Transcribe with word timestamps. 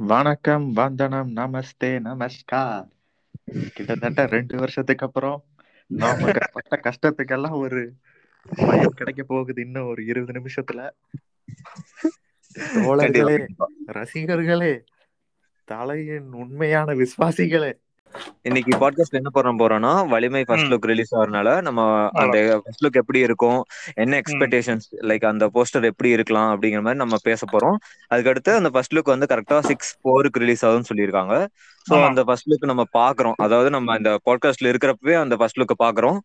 வணக்கம், 0.00 0.66
வந்தனம், 0.72 1.30
நமஸ்தே, 1.36 1.90
நமஸ்கார். 2.04 2.86
கிட்டத்தட்ட 3.74 4.22
2 4.26 4.58
வருஷத்துக்கு 4.58 5.04
அப்புறம் 5.06 5.40
நாம 5.90 6.30
பட்ட 6.52 6.78
கஷ்டத்துக்கெல்லாம் 6.86 7.56
ஒரு 7.56 7.80
பயன் 8.52 8.96
கிடைக்க 8.96 9.22
போகுது 9.22 9.62
இன்னும் 9.62 9.88
ஒரு 9.88 10.02
20 10.04 10.36
நிமிஷத்துல. 10.36 10.88
தோழர்களே. 12.76 13.36
ரசிகர்களே, 13.92 14.72
தலையின் 15.68 16.30
உண்மையான 16.32 16.94
விசுவாசிகளே. 16.94 17.72
இன்னைக்கு 18.42 18.76
பாட்காஸ்ட்ல 18.78 19.10
என்ன 19.10 19.30
பண்ண 19.30 19.66
போறோம்னா, 19.66 20.08
வலிமை 20.08 20.44
ஃபர்ஸ்ட். 20.44 20.66
லுக் 20.66 20.86
ரிலீஸ் 20.86 21.14
ஆகுறனால, 21.14 21.60
நம்ம. 21.60 22.08
அந்த 22.12 22.60
ஃபர்ஸ்ட் 22.64 22.84
லுக் 22.84 23.00
எப்படி 23.00 23.18
இருக்கும்? 23.18 23.64
என்ன. 23.94 24.18
எக்ஸ்பெக்டேஷன்ஸ் 24.18 24.80
லைக் 25.00 25.24
அந்த 25.24 25.50
போஸ்டர் 25.54 25.82
எப்படி 25.82 26.10
இருக்கலாம்? 26.10 26.62
அப்படிங்கிற 26.62 26.82
மாரி 26.82 26.96
நம்ம 26.96 27.16
பேசப் 27.22 27.56
போறோம். 27.56 27.76
அதுக்கடுத்து 28.14 28.54
அந்த 28.54 28.70
ஃபர்ஸ்ட் 28.70 28.94
லுக் 28.94 29.02
வந்து 29.02 29.26
கரெக்ட்டா 29.30 29.60
6/4க்கு 29.62 30.38
ரிலீஸ் 30.38 30.66
ஆகும்னு 30.66 30.84
சொல்லியிருக்காங்க. 30.94 31.46
சோ. 31.90 32.06
அந்த 32.06 32.24
ஃபர்ஸ்ட் 32.24 32.48
லுக் 32.48 32.66
நம்ம 32.66 32.84
பாக்குறோம். 32.98 33.32
அதாவது 33.36 33.70
நம்ம 33.70 33.96
இந்த 33.96 34.18
பாட்காஸ்ட்ல 34.24 34.64
இருக்கிறப்பவே 34.64 35.14
அந்த 35.14 35.36
ஃபர்ஸ்ட் 35.36 35.58
லுக்க 35.58 35.84
பாக்குறோம். 35.84 36.18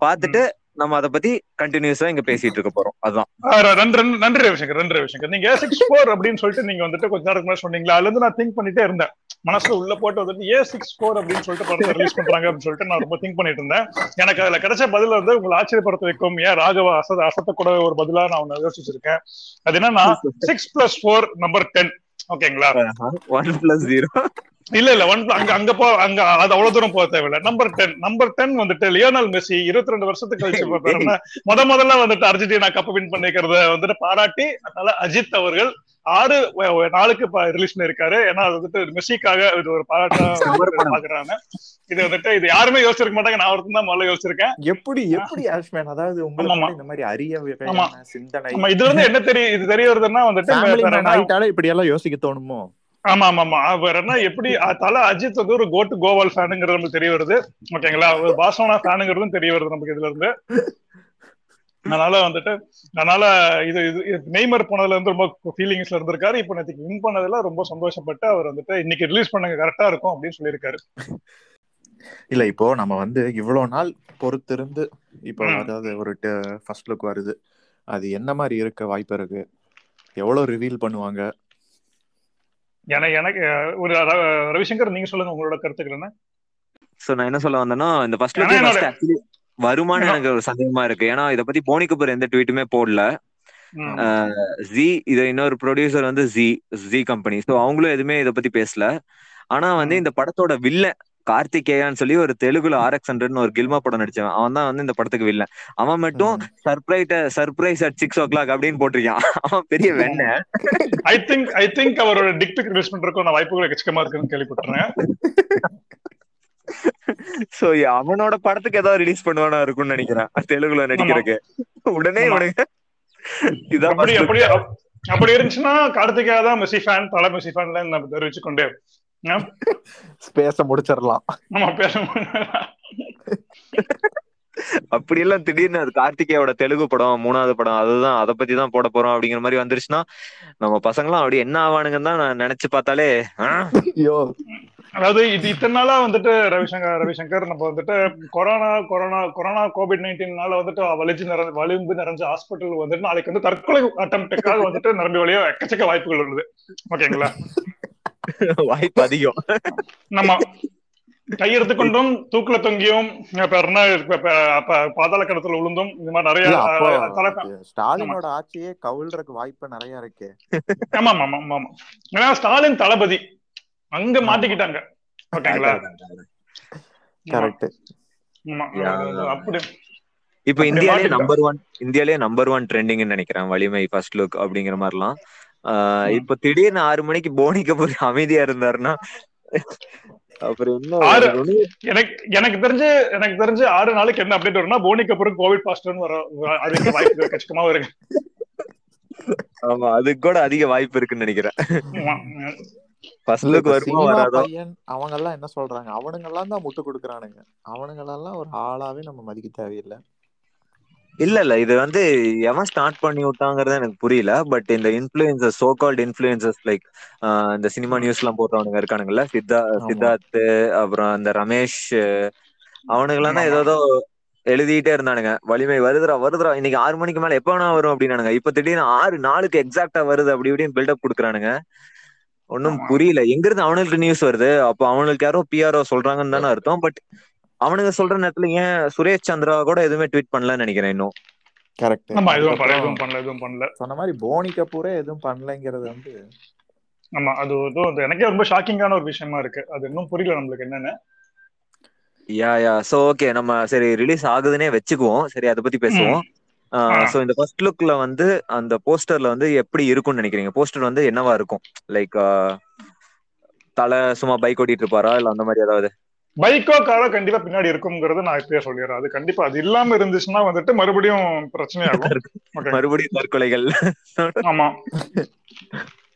பாத்துட்டு 0.00 0.42
ம். 0.42 0.58
நம்ம 0.72 0.96
அத 0.96 1.08
பத்தி 1.08 1.42
கன்டினியூஸா 1.62 2.08
இங்க 2.08 2.32
பேசிட்டு 2.32 2.58
இருக்க 2.58 2.94
போறோம். 3.04 3.22
ர- 3.46 4.18
நன்றி 4.18 4.48
ரவிசங்கர் 4.48 4.74
நன்றி 4.74 5.00
ரவிசங்கர் 5.00 5.28
நீங்க 5.28 5.56
சிக்ஸ் 5.56 5.82
ஃபோர் 5.82 6.08
அப்படின்னு 6.08 6.36
சொல்லிட்டு 6.36 6.62
நீங்க 6.62 6.88
வந்துட்டு 6.88 7.08
கொஞ்ச 7.08 7.32
நேரத்துக்கு 7.32 7.68
முன்னாடி 7.68 7.72
சொன்னீங்களா 7.72 7.90
அதுல 7.90 8.08
இருந்து 8.08 8.20
நான் 8.20 8.34
திங்க் 8.36 8.66
பண்ணிட்டே 8.66 8.84
இருந்தேன் 8.84 9.08
மனசுல 9.48 9.76
உள்ள 9.80 9.94
போட்டு 10.00 10.22
வந்துட்டு 10.22 10.48
ஏ 10.54 10.58
சிக்ஸ் 10.70 10.92
ஃபோர் 10.96 11.18
அப்படின்னு 11.20 11.44
சொல்லிட்டு 11.46 11.68
படத்தை 11.70 11.94
ரிலீஸ் 11.96 12.16
பண்றாங்க 12.18 12.46
அப்படின்னு 12.48 12.66
சொல்லிட்டு 12.66 12.88
நான் 12.90 13.04
ரொம்ப 13.04 13.16
திங்க் 13.22 13.38
பண்ணிட்டு 13.38 13.62
இருந்தேன். 13.62 13.86
எனக்கு 14.22 14.42
அதுல 14.44 14.58
கிடைச்ச 14.64 14.90
பதில் 14.96 15.16
வந்து 15.18 15.36
உங்களை 15.38 15.56
ஆச்சரியப்படுத்த 15.60 16.08
வைக்கும். 16.10 16.36
ஏன் 16.46 16.58
ராகவ 16.62 16.92
அசத 17.00 17.24
அசத்த 17.30 17.54
கூட 17.60 17.70
ஒரு 17.86 17.96
பதிலா 18.02 18.24
நான் 18.32 18.42
ஒண்ணு 18.44 18.64
யோசிச்சிருக்கேன். 18.66 19.20
அது 19.66 19.80
என்னன்னா 19.80 20.04
six 20.50 20.70
plus 20.76 20.98
four 21.02 21.28
number 21.44 21.66
ten 21.76 21.92
ஓகேங்களா? 22.34 22.70
1 23.40 23.58
பிளஸ் 23.64 23.84
0 23.92 24.24
இல்ல 24.78 24.88
இல்ல 24.94 25.04
ஒன் 25.12 25.22
அங்க 25.36 25.50
அங்க 25.58 25.72
போ 25.78 25.86
அங்க 26.04 26.20
அது 26.42 26.52
அவ்வளவு 26.56 26.74
தூரம் 26.74 26.92
போக 26.96 27.04
தேவையில்ல. 27.14 27.38
நம்பர் 27.46 27.70
டென் 27.78 27.94
நம்பர் 28.04 28.30
டென் 28.38 28.52
வந்துட்டு 28.60 28.86
லியோனல் 28.96 29.28
மெஸ்ஸி 29.34 29.56
இருபத்தி 29.70 29.92
ரெண்டு 29.94 30.08
வருஷத்துக்கு 30.08 30.44
கழிச்சு 30.44 30.66
முத 31.48 31.60
முதல்ல 31.70 31.96
வந்துட்டு 32.02 32.28
அர்ஜென்டினா 32.28 32.68
கப் 32.76 32.92
வின் 32.96 33.10
பண்ணிக்கிறத 33.14 33.56
வந்துட்டு 33.72 33.96
பாராட்டி 34.04 34.46
அதனால 34.66 34.94
அஜித் 35.06 35.38
அவர்கள் 35.40 35.70
ஆறு 36.06 36.36
நாளுக்கு 36.94 37.24
ரிலீஸ் 37.56 37.74
பண்ணிருக்காரு 37.74 38.18
ஏன்னா 38.28 38.42
அது 38.46 38.56
வந்துட்டு 38.58 38.94
மெஸ்ஸிக்காக 38.96 39.40
இது 39.60 39.68
ஒரு 39.70 39.84
பாராட்டா. 39.90 40.18
பாக்குறாங்க 40.94 41.32
இது 41.90 42.00
வந்துட்டு 42.06 42.30
இது 42.38 42.46
யாருமே 42.48 42.82
யோசிச்சிருக்க 42.82 43.16
மாட்டாங்க. 43.16 43.40
நான் 43.40 43.52
ஒருத்தன் 43.52 43.78
தான் 43.78 43.88
முதல்ல 43.88 44.08
யோசிச்சிருக்கேன். 44.08 44.52
எப்படி 44.72 45.02
எப்படி 45.18 45.44
ஆஷ்மேன்? 45.56 45.90
அதாவது 45.94 46.20
உங்களுக்கு 46.28 46.74
இந்த 46.76 46.86
மாதிரி 46.90 47.04
அரிய 47.10 47.40
சிந்தனை. 48.12 48.50
இதுல 48.74 48.88
இருந்து 48.88 49.08
என்ன 49.10 49.20
தெரிய 49.30 49.46
இது 49.56 49.72
தெரிய 49.72 49.88
வருதுன்னா 49.92 50.22
வந்துட்டு 50.28 51.48
இப்படி 51.52 51.72
எல்லாம் 51.74 51.90
யோசிக்க 51.92 52.18
தோணுமோ? 52.26 52.60
ஆமா 53.04 53.26
ஆமா 53.30 53.42
ஆமா 53.44 53.60
வேற 53.82 53.96
என்ன? 54.02 54.14
எப்படி 54.28 54.50
தல 54.80 55.02
அஜித் 55.10 55.40
வந்து 55.40 55.56
ஒரு 55.58 55.66
கோட்டு 55.74 55.94
கோவால் 56.02 56.32
ஃபேனுங்கிறது 56.34 56.76
நமக்கு 56.76 56.96
தெரிய 56.98 57.10
வருது. 57.14 57.36
ஓகேங்களா? 57.76 58.10
ஒரு 58.22 58.32
பாசோனா 58.40 58.76
ஃபேனுங்கிறதும் 58.84 59.36
தெரிய 59.36 59.50
வருது 59.54 59.74
நமக்கு 59.74 59.94
இதுல 59.94 60.10
இருந்து. 60.10 60.30
அதனால 61.82 62.28
வந்துட்டு 62.28 62.60
அதனால 62.94 63.24
இது 63.64 63.86
இது 63.86 64.22
நெய்மர் 64.32 64.66
போனதுல 64.70 64.90
இருந்து 64.90 65.10
ரொம்ப 65.10 65.38
ஃபீலிங்ஸ்ல 65.58 65.98
இருந்திருக்காரு. 65.98 66.36
இப்போ 66.36 66.54
நேற்றுக்கு 66.54 66.86
வின் 66.86 67.00
பண்ணதுல 67.02 67.40
ரொம்ப 67.40 67.62
சந்தோஷப்பட்டு 67.70 68.18
அவர் 68.18 68.46
வந்துட்டு 68.46 68.78
இன்னைக்கு 68.78 69.06
ரிலீஸ் 69.06 69.30
பண்ணுங்க 69.30 69.64
கரெக்டா 69.64 69.86
இருக்கும் 69.86 70.22
அப்படின்னு 70.22 70.40
சொல்லியிருக்காரு. 70.42 70.74
இல்ல 72.28 72.46
இப்போ 72.46 72.74
நம்ம 72.74 72.96
வந்து 72.96 73.32
இவ்வளவு 73.34 73.68
நாள் 73.68 73.94
பொறுத்திருந்து 74.20 74.88
இப்போ. 75.22 75.52
அதாவது 75.52 75.96
ஒரு 75.96 76.18
ஃபர்ஸ்ட் 76.64 76.90
லுக் 76.90 77.06
வருது. 77.06 77.34
அது 77.84 78.10
என்ன 78.10 78.34
மாதிரி 78.34 78.56
இருக்க 78.56 78.86
வாய்ப்பு 78.86 79.14
இருக்கு? 79.14 79.48
எவ்வளவு 80.14 80.46
ரிவீல் 80.46 80.76
பண்ணுவாங்க? 80.80 81.32
ஏன்னா 82.88 83.12
எனக்கு 83.12 83.40
ஒரு 83.80 83.94
ர- 83.94 84.50
ரவிசங்கர் 84.50 84.90
நீங்க 84.90 85.04
சொல்லுங்க 85.04 85.34
உங்களோட 85.34 85.58
கருத்துக்கள் 85.58 85.94
என்ன? 85.94 86.12
சோ 87.06 87.14
நான் 87.14 87.24
என்ன 87.24 87.38
சொல்ல 87.38 87.64
வந்தேன்னா 87.64 88.04
இந்த 88.04 88.16
ஃபர்ஸ்ட் 88.16 88.38
லுக் 88.38 89.38
வருமானம் 89.60 90.08
எனக்கு 90.08 90.30
ஒரு 90.30 90.42
சந்தேகமா 90.50 90.84
இருக்கு. 90.88 91.06
ஏன்னா 91.12 91.24
இத 91.34 91.42
பத்தி 91.48 91.60
போனி 91.64 91.84
கபூர் 91.84 92.14
எந்த 92.16 92.28
ட்வீட்டுமே 92.32 92.64
போடல. 92.76 93.02
ஜி 94.72 94.86
இது 95.12 95.22
இன்னொரு 95.32 95.56
ப்ரொடியூசர் 95.62 96.08
வந்து 96.08 96.24
ஜி 96.36 96.46
ஜி 96.92 97.00
கம்பெனி 97.10 97.38
சோ 97.48 97.52
அவங்களும் 97.64 97.94
எதுவுமே 97.96 98.16
இத 98.24 98.30
பத்தி 98.38 98.50
பேசல. 98.58 98.84
ஆனா 99.54 99.68
வந்து. 99.80 99.94
இந்த 100.00 100.10
படத்தோட 100.18 100.54
வில்லன் 100.66 100.98
கார்த்திகேயான்னு 101.26 101.98
சொல்லி 102.00 102.14
ஒரு 102.22 102.32
தெலுங்குல 102.44 102.76
ஆர்எக்ஸ் 102.84 103.10
ஹண்ட்ரட்னு 103.10 103.42
ஒரு 103.42 103.52
கில்மா 103.58 103.78
படம் 103.84 104.00
நடிச்சவன். 104.02 104.34
அவன் 104.38 104.56
தான் 104.56 104.66
வந்து 104.68 104.84
இந்த 104.84 104.94
படத்துக்கு 104.98 105.28
வில்லன் 105.28 105.52
அவன் 105.82 106.02
மட்டும். 106.04 106.34
Surprise 106.66 107.12
surprise 107.38 107.82
at 107.88 107.98
six 108.02 108.20
o'clock 108.32 108.52
அப்படின்னு 108.54 108.80
போட்டிருக்கான். 108.82 109.24
அவன் 109.48 109.66
பெரிய 109.72 109.90
வெண்ண. 110.00 110.22
ஐ 111.12 111.16
திங்க் 111.30 111.50
ஐ 111.62 111.66
திங்க் 111.78 112.02
அவரோட 112.06 112.30
டிக் 112.42 112.56
பிக் 112.56 112.72
ரிலீஸ் 112.72 112.92
பண்றதுக்கான 112.94 113.34
வாய்ப்புகள் 113.36 113.68
எக்கச்சக்கமா 113.68 114.02
இருக்குன்னு 114.04 114.32
கேள்விப்பட்டிருக்கேன். 114.34 114.90
சோ 117.58 117.66
அவனோட 117.94 118.34
படத்துக்கு 118.44 118.80
ஏதாவது 118.82 119.02
ரிலீஸ் 119.02 119.26
பண்ணுவானா 119.26 119.60
இருக்கும்னு 119.64 119.94
நினைக்கிறேன். 119.94 120.28
தெலுங்குல 120.50 120.84
நடிக்கிறதுக்கு. 120.86 121.36
உடனே 121.94 122.24
ஆமா. 122.24 122.28
இவனுங்க 122.30 122.64
இதான் 123.74 123.98
அப்படி 125.04 125.32
இருந்துச்சுன்னா 125.34 125.74
கார்த்திகா 125.96 126.34
தான் 126.46 126.58
மெஸ்ஸி 126.60 126.80
ஃபேன் 126.84 127.10
தலை 127.12 127.28
மெஸ்ஸி 127.34 127.52
ஃபேன் 127.54 127.70
நம்ம 127.92 128.06
தெரிவிச்சு 128.14 128.42
கொண்டே 128.42 128.66
பேச 130.36 130.56
முடிச்சிடலாம். 130.68 131.24
நம்ம 131.54 131.66
பேச 131.80 131.94
அப்படி 134.94 135.20
எல்லாம் 135.24 135.44
திடீர்னு 135.46 135.80
அது 135.82 135.90
கார்த்திகேயோட 135.98 136.52
தெலுங்கு 136.60 136.86
படம் 136.88 137.22
மூணாவது 137.24 137.52
படம் 137.58 137.78
அதுதான் 137.80 138.18
அதை 138.22 138.32
பத்தி 138.34 138.54
தான் 138.58 138.72
போட 138.74 138.86
போறோம் 138.88 139.14
அப்படிங்கிற 139.14 139.40
மாதிரி 139.44 139.60
வந்துருச்சுன்னா 139.60 140.00
நம்ம 140.62 140.80
பசங்களாம் 140.86 141.22
அப்படி 141.22 141.38
என்ன 141.44 141.56
ஆவானுங்கன்னு 141.66 142.10
தான் 142.10 142.20
நான் 142.22 142.42
நினைச்சு 142.42 142.68
பார்த்தாலே 142.74 143.08
ஐயோ. 143.92 144.16
அதாவது 144.94 145.20
இது 145.34 145.46
இத்தனை 145.52 145.74
நாளா 145.74 145.96
வந்துட்டு 146.04 146.32
ரவிசங்கர் 146.54 147.00
ரவிசங்கர் 147.02 147.44
நம்ம 147.44 147.62
வந்துட்டு 147.68 147.96
கொரோனா 148.30 148.70
கொரோனா 148.88 149.20
கொரோனா 149.36 149.62
கோவிட் 149.76 150.04
நைன்டீன்னால 150.04 150.58
வந்துட்டு 150.60 150.82
வலிஞ்சு 151.00 151.24
நிறைஞ்ச 151.24 151.52
வலிம்பு 151.58 152.00
நிறைஞ்ச 152.00 152.22
ஹாஸ்பிட்டல் 152.30 152.80
வந்துட்டு 152.80 153.06
நாளைக்கு 153.06 153.30
வந்து 153.32 153.46
தற்கொலை 153.46 153.82
அட்டம்ப்டுக்காக 154.04 154.66
வந்துட்டு 154.66 154.96
நிரம்பி 154.98 155.22
வழியோ 155.22 155.42
எக்கச்சக்க 155.50 155.90
வாய்ப்புகள் 155.90 156.22
இருந்தது 156.22 156.44
ஓகேங்களா? 156.92 157.30
வாய்ப்பு 158.68 159.00
அதிகம். 159.02 159.38
நம்ம 160.10 160.32
கையெடுத்து 161.28 161.74
கொண்டும் 161.76 162.10
தூக்குல 162.32 162.56
தொங்கியும் 162.60 163.08
பாதாள 164.96 165.20
கடத்துல 165.22 165.58
விழுந்தும் 165.58 165.90
இந்த 165.98 166.10
மாதிரி 166.10 166.28
நிறைய 166.30 166.46
ஸ்டாலினோட 167.68 168.26
ஆட்சியே 168.36 168.70
கவிழ்றதுக்கு 168.86 169.32
வாய்ப்பு 169.32 169.68
நிறைய 169.68 170.02
இருக்கு. 170.02 170.28
ஆமா 170.98 171.12
ஆமா 171.16 171.38
ஆமா 171.40 171.56
ஆமா 171.58 171.70
ஏன்னா 172.12 172.30
ஸ்டாலின் 172.32 172.80
தளபதி. 172.82 173.18
அங்க 173.92 174.16
ஆமா. 174.18 174.26
மாட்டிக்கிட்டாங்க 174.28 174.78
ஓகேங்களா? 175.36 175.72
கரெக்ட். 177.26 177.66
அப்படி. 179.34 179.58
இப்ப 180.46 180.62
இந்தியாலே. 180.64 181.08
நம்பர் 181.14 181.40
ஒன் 181.40 181.58
இந்தியாலே 181.80 182.14
நம்பர் 182.18 182.48
ஒன் 182.48 182.68
ட்ரெண்டிங்னு 182.70 183.06
நினைக்கிறேன். 183.06 183.48
வலிமை 183.48 183.82
ஃபர்ஸ்ட் 183.86 184.16
லுக் 184.16 184.36
அப்படிங்கிற 184.42 184.76
மாதிரிலாம். 184.82 185.16
இப்ப 186.18 186.36
திடீர்னு 186.40 186.80
ஆறு 186.80 187.02
மணிக்கு 187.04 187.30
போனி 187.34 187.62
கபூர் 187.62 187.92
அமைதியா 188.08 188.42
இருந்தாருன்னா 188.42 188.92
அப்புறம் 190.40 190.84
எனக்கு 191.90 192.12
எனக்கு 192.30 192.58
தெரிஞ்சு 192.62 192.88
எனக்கு 193.16 193.36
தெரிஞ்சு 193.42 193.64
ஆறு 193.78 193.90
நாளைக்கு 193.94 194.22
என்ன 194.24 194.36
அப்டேட் 194.36 194.58
வரும்னா 194.58 194.78
போனிக்கு 194.86 195.14
அப்புறம் 195.14 195.38
கோவிட் 195.38 195.66
பாஸ்டர்னு 195.66 196.04
வர 196.06 196.14
அதுக்கு 196.58 196.94
வாய்ப்பு 196.96 197.30
கச்சிதமா 197.32 197.64
இருக்கு. 197.70 197.90
ஆமா 199.68 199.88
அதுக்கு 199.96 200.22
கூட 200.22 200.38
அதிக 200.42 200.66
வாய்ப்பு 200.66 200.98
இருக்குன்னு 200.98 201.26
நினைக்கிறேன். 201.26 201.56
அவங்க 204.88 205.14
எல்லாம் 205.18 205.36
என்ன 205.36 205.48
சொல்றாங்க? 205.54 205.88
அவனுங்க 205.98 206.28
எல்லாம் 206.30 206.52
தான் 206.52 206.64
முட்டு 206.64 206.82
கொடுக்குறானுங்க. 206.82 207.40
அவனுங்க 207.72 208.02
எல்லாம் 208.06 208.40
ஒரு 208.42 208.50
ஆளாவே 208.64 209.04
நம்ம 209.04 209.22
மதிக்க 209.28 209.50
தேவையில்லை. 209.54 209.98
இல்ல 211.18 211.38
இல்ல. 211.44 211.54
இது 211.64 211.74
வந்து 211.80 212.00
எவன் 212.50 212.68
ஸ்டார்ட் 212.70 213.00
பண்ணி 213.02 213.22
விட்டாங்கிறது 213.26 213.78
எனக்கு 213.80 213.96
புரியல. 214.04 214.32
பட் 214.52 214.68
இந்த 214.76 214.90
influencers 214.98 215.58
so 215.58 215.68
called 215.80 216.02
influencers 216.04 216.60
like 216.68 216.84
இந்த 217.56 217.68
சினிமா 217.76 217.96
நியூஸ் 218.04 218.22
எல்லாம் 218.22 218.38
போடுறவனுங்க 218.40 218.80
இருக்கானுங்கல்ல? 218.82 219.24
சித்தா. 219.34 219.58
சித்தார்த் 219.86 220.40
அப்புறம் 220.82 221.12
இந்த 221.18 221.32
ரமேஷ் 221.40 221.80
அவனுங்கெல்லாம் 222.90 223.38
தான் 223.38 223.48
ஆமா. 223.48 223.60
ஏதோ 223.60 223.76
எழுதிட்டே 224.46 224.92
இருந்தானுங்க. 224.96 225.32
வலிமை 225.50 225.78
வருதுடா 225.86 226.14
வருதுடா. 226.22 226.52
இன்னைக்கு 226.58 226.78
ஆறு 226.84 226.96
மணிக்கு 227.00 227.20
மேல 227.20 227.38
எப்ப 227.40 227.50
வேணா 227.52 227.68
வரும் 227.76 227.92
அப்படின்னானுங்க. 227.94 228.32
இப்ப 228.38 228.52
திடீர்னு 228.56 228.84
ஆறு 228.98 229.16
நாளுக்கு 229.26 229.58
எக்ஸாக்டா 229.64 230.02
வருது 230.10 230.32
அப்படி 230.34 230.50
இப்படின்னு 230.52 230.76
பில்டப் 230.78 231.02
கொடுக்குறானுங்க. 231.04 231.50
ஒன்னும். 232.50 232.78
புரியல. 232.88 233.20
எங்க 233.34 233.46
இருந்து 233.48 233.62
அவனுக்கு 233.62 233.98
நியூஸ் 233.98 234.24
வருது? 234.24 234.50
அப்போ 234.68 234.84
அவனுக்கு 234.88 235.26
யாரோ 235.26 235.40
பிஆர்ஓ 235.52 235.82
சொல்றாங்கன்னு 235.92 236.36
தானே 236.36 236.48
அர்த்தம். 236.48 236.80
பட் 236.80 236.98
அவனுங்க 237.60 237.90
சொல்ற 237.96 238.14
நேரத்துல 238.22 238.48
ஏன் 238.60 238.76
சுரேஷ் 238.94 239.28
சந்திரா 239.28 239.56
கூட 239.62 239.80
எதுவுமே 239.82 240.06
ட்வீட் 240.12 240.32
பண்ணலன்னு 240.34 240.64
நினைக்கிறேன் 240.64 240.90
இன்னும். 240.90 241.14
கரெக்ட் 241.78 242.12
ஆமா 242.18 242.32
எதுவும் 242.38 242.58
பண்ணல 242.60 242.78
எதுவும் 242.78 243.00
பண்ணல 243.00 243.20
எதுவும் 243.22 243.42
பண்ணல. 243.42 243.66
சொன்ன 243.80 243.94
மாதிரி 243.94 244.14
போனி 244.18 244.50
கபூரே 244.56 244.92
எதுவும் 244.94 245.24
பண்ணலைங்கிறது 245.26 245.86
வந்து 245.88 246.12
ஆமா 247.12 247.32
அது 247.42 247.52
வந்து 247.78 248.02
எனக்கே 248.02 248.28
ரொம்ப 248.30 248.44
ஷாக்கிங்கான 248.44 248.94
ஒரு 248.94 249.04
விஷயமா 249.04 249.38
இருக்கு. 249.38 249.62
அது 249.74 249.84
இன்னும் 249.88 250.10
புரியல 250.10 250.36
நம்மளுக்கு 250.38 250.66
என்னன்னு. 250.66 250.92
யா 252.28 252.50
யா 252.64 252.72
சோ 252.90 252.96
ஓகே 253.08 253.28
நம்ம 253.32 253.52
சரி 253.66 253.88
ரிலீஸ் 253.94 254.24
ஆகுதுன்னே 254.26 254.68
வச்சுக்குவோம். 254.74 255.24
சரி 255.26 255.46
அதை 255.46 255.60
பத்தி 255.62 255.78
பேசுவோம். 255.78 256.20
சோ 257.12 257.20
இந்த 257.20 257.34
ஃபர்ஸ்ட் 257.36 257.62
லுக்ல 257.62 257.96
வந்து 257.98 258.44
அந்த 258.46 258.78
போஸ்டர்ல 258.86 259.32
வந்து 259.34 259.54
எப்படி 259.54 259.86
இருக்கும்னு 259.86 260.22
நினைக்கிறீங்க? 260.22 260.52
போஸ்டர் 260.54 260.88
வந்து 260.88 261.10
என்னவா 261.10 261.34
இருக்கும்? 261.34 261.62
லைக் 261.92 262.18
தலை 263.76 264.14
சும்மா 264.14 264.36
பைக் 264.36 264.60
ஓட்டிட்டு 264.60 264.84
இருப்பாரா? 264.84 265.14
இல்ல 265.14 265.28
அந்த 265.30 265.44
மாதிரி 265.44 265.64
ஏதாவது? 265.66 265.90
பைக்கோ 266.36 266.76
காரோ 266.82 267.08
கண்டிப்பா 267.08 267.38
பின்னாடி 267.44 267.68
இருக்குங்கிறது 267.70 268.20
நான் 268.22 268.40
இப்பயே 268.40 268.60
சொல்லிடுறேன். 268.66 268.96
அது 268.96 269.08
கண்டிப்பா 269.10 269.44
அது 269.44 269.58
இல்லாம 269.58 269.96
இருந்துச்சுன்னா 269.96 270.40
வந்துட்டு 270.48 270.72
மறுபடியும் 270.72 271.50
பிரச்சனையாகும். 271.54 272.20
மறுபடியும் 272.54 273.16
தற்கொலைகள். 273.18 273.64
ஆமா. 274.42 274.66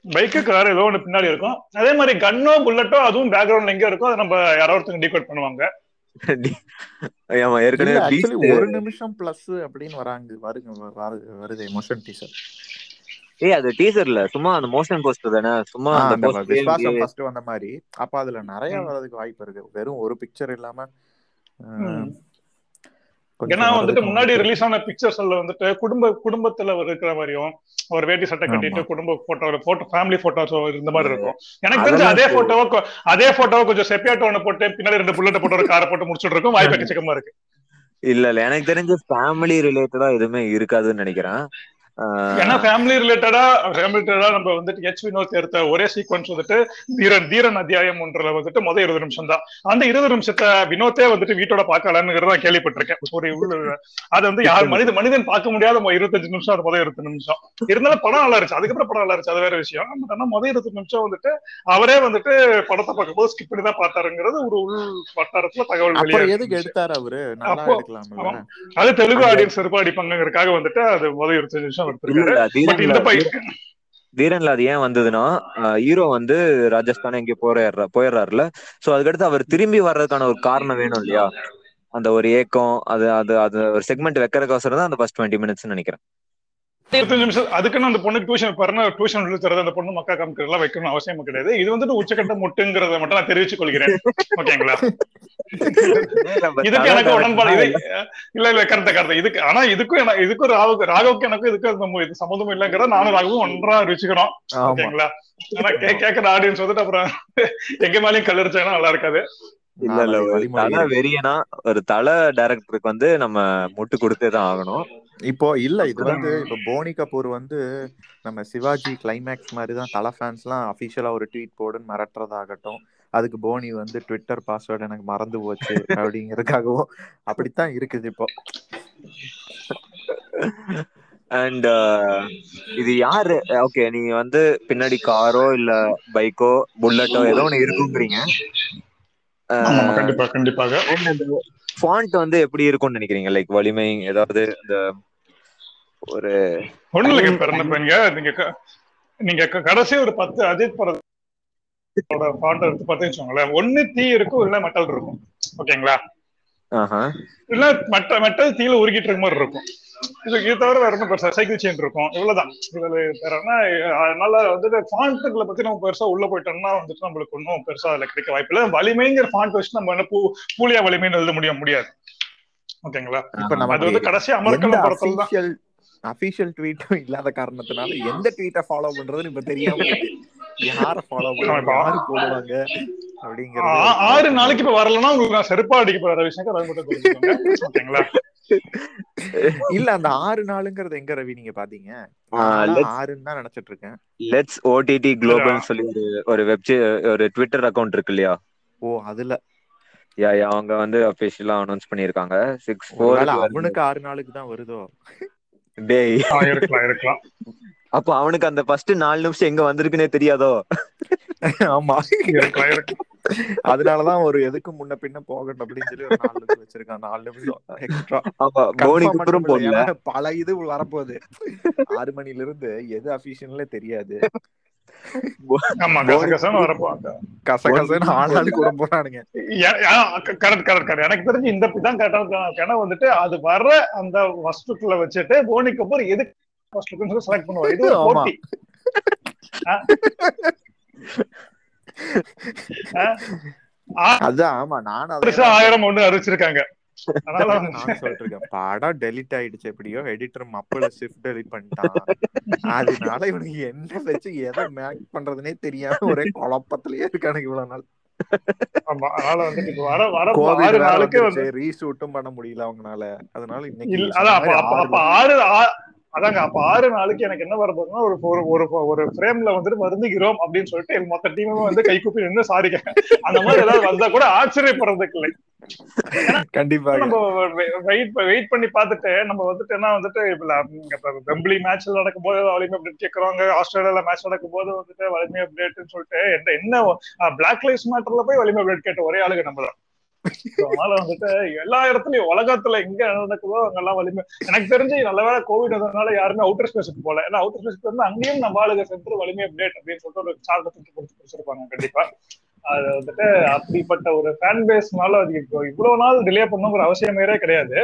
பைக்கு 0.04 0.42
கார் 0.42 0.70
ஏதோ 0.70 0.84
ஒண்ணு 0.90 1.04
பின்னாடி 1.04 1.28
இருக்கும். 1.28 1.56
அதே 1.72 1.92
மாதிரி 1.94 2.18
கன்னோ 2.18 2.54
புல்லட்டோ 2.66 2.98
அதுவும் 3.00 3.32
பேக்ரவுண்ட்ல 3.32 3.74
எங்க 3.74 3.90
இருக்கோ 3.90 4.08
அதை 4.10 4.16
நம்ம 4.16 4.36
யாரோ 4.58 4.76
ஒருத்தங்க 4.76 5.02
டீகோட் 5.04 5.28
பண்ணுவாங்க. 5.28 5.64
ஆமா 7.38 7.58
ஏற்கனவே 7.62 8.00
ஒரு 8.50 8.66
நிமிஷம் 8.76 9.14
பிளஸ் 9.18 9.46
அப்படின்னு 9.66 9.96
வராங்க. 9.96 10.36
வருங்க 10.42 10.70
வருது 11.42 11.64
மோஷன் 11.74 12.04
டீசர் 12.06 12.34
ஏய் 13.42 13.52
அது 13.52 13.68
டீசர்ல 13.78 14.20
சும்மா 14.26 14.50
அந்த 14.54 14.68
மோஷன் 14.68 15.04
போஸ்டர் 15.04 15.34
தானே? 15.36 15.52
சும்மா 15.64 15.92
அந்த 16.02 16.16
விஸ்வாசம் 16.50 16.98
ஃபர்ஸ்ட் 16.98 17.20
வந்த 17.20 17.40
மாதிரி. 17.44 17.70
அப்ப 17.96 18.18
அதுல 18.18 18.42
நிறைய. 18.44 18.74
வரதுக்கு 18.88 19.20
வாய்ப்பு 19.20 19.44
இருக்கு. 19.44 19.64
வெறும் 19.72 19.96
ஒரு 19.96 20.14
பிக்சர் 20.20 20.52
இல்லாம 20.52 20.86
ஏன்னா 23.40 23.66
வந்துட்டு 23.76 24.02
முன்னாடி. 24.04 24.32
ரிலீஸ் 24.40 24.62
ஆன 24.64 24.78
பிக்சர்ஸ்ல 24.84 25.38
வந்துட்டு 25.38 25.68
குடும்ப 25.80 26.10
குடும்பத்துல 26.24 26.74
இருக்கிற 26.84 27.12
மாதிரியும் 27.14 27.52
ஒரு 27.90 28.04
வேட்டி 28.06 28.26
சட்டை 28.26 28.46
கட்டிட்டு. 28.46 28.82
குடும்ப 28.90 29.16
போட்டோ 29.26 29.58
போட்டோ 29.64 29.86
ஃபேமிலி 29.90 30.18
போட்டோஸ் 30.22 30.54
இருந்த 30.70 30.92
மாதிரி 30.92 31.12
இருக்கும் 31.12 31.36
எனக்கு 31.62 31.86
தெரிஞ்ச 31.86 32.06
அதே. 32.12 32.26
போட்டோவை 32.34 32.80
அதே 33.12 33.28
போட்டோவை 33.38 33.64
கொஞ்சம் 33.64 33.90
செப்பியா 33.90 34.14
டோனை 34.20 34.42
போட்டு 34.42 34.68
பின்னாடி 34.76 35.00
ரெண்டு 35.02 35.16
புல்லட்ட 35.16 35.40
போட்டு 35.42 35.58
ஒரு 35.58 35.66
காரை 35.66 35.88
போட்டு 35.88 36.08
முடிச்சுட்டு 36.10 36.36
இருக்கும் 36.36 36.56
வாய்ப்பு 36.56 36.76
எக்கச்சக்கமா 36.78 37.16
இருக்கு 37.16 37.34
இல்ல 38.02 38.30
இல்ல 38.30 38.40
எனக்கு 38.46 38.70
தெரிஞ்சு 38.70 38.94
ஃபேமிலி 39.04 39.56
ரிலேட்டடா 39.66 40.08
எதுவுமே 40.16 40.40
இருக்காதுன்னு 40.54 41.02
நினைக்கிறேன் 41.02 41.42
ஏன்னா 42.38 42.54
ஃபேமிலி 42.62 42.94
ரிலேட்டடா 43.02 43.42
ஃபேமிலி 43.74 43.98
ரிலேட்டடா 43.98 44.28
நம்ம 44.32 44.54
வந்துட்டு 44.56 44.84
ஹெச் 44.86 45.02
வினோத் 45.06 45.36
எடுத்த 45.40 45.58
ஒரே 45.68 45.84
சீக்வன்ஸ் 45.92 46.30
வந்துட்டு 46.32 46.56
தீரன் 46.98 47.28
தீரன் 47.32 47.58
அத்தியாயம் 47.60 48.00
ஒன்றுல 48.04 48.32
வந்துட்டு 48.36 48.60
முதல் 48.60 48.84
இருபது 48.84 49.02
நிமிஷம் 49.04 49.28
தான் 49.28 49.42
அந்த 49.72 49.82
இருபது 49.90 50.10
நிமிஷத்தை 50.14 50.48
வினோத்தே 50.72 51.06
வந்துட்டு 51.12 51.36
வீட்டோட 51.40 51.64
பார்க்கலாம்ங்கிறத 51.70 52.30
நான் 52.30 52.44
கேள்விப்பட்டிருக்கேன். 52.44 53.00
ஒரு 53.12 53.28
அது 54.10 54.24
வந்து 54.30 54.44
யார் 54.44 54.66
மனித 54.66 54.92
மனிதன் 54.92 55.28
பார்க்க 55.30 55.54
முடியாத 55.54 55.82
இருபத்தஞ்சு 55.96 56.32
நிமிஷம் 56.34 56.54
அது 56.54 56.66
முதல் 56.66 56.82
இருபத்தி 56.84 57.06
நிமிஷம். 57.08 57.40
இருந்தாலும் 57.68 58.02
படம் 58.04 58.24
நல்லா 58.24 58.38
இருந்துச்சு. 58.38 58.58
அதுக்கப்புறம் 58.58 58.90
படம் 58.90 59.02
நல்லா 59.02 59.14
இருந்துச்சு. 59.14 59.34
அது 59.34 59.44
வேற 59.46 59.56
விஷயம். 59.62 59.88
பட் 60.02 60.14
ஆனா 60.16 60.26
முதல் 60.34 60.50
இருபத்தி 60.52 60.74
நிமிஷம் 60.74 61.04
வந்துட்டு 61.06 61.30
அவரே 61.74 61.96
வந்துட்டு 62.06 62.32
படத்தை 62.70 62.92
பார்க்கும்போது 62.92 63.32
ஸ்கிப் 63.34 63.50
பண்ணி 63.52 63.66
தான் 63.68 63.80
பார்த்தாருங்கிறது 63.80 64.38
ஒரு 64.46 64.58
உள் 64.64 64.82
வட்டாரத்துல 65.18 65.68
தகவல் 65.70 65.98
வெளியே 66.02 66.36
எதுக்கு 66.36 66.58
எடுத்தாரு 66.60 66.96
அவரு? 67.00 67.22
நல்லா. 67.44 68.34
அது 68.80 68.90
தெலுங்கு 69.00 69.26
ஆடியன்ஸ் 69.30 69.58
செருப்பு 69.58 69.82
அடிப்பாங்கிறதுக்காக 69.82 70.52
வந்துட்டு 70.58 70.82
அது 70.92 71.06
முதல் 71.20 71.36
இருபத்தஞ்சு 71.38 71.66
நிமிஷம் 71.66 71.82
எடுத்திருக்காரு 71.88 72.40
தீரன்ல 74.16 74.50
அது 74.50 74.62
ஏன் 74.64 74.82
வந்ததுன்னா 74.84 75.22
ஹீரோ 75.78 76.04
வந்து 76.10 76.36
ராஜஸ்தான் 76.68 77.18
எங்கேயோ 77.20 77.38
போயிடுற 77.40 77.86
போயிடுறாருல 77.96 78.42
சோ 78.84 78.88
அதுக்கடுத்து 78.94 79.30
அவர் 79.30 79.44
திரும்பி 79.46 79.80
வர்றதுக்கான 79.80 80.26
ஒரு 80.26 80.38
காரணம் 80.40 80.76
வேணும் 80.76 81.02
இல்லையா? 81.02 81.24
அந்த 81.94 82.08
ஒரு 82.10 82.28
ஏக்கம் 82.38 82.74
அது 82.86 83.06
அது 83.12 83.38
அது 83.38 83.58
ஒரு 83.70 83.84
செக்மெண்ட் 83.88 84.22
வைக்கிறதுக்கோசரம் 84.22 84.78
தான் 84.78 84.88
அந்த 84.88 84.98
ஃபர்ஸ்ட் 85.00 85.18
டுவெண்ட்டி 85.18 85.40
மினிட்ஸ் 85.42 85.66
நினைக்கிறேன். 85.66 86.02
இருபத்தஞ்சு 86.92 87.24
நிமிஷம் 87.24 87.52
அதுக்குன்னு 87.56 87.88
அந்த 87.88 88.00
பொண்ணுக்கு 88.04 88.28
டியூஷன் 88.28 88.58
பாருங்க 88.58 88.82
டியூஷன் 88.96 89.24
தரது 89.44 89.62
அந்த 89.62 89.72
பொண்ணு 89.76 89.96
மக்கா 89.96 90.14
காமிக்கிறது 90.18 90.48
எல்லாம் 90.48 90.62
வைக்கணும் 90.64 90.92
அவசியம் 90.92 91.26
கிடையாது. 91.28 91.50
இது 91.62 91.68
வந்துட்டு 91.74 91.96
உச்சக்கட்ட 92.00 92.34
முட்டுங்கிறத 92.42 92.98
மட்டும் 93.00 93.18
நான் 93.18 93.30
தெரிவித்துக் 93.30 93.62
கொள்கிறேன். 93.62 93.94
ஓகேங்களா? 94.40 94.76
இதுக்கு 96.68 96.90
எனக்கு 96.92 97.12
உடன்பாடு. 97.16 97.50
இது 97.56 97.66
இல்ல 98.36 98.46
இல்ல 98.52 98.62
கரெக்ட் 98.70 98.92
கரெக்ட். 98.96 99.18
இதுக்கு 99.22 99.40
ஆனா 99.48 99.60
இதுக்கும் 99.74 100.12
இதுக்கும் 100.24 100.52
ராகு 100.54 100.88
ராகவுக்கு 100.92 101.28
எனக்கு 101.30 101.50
இதுக்கு 101.50 101.72
இது 102.06 102.20
சம்மந்தம் 102.22 102.54
இல்லைங்கிறத 102.54 102.90
நானும் 102.96 103.16
ராகவும் 103.18 103.44
ஒன்றா 103.46 103.76
ருச்சிக்கிறோம் 103.90 104.32
ஓகேங்களா? 104.70 105.08
ஆனா 105.58 105.70
கேட்கிற 106.02 106.26
ஆடியன்ஸ் 106.34 106.62
வந்துட்டு 106.64 106.84
அப்புறம் 106.84 107.08
எங்க 107.88 107.98
மேலயும் 108.06 108.28
கல்லறிச்சாங்கன்னா 108.28 108.76
நல்லா 108.78 108.92
இருக்காது. 108.94 109.22
இல்ல 109.78 110.00
இல்ல 110.06 110.16
ஒரு 110.34 110.46
தலை. 110.58 110.80
வெறியனா 110.92 111.32
ஒரு 111.70 111.80
தலை 111.92 112.14
டைரக்டருக்கு 112.38 112.92
வந்து 112.92 113.08
நம்ம 113.22 113.38
முட்டு 113.76 113.96
கொடுத்தே 114.02 114.28
தான் 114.36 114.48
ஆகணும். 114.50 114.84
இப்போ 115.30 115.48
இல்ல 115.66 115.80
இது 115.90 116.02
வந்து 116.10 116.30
இப்போ 116.42 116.56
போனி 116.68 116.92
கபூர் 116.98 117.28
வந்து 117.36 117.58
நம்ம 118.26 118.42
சிவாஜி 118.52 118.92
கிளைமேக்ஸ் 119.02 119.54
மாதிரி 119.58 119.74
தான் 119.78 119.92
தலை 119.96 120.10
ஃபேன்ஸ்லாம் 120.16 120.64
அஃபிஷியலா 120.72 121.12
ஒரு 121.18 121.26
ட்வீட் 121.32 121.58
போடுன்னு 121.60 121.90
மிரட்டுறதாகட்டும் 121.92 122.80
அதுக்கு 123.14 123.38
போனி 123.46 123.68
வந்து 123.82 123.98
ட்விட்டர் 124.06 124.46
பாஸ்வேர்டு 124.48 124.86
எனக்கு 124.88 125.06
மறந்து 125.12 125.40
போச்சு 125.44 125.74
அப்படிங்கறதுக்காகவும் 125.98 126.88
அப்படித்தான் 127.30 127.74
இருக்குது 127.78 128.08
இப்போ. 128.12 128.26
அண்ட் 131.30 131.68
இது 132.80 132.92
யாரு? 133.06 133.36
ஓகே 133.66 133.84
நீங்க 133.94 134.12
வந்து 134.22 134.40
பின்னாடி 134.68 134.98
காரோ 135.10 135.46
இல்ல 135.58 135.72
பைக்கோ 136.16 136.52
புல்லட்டோ 136.82 137.22
ஏதோ 137.32 137.44
ஒண்ணு 137.46 137.62
இருக்குங்கிறீங்க. 137.64 138.18
கண்டிப்பா 139.94 140.26
கண்டிப்பாக. 140.26 140.80
ஃபாண்ட் 141.80 142.14
வந்து 142.22 142.40
எப்படி 142.40 142.64
இருக்கும்னு 142.64 142.98
நினைக்கிறீங்க? 142.98 143.30
லைக் 143.36 143.56
வலிமை 143.58 144.02
ஏதாவது 144.02 144.42
இந்த 144.62 144.74
ஒரு 146.00 146.32
நீங்க 148.14 148.54
நீங்க 149.20 149.46
கடைசி 149.48 149.96
ஒரு 149.96 150.14
பத்து 150.14 150.44
அஜித் 150.44 150.78
படத்தோட 150.78 151.00
எடுத்து 152.60 152.84
பார்த்தீங்கன்னு 152.86 153.10
வச்சுக்கோங்களேன். 153.10 153.52
ஒண்ணு 153.52 153.92
தீ 153.92 154.08
இருக்கும் 154.08 154.44
இல்ல 154.44 154.60
மெட்டல் 154.60 154.88
இருக்கும். 154.88 155.18
ஓகேங்களா? 155.58 155.96
இல்ல 157.46 157.72
மெட்ட 157.94 158.20
மெட்டல் 158.20 158.54
தீல 158.54 158.78
உருகிட்டு 158.82 159.08
இருக்க 159.10 159.18
மாதிரி 159.18 159.40
இருக்கும். 159.40 159.66
இது 160.26 160.36
இது 160.44 160.54
தவிர 160.62 160.78
வேற 160.84 161.06
பெருசா 161.10 161.30
சைக்கிள் 161.36 161.60
செயின் 161.62 161.80
இருக்கும். 161.82 162.08
இவ்வளவுதான். 162.16 162.50
இதுல 162.68 163.00
அதனால 164.04 164.32
வந்துட்டு 164.52 164.78
ஃபாண்ட்டுகளை 164.90 165.44
பத்தி 165.48 165.66
நம்ம 165.66 165.80
பெருசா 165.84 166.06
உள்ள 166.14 166.26
போயிட்டோம்னா 166.32 166.72
வந்துட்டு 166.78 167.06
நம்மளுக்கு 167.06 167.36
ஒன்றும் 167.38 167.64
பெருசா 167.68 167.90
அதுல 167.92 168.08
கிடைக்க 168.12 168.32
வாய்ப்பு 168.34 168.52
இல்லை. 168.54 168.64
வலிமைங்கிற 168.76 169.28
ஃபாண்ட் 169.34 169.56
வச்சு 169.58 169.78
நம்ம 169.78 169.94
என்ன 169.96 170.06
பூ 170.12 170.20
பூலியா 170.56 170.82
வலிமைன்னு 170.88 171.20
எழுத 171.20 171.34
முடிய 171.38 171.52
முடியாது. 171.60 171.88
ஓகேங்களா? 172.88 173.20
இப்ப 173.42 173.60
அது 173.76 173.88
வந்து 173.88 174.06
கடைசி 174.08 174.30
எந்த 174.30 174.40
அமர்க்கலம் 174.40 174.84
படத்துல 174.86 175.20
தான். 175.22 175.52
அபிஷியல் 176.04 176.52
ட்வீட்டும் 176.56 176.98
இல்லாத 177.02 177.28
காரணத்தினால 177.38 177.94
எந்த 178.10 178.28
ட்வீட்டை 178.38 178.62
ஃபாலோ 178.66 178.90
பண்றதுன்னு 178.98 179.30
இப்ப 179.32 179.44
தெரியாம 179.52 179.86
யார 180.68 180.96
ஃபாலோ 181.06 181.30
பண்ணுவாங்க 181.36 181.72
யாரு 181.76 181.98
போடுவாங்க 182.08 182.52
அப்படிங்கறது 183.22 183.94
ஆறு 184.10 184.28
நாளைக்கு 184.38 184.62
இப்ப 184.64 184.74
வரலன்னா 184.80 185.12
உங்களுக்கு 185.14 185.38
நான் 185.38 185.50
செருப்பா 185.52 185.78
அடிக்க 185.82 185.98
போற 186.00 186.24
விஷயம் 186.28 186.52
அதை 186.54 186.66
மட்டும் 186.68 186.88
தெரிஞ்சுக்கோங்க. 186.90 187.32
ஓகேங்களா? 187.68 188.02
இல்ல 189.74 189.88
அந்த 189.96 190.08
ஆறு 190.24 190.42
நாளுங்கிறது 190.44 190.98
எங்க 190.98 191.14
ரவி 191.14 191.34
நீங்க 191.34 191.52
பாத்தீங்க? 191.56 191.90
ஆறுன்னு 192.94 193.26
தான் 193.28 193.38
நினைச்சிட்டு 193.40 193.70
இருக்கேன் 193.72 193.96
லெட்ஸ் 194.32 194.58
ஓடிடி 194.70 195.12
குளோபல் 195.22 195.66
சொல்லி 195.68 195.84
ஒரு 195.90 196.02
ஒரு 196.26 196.44
வெப்சை 196.50 196.76
ஒரு 197.12 197.26
ட்விட்டர் 197.34 197.66
அக்கவுண்ட் 197.68 197.96
இருக்கு 197.96 198.14
இல்லையா? 198.14 198.34
ஓ 198.82 198.96
அதுல. 199.04 199.34
யா 200.18 200.30
யா 200.38 200.48
அவங்க 200.52 200.72
வந்து 200.76 200.98
அபிஷியலா 201.08 201.54
அனௌன்ஸ் 201.62 201.88
பண்ணிருக்காங்க 201.90 202.34
சிக்ஸ் 202.66 202.90
ஒருவேளை 202.98 203.32
ஃபோர் 203.32 203.46
அவனுக்கு 203.48 203.80
ஆறு 203.82 204.00
நாளுக்கு 204.00 204.32
தான் 204.32 204.50
வருதோ? 204.52 204.80
டேய். 205.78 206.16
இருக்கலாம் 206.48 206.84
இருக்கலாம். 206.88 207.20
அப்ப 207.92 208.10
அவனுக்கு 208.16 208.46
அந்த 208.48 208.62
ஃபர்ஸ்ட் 208.68 208.92
நாலு 209.02 209.24
நிமிஷம் 209.26 209.50
எங்க 209.50 209.62
வந்திருக்குன்னே 209.64 210.08
தெரியாதோ? 210.14 210.52
ஆமா. 211.76 211.96
அதனாலதான் 213.68 214.22
ஒரு 214.22 214.42
எதுக்கு 214.42 214.70
முன்ன 214.72 214.94
பின்ன 215.02 215.18
போகட்டும் 215.26 215.66
அப்படின்னு 215.66 215.88
சொல்லி 215.88 216.04
ஒரு 216.04 216.16
நாலு 216.22 216.40
நிமிஷம் 216.40 216.64
வச்சிருக்கான். 216.64 216.98
நாலு 216.98 217.22
நிமிஷம் 217.22 217.60
எக்ஸ்ட்ரா 217.86 218.20
அப்புறம் 218.36 219.46
போடல 219.48 219.78
பல 220.02 220.32
இது 220.32 220.72
வரப்போகுது. 220.72 221.16
ஆறு 222.00 222.12
மணில 222.16 222.44
இருந்து 222.46 222.88
எது 222.88 223.10
அபிஷியல்ல 223.16 223.64
தெரியாது. 223.68 224.16
எனக்கு 231.06 231.28
தெரிஞ்சு 231.28 231.52
இந்த 231.54 231.66
தான் 231.86 231.96
கரெக்டா 231.96 232.40
வந்துட்டு 232.82 233.06
அது 233.22 233.36
வர்ற 233.48 233.70
அந்த 234.00 234.18
வஸ்துக்குள்ள 234.46 234.96
வச்சுட்டு 235.02 235.38
போனிக்கு 235.50 235.82
அப்புறம் 235.82 236.06
எது 236.06 236.24
செலக்ட் 237.26 237.48
பண்ணுவாங்க 237.48 237.72
இது. 237.72 237.88
போட்டி. 238.06 238.34
அதான் 244.20 244.54
ஆமா 244.60 244.76
நானும் 244.82 245.16
ஆயிரம் 245.54 245.82
ஒண்ணு 245.82 246.06
அறிவிச்சிருக்காங்க 246.06 246.62
படம் 248.52 248.98
டெலிட் 248.98 249.34
ஆயிடுச்சு 249.34 249.70
எப்படியோ 249.70 250.00
எடிட்டர் 250.12 250.46
மப்பள 250.52 250.88
ஷிஃப்ட் 250.98 251.24
டெலிட் 251.24 251.50
பண்ணிட்டான். 251.50 251.96
அதனால 252.72 253.26
இவனுக்கு 253.26 253.58
என்ன 253.68 254.00
வச்சு 254.04 254.30
எதை 254.44 254.64
மேக் 254.70 255.02
பண்றதுனே 255.12 255.52
தெரியாம 255.60 255.98
ஒரே 256.06 256.24
குழப்பத்திலேயே 256.38 257.08
இருக்கானுங்க 257.08 257.48
இவ்வளவு 257.48 257.66
நாள். 257.66 257.84
ரீஷூட்டும் 261.58 262.12
பண்ண 262.12 262.30
முடியல 262.30 262.66
அவங்கனால 262.68 263.02
அதனால 263.32 263.62
இன்னைக்கு 263.66 263.94
அதாங்க 266.14 266.38
அப்ப 266.38 266.58
ஆறு 266.64 266.90
நாளைக்கு 266.90 267.24
எனக்கு 267.24 267.44
என்ன 267.44 267.56
வர 267.56 267.70
போகுதுன்னா 267.72 268.02
ஒரு 268.04 268.16
ஒரு 268.48 268.64
ஒரு 268.92 269.04
ஃப்ரேம்ல 269.14 269.54
வந்துட்டு 269.54 269.84
வருந்துகிறோம் 269.84 270.38
அப்படின்னு 270.42 270.64
சொல்லிட்டு 270.64 271.06
மொத்த 271.06 271.32
டீமும் 271.36 271.66
வந்து 271.66 271.82
கைகூப்பி 271.82 272.26
நின்று 272.26 272.44
சாரிக்க 272.44 272.80
அந்த 273.22 273.38
மாதிரி 273.42 273.62
ஏதாவது 273.62 273.86
வந்தா 273.86 274.08
கூட 274.08 274.24
ஆச்சரியப்படுறதுக்கு 274.38 275.18
இல்லை. 275.18 275.32
கண்டிப்பாக. 276.52 276.98
நம்ம 276.98 277.18
வெயிட் 277.84 278.12
வெயிட் 278.22 278.50
பண்ணி 278.50 278.68
பார்த்துட்டு 278.68 279.12
நம்ம 279.24 279.42
வந்துட்டு 279.50 279.74
என்ன 279.74 279.92
வந்துட்டு 279.94 280.22
இப்ப 280.90 281.12
வெம்பிளி 281.28 281.56
மேட்ச்ல 281.58 281.94
நடக்கும் 281.94 282.22
போது 282.22 282.42
வலிமை 282.48 282.76
அப்டேட் 282.78 283.02
கேட்கறாங்க 283.04 283.48
ஆஸ்திரேலியால 283.60 284.02
மேட்ச் 284.02 284.26
நடக்கும் 284.26 284.50
போது 284.50 284.70
வந்துட்டு 284.76 285.10
வலிமை 285.10 285.40
அப்டேட்னு 285.40 285.92
சொல்லிட்டு 285.94 286.20
என்ன 286.36 286.52
என்ன 286.52 286.82
பிளாக் 287.36 287.64
லைஃப் 287.64 287.88
மேட்டர்ல 287.94 288.24
போய் 288.26 288.36
வலிமை 288.36 288.62
அப்டேட் 288.62 288.86
கேட்ட 288.88 289.02
ஒரே 289.02 289.20
ஆளுங்க 289.20 289.44
நம்மள. 289.48 289.68
அதனால 290.66 290.90
வந்துட்டு 291.00 291.30
எல்லா 291.62 291.80
இடத்துலயும் 291.90 292.30
உலகத்துல 292.32 292.80
எங்க 292.86 293.02
நடக்குதோ 293.20 293.58
அங்கெல்லாம் 293.66 293.98
வலிமை. 294.00 294.22
எனக்கு 294.48 294.72
தெரிஞ்சு 294.74 295.02
நல்ல 295.08 295.22
வேலை 295.28 295.40
கோவிட் 295.50 295.76
வந்ததுனால 295.76 296.14
யாருமே 296.20 296.46
அவுட்டர் 296.46 296.70
ஸ்பேஸுக்கு 296.70 297.04
போல 297.08 297.24
ஏன்னா 297.28 297.42
அவுட்டர் 297.42 297.62
ஸ்பேஸ்க்கு 297.62 297.90
வந்து 297.90 298.06
அங்கேயும் 298.08 298.42
நம்ம 298.46 298.62
ஆளுக 298.64 298.86
சென்று 298.92 299.20
வலிமை 299.22 299.44
அப்டேட் 299.48 299.78
அப்படின்னு 299.78 300.02
சொல்லிட்டு 300.04 300.24
ஒரு 300.24 300.38
சார்ட் 300.48 300.64
கொடுத்து 300.64 301.18
பிடிச்சிருப்பாங்க 301.18 301.68
கண்டிப்பா. 301.74 302.04
அது 302.64 302.86
வந்துட்டு 302.98 303.26
அப்படிப்பட்ட 303.56 304.08
ஒரு 304.18 304.30
ஃபேன் 304.40 304.62
பேஸ்னால 304.68 305.18
அது 305.24 305.34
இவ்வளவு 305.70 306.00
நாள் 306.02 306.24
டிலே 306.28 306.44
பண்ணுங்கிற 306.52 306.84
அவசியமே 306.88 307.36
கிடையாது. 307.44 307.78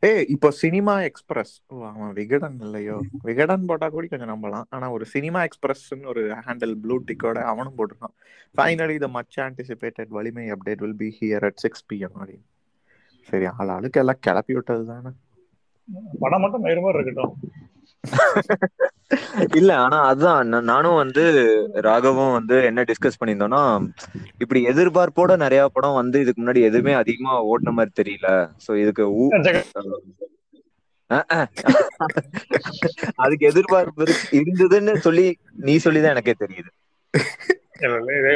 ஏய் 0.00 0.24
இப்போ 0.34 0.48
சினிமா 0.50 0.94
எக்ஸ்பிரஸ் 1.00 1.52
ஆமா 1.88 2.06
விகடன் 2.12 2.56
இல்லையோ? 2.60 2.96
விகடன் 3.22 3.64
போட்டா 3.64 3.88
கூட 3.88 4.06
கொஞ்சம் 4.06 4.32
நம்பலாம். 4.32 4.66
ஆனா 4.70 4.86
ஒரு 4.90 5.04
சினிமா 5.14 5.40
எக்ஸ்பிரஸ்னு 5.42 6.08
ஒரு 6.12 6.22
ஹேண்டில் 6.46 6.74
ப்ளூ 6.82 6.96
டிக்கோட 7.08 7.38
அவனும் 7.42 7.76
போட்டிருக்கான். 7.78 8.14
Finally 8.56 8.96
the 8.98 9.08
much 9.08 9.38
anticipated 9.46 10.12
Valimai 10.18 10.46
update 10.52 10.82
will 10.84 11.00
be 11.04 11.10
here 11.20 11.46
at 11.50 11.60
six 11.64 11.84
PM 11.92 12.16
அப்படின்னு. 12.20 12.46
சரி 13.28 13.46
ஆள் 13.54 13.72
ஆளுக்கு 13.76 14.00
எல்லாம் 14.00 14.22
கிளப்பி 14.26 14.54
விட்டது 14.54 14.84
தானே 14.86 15.12
படம் 16.20 16.40
மட்டும் 16.40 16.64
வேறு 16.66 16.80
மாதிரி 16.80 16.98
இருக்கட்டும். 16.98 17.34
இல்ல 19.54 19.70
ஆனா 19.76 19.98
அதுதான். 20.08 20.48
நானும் 20.70 21.00
வந்து 21.02 21.22
ராகவும் 21.86 22.32
வந்து 22.32 22.56
என்ன 22.62 22.80
டிஸ்கஸ் 22.82 23.18
பண்ணியிருந்தோம்னா 23.20 23.62
இப்படி 24.38 24.60
எதிர்பார்ப்போட 24.66 25.36
நிறைய 25.36 25.62
படம் 25.68 25.98
வந்து 26.00 26.20
இதுக்கு 26.20 26.42
முன்னாடி 26.42 26.62
எதுவுமே 26.62 26.92
அதிகமா 26.92 27.34
ஓட்டின 27.44 27.74
மாதிரி 27.78 27.92
தெரியல. 28.00 28.30
சோ 28.66 28.70
இதுக்கு 28.82 29.04
அதுக்கு 33.16 33.44
எதிர்பார்ப்பு 33.46 34.06
இருந்ததுன்னு 34.38 34.94
சொல்லி 35.06 35.26
நீ 35.68 35.76
சொல்லிதான் 35.76 36.14
எனக்கே 36.16 36.34
தெரியுது. 36.40 36.70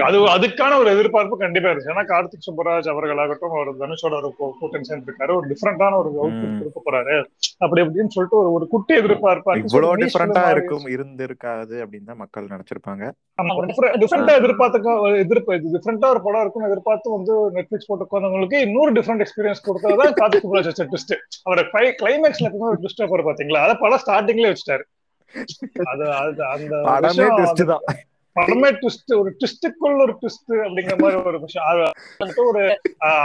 அது 0.06 0.18
அதுக்கான 0.34 0.76
ஒரு 0.78 0.88
எதிர்பார்ப்பு 0.90 1.37
கண்டிப்பா 1.38 1.68
இருந்துச்சு. 1.68 1.92
ஏன்னா 1.92 2.04
கார்த்திக் 2.11 2.46
சுப்பராஜ் 2.46 2.88
அவர்களாகட்டும் 2.92 3.54
ஒரு 3.61 3.72
தனுஷோட 3.80 4.14
ஒரு 4.18 4.30
கூட்டம் 4.37 4.87
சேர்ந்திருக்காரு 4.88 5.32
ஒரு 5.38 5.46
டிஃப்ரெண்டான 5.50 5.96
ஒரு 6.00 6.11
அவுட்புட். 6.20 6.58
கொடுக்க 6.58 6.80
போறாரு. 6.87 7.16
அப்படி 7.58 7.82
அப்படின்னு 7.82 8.14
சொல்லிட்டு 8.16 8.38
ஒரு 8.42 8.52
ஒரு 8.56 8.66
குட்டி 8.75 8.94
எதிர்பார்ப்பு 8.94 9.56
இவ்வளவு 9.58 9.96
டிஃபரெண்டா 10.02 10.44
இருக்கும் 10.50 10.87
இருந்திருக்காது 10.96 11.76
அப்படின்னு 11.84 12.11
தான் 12.11 12.20
மக்கள் 12.25 12.50
நினைச்சிருப்பாங்க. 12.54 13.04
டிஃப்ரெண்டா 14.02 14.34
எதிர்பார்த்துக்க 14.40 15.18
எதிர்ப்பு 15.25 15.58
டிஃப்ரெண்டா 15.66 16.08
ஒரு 16.14 16.22
படம் 16.26 16.40
இருக்கும் 16.40 16.68
எதிர்பார்த்து 16.70 17.16
வந்து 17.16 17.34
நெட்ஃபிளிக்ஸ் 17.56 17.88
போட்டு 17.88 18.06
உட்காந்தவங்களுக்கு 18.06 18.61
இன்னொரு 18.66 18.92
டிஃப்ரெண்ட் 18.92 19.25
எக்ஸ்பீரியன்ஸ் 19.26 19.66
கொடுத்ததான் 19.68 20.16
கார்த்திக் 20.20 20.46
சுப்ராஜ் 20.46 20.70
வச்ச 20.70 20.84
ட்விஸ்ட் 20.84 21.14
அவரை 21.42 21.64
கிளைமேக்ஸ்ல 22.02 22.49
எப்பவுமே 22.50 22.70
ஒரு 22.72 22.80
ட்விஸ்ட் 22.82 23.11
போற 23.12 23.22
பாத்தீங்களா? 23.30 23.62
அதை 23.66 23.76
படம் 23.80 24.02
ஸ்டார்டிங்ல 24.06 24.52
வச்சுட்டாரு. 24.52 24.87
அது 25.92 26.04
அது 26.22 26.44
அந்த 26.54 27.80
படமே 28.36 28.68
ட்விஸ்ட் 28.80 29.12
ஒரு 29.18 29.30
ட்விஸ்டுக்குள்ள 29.38 30.02
ஒரு 30.06 30.14
ட்விஸ்ட் 30.20 30.52
அப்படிங்கிற 30.66 30.98
மாதிரி 30.98 31.22
ஒரு 31.22 31.40
விஷயம். 31.40 31.66
ஒரு 32.50 32.62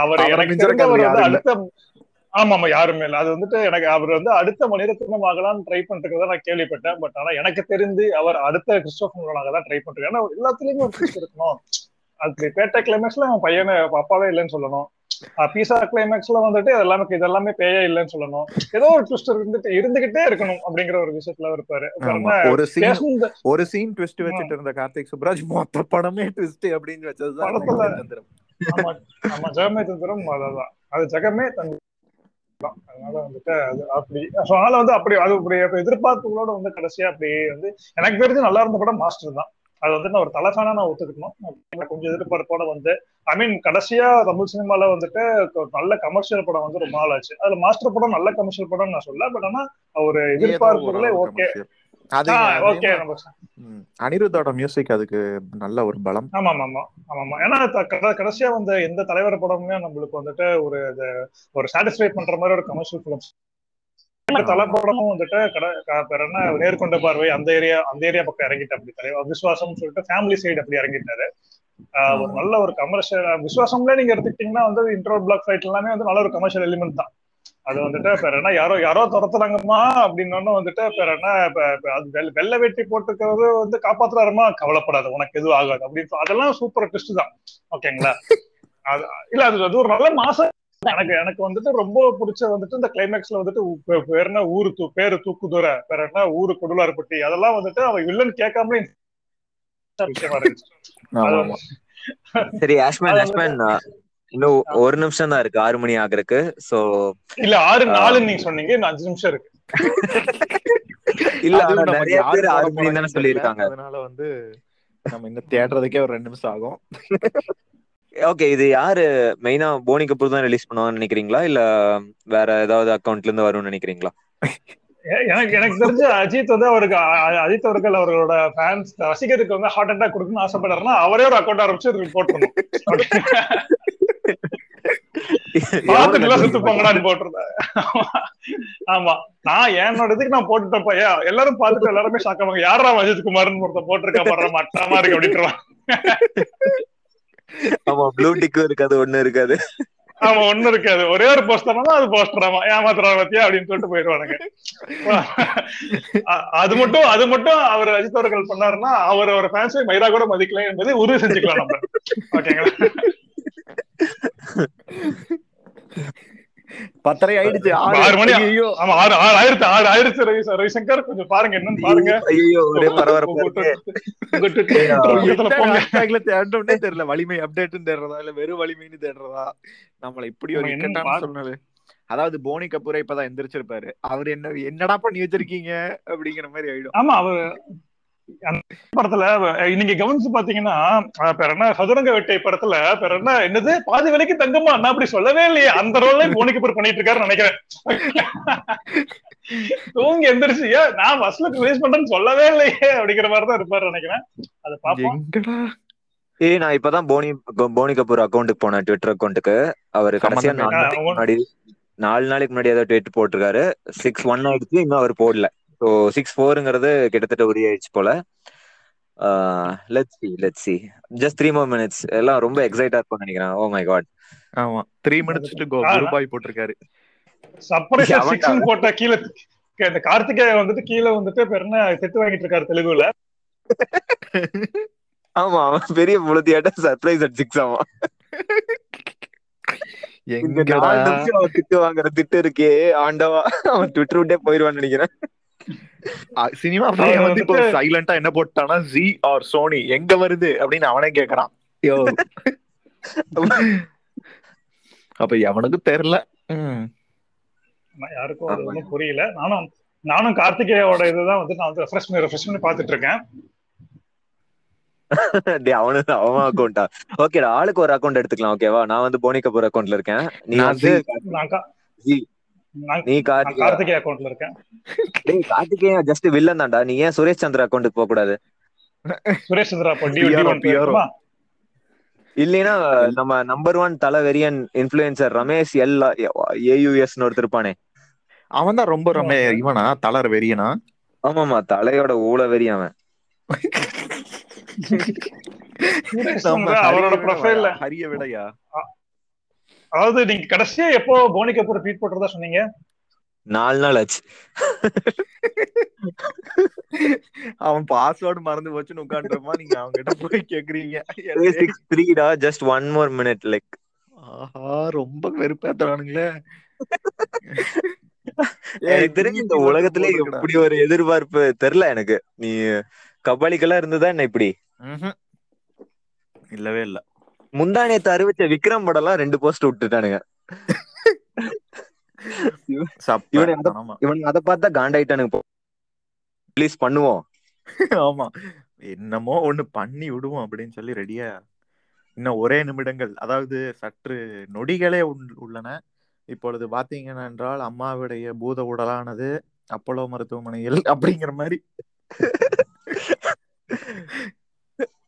அவர் 0.02 0.24
எனக்கு 0.36 0.54
தெரிஞ்ச 0.54 0.78
யாரும் 0.78 1.04
வந்து. 1.04 1.26
அடுத்த 1.28 1.54
ஆமா 2.34 2.54
ஆமா 2.56 2.68
யாருமே 2.68 3.04
இல்ல. 3.04 3.16
அது 3.16 3.30
வந்துட்டு 3.34 3.58
எனக்கு 3.64 3.86
அவர் 3.88 4.10
வந்து 4.10 4.30
அடுத்த 4.30 4.68
மணிரத்னம் 4.72 5.28
ஆகலாம்னு 5.30 5.66
ட்ரை 5.68 5.80
பண்றதுதான் 5.88 6.32
நான் 6.32 6.46
கேள்விப்பட்டேன். 6.48 6.98
பட் 6.98 7.16
ஆனா 7.20 7.30
எனக்கு 7.40 7.62
தெரிந்து 7.62 8.04
அவர் 8.16 8.36
அடுத்த 8.48 8.78
கிறிஸ்டோபர் 8.78 9.22
நோலனாக 9.22 9.52
தான் 9.52 9.66
ட்ரை 9.68 9.80
பண்றாரு. 9.86 10.08
ஏன்னா 10.10 10.22
எல்லாத்துலயுமே 10.36 10.84
ஒரு 10.86 10.92
ட்விஸ்ட் 10.98 11.20
இருக்கணும். 11.22 11.58
அது 12.20 12.52
பேட்டை 12.56 12.80
கிளைமேக்ஸ்ல 12.86 13.26
அவன் 13.28 13.44
பையனை 13.44 13.74
அப்பாவே 14.00 14.28
இல்லைன்னு 14.32 14.54
சொல்லணும். 14.54 14.86
பீசா 15.52 15.76
கிளைமேக்ஸ்ல 15.90 16.40
வந்துட்டு 16.44 16.72
எல்லாமே 16.82 17.04
இது 17.16 17.26
எல்லாமே 17.28 17.52
பேயே 17.60 17.80
இல்லைன்னு 17.88 18.12
சொல்லணும். 18.12 18.44
ஏதோ 18.76 18.86
ஒரு 18.96 19.04
ட்விஸ்ட் 19.08 19.30
இருந்துட்டு 19.34 19.70
இருந்துகிட்டே 19.78 20.22
இருக்கணும் 20.28 20.60
அப்படிங்கிற 20.66 20.96
ஒரு 21.04 21.12
விஷயத்துல 21.16 21.52
இருப்பாரு. 21.56 21.88
ஒரு 22.52 22.64
சீன் 22.74 23.00
ஒரு 23.50 23.64
சீன் 23.72 23.94
ட்விஸ்ட் 23.96 24.24
வச்சுட்டு 24.26 24.56
இருந்த 24.56 24.72
கார்த்திக் 24.78 25.10
சுப்ராஜ் 25.12 25.42
மொத்த 25.52 25.84
படமே 25.94 26.26
ட்விஸ்ட் 26.36 26.68
அப்படின்னு 26.78 27.10
வச்சதுதான் 27.10 27.56
படத்துல-. 27.58 28.24
ஆமா 28.60 28.92
ஆமா 29.32 29.48
ஜெகமே 29.56 29.82
தந்திரம் 29.90 30.24
அதான் 30.36 30.56
அது 30.94 31.04
ஜெகமே 31.12 31.46
தந்திரம் 31.58 31.84
தான். 32.60 32.76
அதனால 32.90 33.14
வந்துட்டு 33.24 33.54
அது 33.66 33.82
அப்படி 33.98 34.20
அதனால 34.42 34.72
வந்து 34.80 34.94
அப்படி 34.96 35.16
அது 35.24 35.34
அப்படி 35.38 35.58
அப்ப 35.66 35.76
எதிர்பார்ப்புகளோட 35.82 36.50
வந்து 36.56 36.70
கடைசியா 36.78 37.08
அப்படி 37.12 37.30
வந்து 37.52 37.68
எனக்கு 37.96 38.22
தெரிஞ்சு 38.22 38.46
நல்லா 38.46 38.62
இருந்த 38.64 38.80
படம் 38.82 39.02
மாஸ்டர் 39.02 39.38
தான். 39.40 39.50
அது 39.82 39.92
வந்து 39.92 40.10
நான் 40.10 40.22
ஒரு 40.22 40.32
தலைஃபானா 40.34 40.72
நான் 40.72 40.90
ஒத்துக்கணும் 40.90 41.34
கொஞ்சம் 41.90 42.10
எதிர்பார்ப்போட 42.10 42.62
வந்து 42.70 42.92
ஐ 43.26 43.36
மீன் 43.36 43.54
கடைசியா 43.64 44.08
தமிழ் 44.28 44.52
சினிமால 44.52 44.88
வந்துட்டு 44.92 45.22
நல்ல 45.76 45.92
கமர்ஷியல் 46.04 46.46
படம் 46.46 46.66
வந்து 46.66 46.82
ரொம்ப 46.84 46.96
நாள் 46.98 47.14
ஆச்சு. 47.16 47.34
அதுல 47.40 47.58
மாஸ்டர் 47.64 47.94
படம் 47.96 48.16
நல்ல 48.16 48.30
கமர்ஷியல் 48.38 48.70
படம் 48.70 48.94
நான் 48.94 49.06
சொல்ல 49.08 49.28
பட் 49.34 49.46
ஆனா 49.46 49.62
ஒரு 50.02 50.22
எதிர்பார்ப்புகளே 50.36 51.10
ஓகே 51.22 51.48
அனிருத்தோட 54.00 54.50
மியூசிக் 54.54 54.90
அதுக்கு 54.90 55.20
நல்ல 55.62 55.84
ஒரு 55.84 55.98
பலம். 56.04 56.28
ஆமா 56.32 56.50
ஆமா 56.54 56.64
ஆமா 56.68 56.82
ஆமா 57.16 57.36
ஏன்னா 57.44 57.58
கடைசியா 58.16 58.48
வந்த 58.52 58.72
எந்த 58.86 59.04
தலைவர் 59.04 59.42
படமுமே 59.42 59.78
நம்மளுக்கு 59.84 60.20
வந்துட்டு 60.20 60.46
ஒரு 60.64 60.80
ஒரு 61.56 61.68
சாட்டிஸ்ஃபை 61.74 62.10
பண்ற 62.12 62.36
மாதிரி 62.36 62.56
ஒரு 62.58 62.66
கமர்ஷியல் 62.66 63.02
ஃபிலிம்ஸ் 63.04 63.30
தலை 64.28 64.66
படமும் 64.66 65.10
வந்துட்டு 65.10 65.38
கடை 65.52 65.68
நேர்கொண்ட 66.60 67.00
பார்வை 67.00 67.28
அந்த 67.28 67.52
ஏரியா 67.52 67.82
அந்த 67.82 68.06
ஏரியா 68.06 68.22
பக்கம் 68.22 68.50
இறங்கிட்டு 68.50 68.72
அப்படி 68.72 68.92
தலைவர் 68.96 69.26
விசுவாசம் 69.26 69.74
சொல்லிட்டு 69.74 70.06
ஃபேமிலி 70.08 70.36
சைடு 70.42 70.58
அப்படி 70.58 70.80
இறங்கிட்டாரு. 70.80 71.26
ஒரு 72.20 72.32
நல்ல 72.32 72.58
ஒரு 72.58 72.74
கமர்ஷியல் 72.74 73.42
விசுவாசம்ல 73.42 73.94
நீங்க 73.96 74.14
எடுத்துக்கிட்டீங்கன்னா 74.14 74.64
வந்து 74.68 74.92
இன்ட்ரோ 74.92 75.24
பிளாக் 75.24 75.44
ஃபைட் 75.46 75.60
எல்லாமே 75.60 75.88
வந்து 75.88 76.04
நல்ல 76.04 76.20
ஒரு 76.20 76.30
கமர்ஷியல் 76.30 76.66
எலிமெண்ட் 76.68 76.94
தான். 76.94 77.12
அது 77.62 77.80
வந்துட்டு 77.80 78.20
பேர் 78.20 78.32
என்ன 78.32 78.52
யாரோ 78.52 78.80
யாரோ 78.80 79.06
துரத்துறாங்கம்மா 79.06 79.80
அப்படின்னு 80.04 80.52
வந்துட்டு 80.52 80.88
பேர் 80.96 81.08
என்ன 81.08 81.28
அது 81.94 82.30
வெள்ள- 82.32 82.58
வெட்டி 82.58 82.82
போட்டுக்கிறது 82.82 83.58
வந்து 83.58 83.80
காப்பாத்துறாருமா? 83.82 84.52
கவலைப்படாது 84.54 85.12
உனக்கு 85.12 85.38
எதுவும் 85.38 85.56
ஆகாது 85.56 85.88
அப்படின்னு 85.88 86.16
அதெல்லாம் 86.18 86.52
சூப்பர் 86.52 86.90
ட்விஸ்ட் 86.90 87.14
தான். 87.14 87.32
ஓகேங்களா 87.76 88.12
அது 88.82 89.04
இல்ல 89.30 89.44
அது 89.44 89.64
அது 89.64 89.78
ஒரு 89.78 89.88
நல்ல 89.88 90.10
மாசம் 90.14 90.50
எனக்கு 90.82 91.12
எனக்கு 91.16 91.40
வந்துட்டு 91.44 91.70
ரொம்ப 91.80 92.00
பிடிச்ச 92.18 92.42
வந்துட்டு 92.50 92.78
இந்த 92.78 92.90
கிளைமேக்ஸ்ல 92.92 93.38
வந்துட்டு 93.38 93.62
உ- 93.64 93.80
பே- 93.86 94.04
பேர் 94.08 94.28
என்ன 94.28 94.42
ஊரு 94.52 94.70
தூ 94.72 94.84
பேரு 94.96 95.16
தூக்குதுறை 95.24 95.72
பேர் 95.88 96.04
என்ன 96.04 96.20
ஊரு 96.36 96.52
கொடுலார்பட்டி 96.60 97.18
அதெல்லாம் 97.26 97.56
வந்துட்டு 97.56 97.82
அவன் 97.86 98.06
வில்லன் 98.08 98.38
கேட்காமலே 98.38 98.80
சரி 102.60 102.76
ஆஷ்மேன் 102.84 103.20
ஆஷ்மேன் 103.22 103.56
இன்னும் 104.34 104.56
ஒரு 104.82 104.96
நிமிஷம் 105.02 105.32
தான் 105.32 105.42
இருக்கு 105.42 105.62
ஆறு 105.62 105.76
மணி 105.78 105.94
ஆகுறதுக்கு 105.98 106.40
சோ 106.66 106.78
இல்ல 107.38 107.54
ஆறு 107.68 107.84
நாலுன்னு 107.94 108.28
நீங்க 108.28 108.44
சொன்னீங்க 108.44 108.72
இன்னும் 108.74 108.90
அஞ்சு 108.90 109.08
நிமிஷம் 109.08 109.30
இருக்கு. 109.32 109.50
இல்ல 111.42 111.60
நிறைய 111.92 112.18
பேர் 112.34 112.48
ஆறு 112.54 112.68
மணி 112.70 112.88
தானே 112.90 113.10
சொல்லியிருக்காங்க. 113.14 113.62
அதனால 113.68 113.94
வந்து 114.04 114.26
நம்ம 115.06 115.28
இன்னும் 115.28 115.50
தேடுறதுக்கே 115.52 116.02
ஒரு 116.04 116.14
ரெண்டு 116.14 116.28
நிமிஷம் 116.28 116.52
ஆகும். 116.54 116.76
ஓகே 118.18 118.46
இது 118.50 118.64
யாரு? 118.70 119.04
மெயினா 119.44 119.68
போனி 119.86 120.04
கபூர் 120.06 120.32
தான் 120.32 120.44
ரிலீஸ் 120.46 120.66
பண்ணுவாங்கன்னு 120.68 120.98
நினைக்கிறீங்களா? 121.00 121.40
இல்ல 121.48 121.60
வேற 122.34 122.56
ஏதாவது 122.64 122.90
அக்கவுண்ட்ல 122.94 123.30
இருந்து 123.30 123.46
வரும்னு 123.46 123.70
நினைக்கிறீங்களா? 123.70 124.10
எனக்கு 125.28 125.52
எனக்கு 125.58 125.78
தெரிஞ்ச 125.82 126.02
அஜித் 126.16 126.52
வந்து 126.54 126.66
அவருக்கு 126.70 126.96
அஜித் 127.44 127.68
அவர்கள் 127.68 127.98
அவர்களோட 127.98 128.34
ஃபேன்ஸ் 128.54 128.90
ரசிகருக்கு 129.04 129.56
வந்து 129.56 129.70
ஹார்ட் 129.74 129.92
அட்டாக் 129.94 130.14
கொடுக்கணும்னு 130.14 130.42
ஆசைப்பட்டாருன்னா 130.44 130.96
அவரே 131.04 131.26
ஒரு 131.28 131.36
அக்கௌண்ட் 131.38 131.64
ஆரம்பிச்சு 131.64 131.90
இதுக்கு 131.92 132.16
போட்டுருணும் 132.16 132.54
பார்த்துட்டு 135.88 136.26
எல்லாம் 136.26 136.42
செத்து 136.42 136.58
போங்கடான்னு 136.60 137.02
போட்டிருந்தேன் 137.06 137.50
ஆமா. 138.94 139.14
நான் 139.48 139.74
என்னோட 139.80 140.14
இதுக்கு 140.14 140.34
நான் 140.34 140.48
போட்டுட்டப்ப 140.50 140.92
ஏ, 140.98 141.02
எல்லாரும் 141.30 141.58
பார்த்துட்டு 141.60 141.90
எல்லாருமே 141.92 142.22
ஷாக் 142.24 142.40
ஆவாங்க. 142.42 142.60
யாரா 142.64 142.90
அஜித் 143.00 143.26
குமார்னு 143.26 143.64
ஒருத்தன் 143.66 143.88
போட்டிருக்கா 143.90 144.22
பாடுற 144.24 144.48
மட்டமா 144.56 144.98
இருக்கு 145.00 145.16
அப்படின்றான் 145.18 145.58
ஆமா 147.90 148.06
ப்ளூ 148.16 148.32
டிக்கும் 148.34 148.64
இருக்காது 148.64 148.94
ஒண்ணு 149.04 149.20
இருக்காது. 149.20 149.54
ஆமா 150.20 150.40
ஒண்ணு 150.50 150.66
இருக்காது. 150.66 151.02
ஒரே 151.08 151.26
ஒரு 151.30 151.42
போஸ்டர் 151.48 151.80
அது 151.90 152.06
போஸ்டராமா 152.06 152.60
ஏமாத்துறா 152.68 153.10
பத்தியா? 153.18 153.42
அப்படின்னு 153.46 153.68
சொல்லிட்டு 153.68 153.92
போயிடுவானுங்க. 153.92 154.36
அது 156.62 156.76
மட்டும் 156.76 157.06
அது 157.14 157.26
மட்டும் 157.26 157.60
அவர் 157.74 157.88
அஜித் 157.88 158.20
அவர்கள் 158.20 158.48
பண்ணாருன்னா 158.48 158.92
அவர் 159.12 159.30
ஒரு 159.30 159.50
ஃபேன்ஸை 159.52 159.82
மயிரா 159.90 160.08
கூட 160.10 160.26
மதிக்கல 160.32 160.66
என்பதை 160.70 160.94
உறுதி 160.94 161.20
செஞ்சுக்கலாம் 161.24 161.62
நம்ம. 161.62 161.78
ஓகேங்களா? 162.38 162.72
பத்தரை 167.06 167.34
ஆயிடுச்சு. 167.36 167.70
ஆறு 168.04 168.16
மணி 168.20 168.32
ஐயோ 168.38 168.66
ஆமா 168.82 168.94
ஆறு 169.02 169.14
ஆறு 169.24 169.36
ஆயிரத்து 169.40 169.66
ஆறு 169.76 169.86
ஆயிரத்து 169.88 170.26
ரவி 170.28 170.42
ரவிசங்கர். 170.60 171.06
கொஞ்சம் 171.08 171.30
பாருங்க 171.34 171.58
என்னன்னு 171.58 171.84
பாருங்க. 171.86 172.12
ஐயோ 172.32 172.62
ஒரே 172.74 172.88
பரபரப்பா 172.98 173.46
தேடணும்னே 176.28 176.76
தெரியல. 176.84 177.04
வலிமை 177.04 177.38
அப்டேட்னு 177.38 177.88
தேடுறதா? 177.90 178.18
இல்ல 178.18 178.32
வெறும் 178.32 178.60
வலிமைன்னு 178.62 179.04
தேடுறதா? 179.06 179.46
நம்மள 180.02 180.24
இப்படி 180.24 180.56
ஒரு 180.56 180.70
இக்கட்டான 180.74 181.18
சூழ்நிலை. 181.24 181.54
அதாவது 182.06 182.36
போனி 182.40 182.66
கபூரை 182.66 183.00
இப்பதான் 183.02 183.28
எந்திரிச்சிருப்பாரு. 183.30 183.88
அவர் 184.00 184.28
என்ன 184.28 184.52
என்னடா 184.70 184.96
பண்ணி 184.96 185.18
வச்சிருக்கீங்க? 185.20 185.72
அப்படிங்கிற 186.12 186.46
மாதிரி 186.50 186.70
ஆயிடும். 186.72 186.94
ஆமா 187.00 187.14
அவர் 187.14 187.40
படத்துல 188.96 189.24
நீங்க 189.80 189.94
கவனிச்சு 190.00 190.30
பாத்தீங்கன்னா 190.34 190.74
பேர் 191.38 191.52
என்ன 191.54 191.68
சதுரங்க 191.78 192.10
வேட்டை 192.14 192.36
படத்துல 192.46 192.76
பேர் 193.02 193.14
என்ன 193.18 193.34
என்னது 193.46 193.72
பாதி 193.88 194.12
வேலைக்கு 194.14 194.34
தங்கம்மா 194.42 194.72
நான் 194.74 194.92
அப்படி 194.92 195.08
சொல்லவே 195.14 195.44
இல்லையே. 195.50 195.70
அந்த 195.80 196.02
ரோல்ல 196.04 196.28
போனி 196.36 196.52
கபூர் 196.56 196.76
பண்ணிட்டு 196.76 197.00
இருக்காருன்னு 197.00 197.28
நினைக்கிறேன். 197.28 197.58
தூங்கி 199.96 200.28
எந்திரிச்சு 200.30 200.68
நான் 201.00 201.20
பஸ்ல 201.24 201.52
ரிலீஸ் 201.58 201.82
பண்றேன்னு 201.84 202.12
சொல்லவே 202.14 202.46
இல்லையே 202.52 202.88
அப்படிங்கிற 202.98 203.28
மாதிரி 203.34 203.48
தான் 203.50 203.60
இருப்பாரு 203.60 203.90
நினைக்கிறேன். 203.92 204.24
அதை 204.64 204.76
எங்கடா? 205.10 205.58
ஏய் 206.40 206.60
நான் 206.62 206.76
இப்பதான் 206.78 207.08
போனி 207.12 207.30
போனி 207.78 207.94
கபூர் 208.00 208.24
அக்கௌண்ட்டுக்கு 208.24 208.64
போனேன் 208.64 208.84
ட்விட்டர் 208.88 209.12
அக்கௌண்ட்டுக்கு 209.14 209.56
அவர் 210.00 210.16
கடைசியா 210.24 210.52
நாலு. 210.58 210.74
நாளைக்கு 210.76 211.04
முன்னாடி 211.06 211.36
நாலு 212.04 212.26
நாளைக்கு 212.32 212.52
முன்னாடி 212.52 212.70
ஏதோ 212.74 212.84
ட்வீட் 212.90 213.16
போட்டிருக்காரு. 213.16 213.62
சிக்ஸ் 214.02 214.26
ஒன் 214.32 214.44
ஆயிடுச்சு 214.50 214.78
இன்னும் 214.84 215.00
அவர் 215.00 215.20
போடல. 215.22 215.46
ஸோ 215.80 215.86
சிக்ஸ் 216.16 216.34
ஃபோருங்கிறது 216.36 216.90
கிட்டத்தட்ட 217.12 217.44
உரி 217.50 217.62
ஆயிடுச்சு 217.68 217.90
போல 217.92 218.10
let's 219.94 220.18
see 220.18 220.28
let's 220.42 220.64
see 220.64 220.74
just 221.20 221.38
three 221.40 221.50
more 221.56 221.70
minutes 221.72 222.02
எல்லாம் 222.18 222.40
ரொம்ப 222.44 222.58
எக்ஸைட்டா 222.66 222.98
இருக்கும் 223.00 223.22
நினைக்கிறேன். 223.24 223.54
ஓ 223.54 223.68
மை 223.74 223.82
காட் 223.90 224.08
ஆமா. 224.56 224.80
Three 225.04 225.18
minutes 225.28 225.58
to 225.60 225.66
go. 225.72 225.78
Gurubhai 225.92 226.30
போட்டிருக்காரு. 226.32 226.74
சர்ப்ரைஸ். 227.62 228.12
சிக்ஸ் 228.30 228.66
போட்ட 228.66 228.90
கீழே 228.98 229.16
இந்த 229.78 230.00
கார்த்திகேய 230.06 230.54
வந்துட்டு 230.60 230.82
கீழே 230.88 231.10
வந்துட்டு 231.16 231.42
பேர் 231.50 231.64
என்ன 231.66 231.82
திட்டு 232.02 232.20
வாங்கிட்டு 232.22 232.46
இருக்காரு 232.46 232.70
தெலுங்குல 232.70 233.06
ஆமா 235.36 235.60
அவன் 235.66 235.94
பெரிய 235.98 236.16
புலத்தியாட்ட 236.26 236.70
சர்ப்ரைஸ் 236.84 237.24
அட் 237.26 237.38
சிக்ஸ் 237.40 237.60
அவன். 237.64 237.88
திட்டு 241.50 241.76
வாங்குற 241.82 242.06
திட்டு 242.18 242.38
இருக்கே 242.42 242.70
ஆண்டவா. 243.04 243.42
அவன் 243.72 243.92
ட்விட்டர் 243.94 244.20
விட்டே 244.20 244.38
போயிருவான்னு 244.46 244.80
நினைக்கிறேன். 244.80 245.12
சினிமா 246.62 246.88
பையன் 246.98 247.24
வந்து 247.26 247.42
இப்போ 247.44 247.56
சைலண்டா 247.76 248.14
என்ன 248.20 248.30
போட்டானா 248.36 248.76
ஜி 248.92 249.04
ஆர் 249.30 249.46
சோனி 249.52 249.80
எங்க 249.96 250.12
வருது 250.22 250.50
அப்படின்னு 250.62 250.86
அவனே 250.92 251.10
கேக்குறான். 251.18 251.50
யோ. 251.82 251.96
அப்ப 255.20 255.32
எவனுக்கு 255.50 255.78
தெரியல. 255.90 256.16
யாருக்கும் 258.16 258.50
அது 258.52 258.66
ஒன்றும் 258.70 258.90
புரியல. 258.92 259.22
நானும் 259.38 259.68
நானும் 260.04 260.38
கார்த்திகேயோட 260.40 261.02
இதுதான் 261.12 261.40
வந்து 261.42 261.58
நான் 261.60 261.70
வந்து 261.70 261.84
ரெஃப்ரெஷ் 261.84 262.08
பண்ணி 262.08 262.24
ரெஃப்ரெஷ் 262.24 262.46
பண்ணி 262.48 262.60
பாத்துட்டு 262.66 262.94
இருக்கேன் 262.94 263.20
டேய் 265.64 265.76
அவனு 265.78 266.00
அவன் 266.16 266.46
அக்கௌண்டா 266.48 266.82
ஓகேடா 267.24 267.50
ஆளுக்கு 267.58 267.82
ஒரு 267.84 267.92
அக்கௌண்ட் 267.94 268.20
எடுத்துக்கலாம். 268.20 268.56
ஓகேவா 268.56 268.80
நான் 268.90 269.04
வந்து 269.06 269.20
போனி 269.24 269.40
கபூர் 269.44 269.66
அக்கௌண்ட்ல 269.68 269.98
இருக்கேன். 269.98 270.24
நீ 270.48 270.56
நான் 270.60 270.72
வந்து 270.72 270.92
நீ 273.08 273.14
கார்த்திகேயா 273.28 273.98
அக்கௌண்ட்ல 273.98 274.28
இருக்கேன். 274.30 274.54
டேய் 275.28 275.46
கார்த்திகேயா 275.52 276.00
ஜஸ்ட் 276.10 276.26
வில்லன் 276.36 276.60
தான்டா. 276.62 276.80
நீ 276.88 276.94
ஏன் 277.04 277.16
சுரேஷ் 277.16 277.42
சந்திர 277.44 277.66
அக்கௌண்ட்டுக்கு 277.66 277.98
போக 278.00 278.08
கூடாது? 278.12 278.34
சுரேஷ் 279.48 279.72
சந்திரா 279.72 279.92
அப்போ. 279.94 281.04
இல்லைன்னா 282.36 282.74
நம்ம 283.18 283.38
நம்பர் 283.50 283.78
ஒன் 283.84 283.94
தல 284.04 284.16
வெரியன் 284.26 284.58
இன்ஃபுளுசர் 284.80 285.34
ரமேஷ் 285.40 285.74
எல் 285.84 285.96
ஏயுஎஸ் 286.74 287.16
ஒருத்தர் 287.26 287.44
இருப்பானே. 287.44 287.72
அவன் 288.60 288.78
தான் 288.78 288.92
ரொம்ப 288.94 289.08
ரொம்ப 289.18 289.34
இவனா? 289.60 289.84
தளர் 290.04 290.28
வெறியனா 290.34 290.68
ஆமாமா 291.24 291.58
தலையோட 291.72 292.12
ஊழ 292.28 292.40
வெறி 292.52 292.66
அவன் 292.74 292.94
அவரோட 296.88 297.16
ப்ரொஃபைல்ல 297.24 297.68
ஹரிய 297.80 298.04
விடையா? 298.12 298.44
அதாவது 299.92 300.20
நீங்க 300.30 300.46
கடைசியா 300.52 300.86
எப்போ 300.98 301.14
போனி 301.34 301.52
கபூர் 301.52 301.82
ட்வீட் 301.84 302.00
போட்டுறதா 302.00 302.30
சொன்னீங்க? 302.34 302.60
நாலு 303.46 303.78
நாள் 303.78 303.98
ஆச்சு. 304.00 304.20
அவன் 307.66 307.84
பாஸ்வேர்டு 307.92 308.40
மறந்து 308.48 308.72
போச்சுன்னு 308.74 309.04
உட்காந்துருப்பா 309.04 309.54
நீங்க 309.60 309.76
அவங்க 309.80 309.96
கிட்ட 309.98 310.14
போய் 310.22 310.50
கேக்குறீங்க. 310.52 310.96
Just 312.46 312.64
one 312.76 312.88
more 312.90 313.12
minute 313.12 313.46
like 313.54 313.74
ஆஹா 314.38 314.72
ரொம்ப 314.98 315.30
வெறுப்பேத்துறானுங்களே. 315.40 316.28
எனக்கு 318.88 319.18
தெரிஞ்சு 319.18 319.44
இந்த 319.44 319.56
உலகத்திலே 319.68 320.10
எப்படி 320.22 320.54
ஒரு 320.58 320.76
எதிர்பார்ப்பு 320.78 321.42
தெரியல 321.64 321.88
எனக்கு. 321.94 322.16
நீ 322.42 322.50
கபாலிக்கெல்லாம் 323.24 323.80
இருந்ததா 323.82 324.10
என்ன 324.14 324.26
இப்படி? 324.30 324.48
இல்லவே 326.50 326.80
இல்ல. 326.80 326.98
முந்தா 327.52 327.86
நேத்து 327.86 328.10
அறிவிச்ச 328.10 328.38
விக்ரம் 328.38 328.86
படம்லாம் 328.86 329.14
ரெண்டு 329.14 329.38
போஸ்ட் 329.38 329.64
விட்டுட்டானுங்க. 329.64 330.20
சப்ப. 333.06 333.96
இவனை 333.98 334.22
அத- 334.22 334.42
பார்த்தா 334.46 334.70
காண்டாயிட்டானுங்க 334.70 335.38
ப்ளீஸ் 336.60 336.74
பண்ணுவோம். 336.80 337.20
ஆமா. 337.90 338.26
என்னமோ 338.76 339.52
ஒண்ணு 339.52 339.60
பண்ணி 339.70 340.10
விடுவோம் 340.10 340.48
அப்படின்னு 340.50 340.72
சொல்லி 340.72 340.92
ரெடியா 340.92 341.40
இன்னும் 342.14 342.36
ஒரே 342.36 342.62
நிமிடங்கள். 342.62 343.14
அதாவது 343.14 343.74
சற்று 343.76 344.46
நொடிகளே 344.52 345.00
உள்- 345.00 345.32
உள்ளன. 345.34 345.82
இப்பொழுது 346.24 346.68
பாத்தீங்கன்னா 346.68 347.28
என்றால் 347.28 347.60
அம்மாவுடைய 347.60 348.30
பூத 348.30 348.74
உடலானது 348.76 349.38
அப்போலோ 349.66 350.08
மருத்துவமனையில் 350.08 350.82
அப்படிங்கிற 350.94 351.32
மாதிரி. 351.32 351.64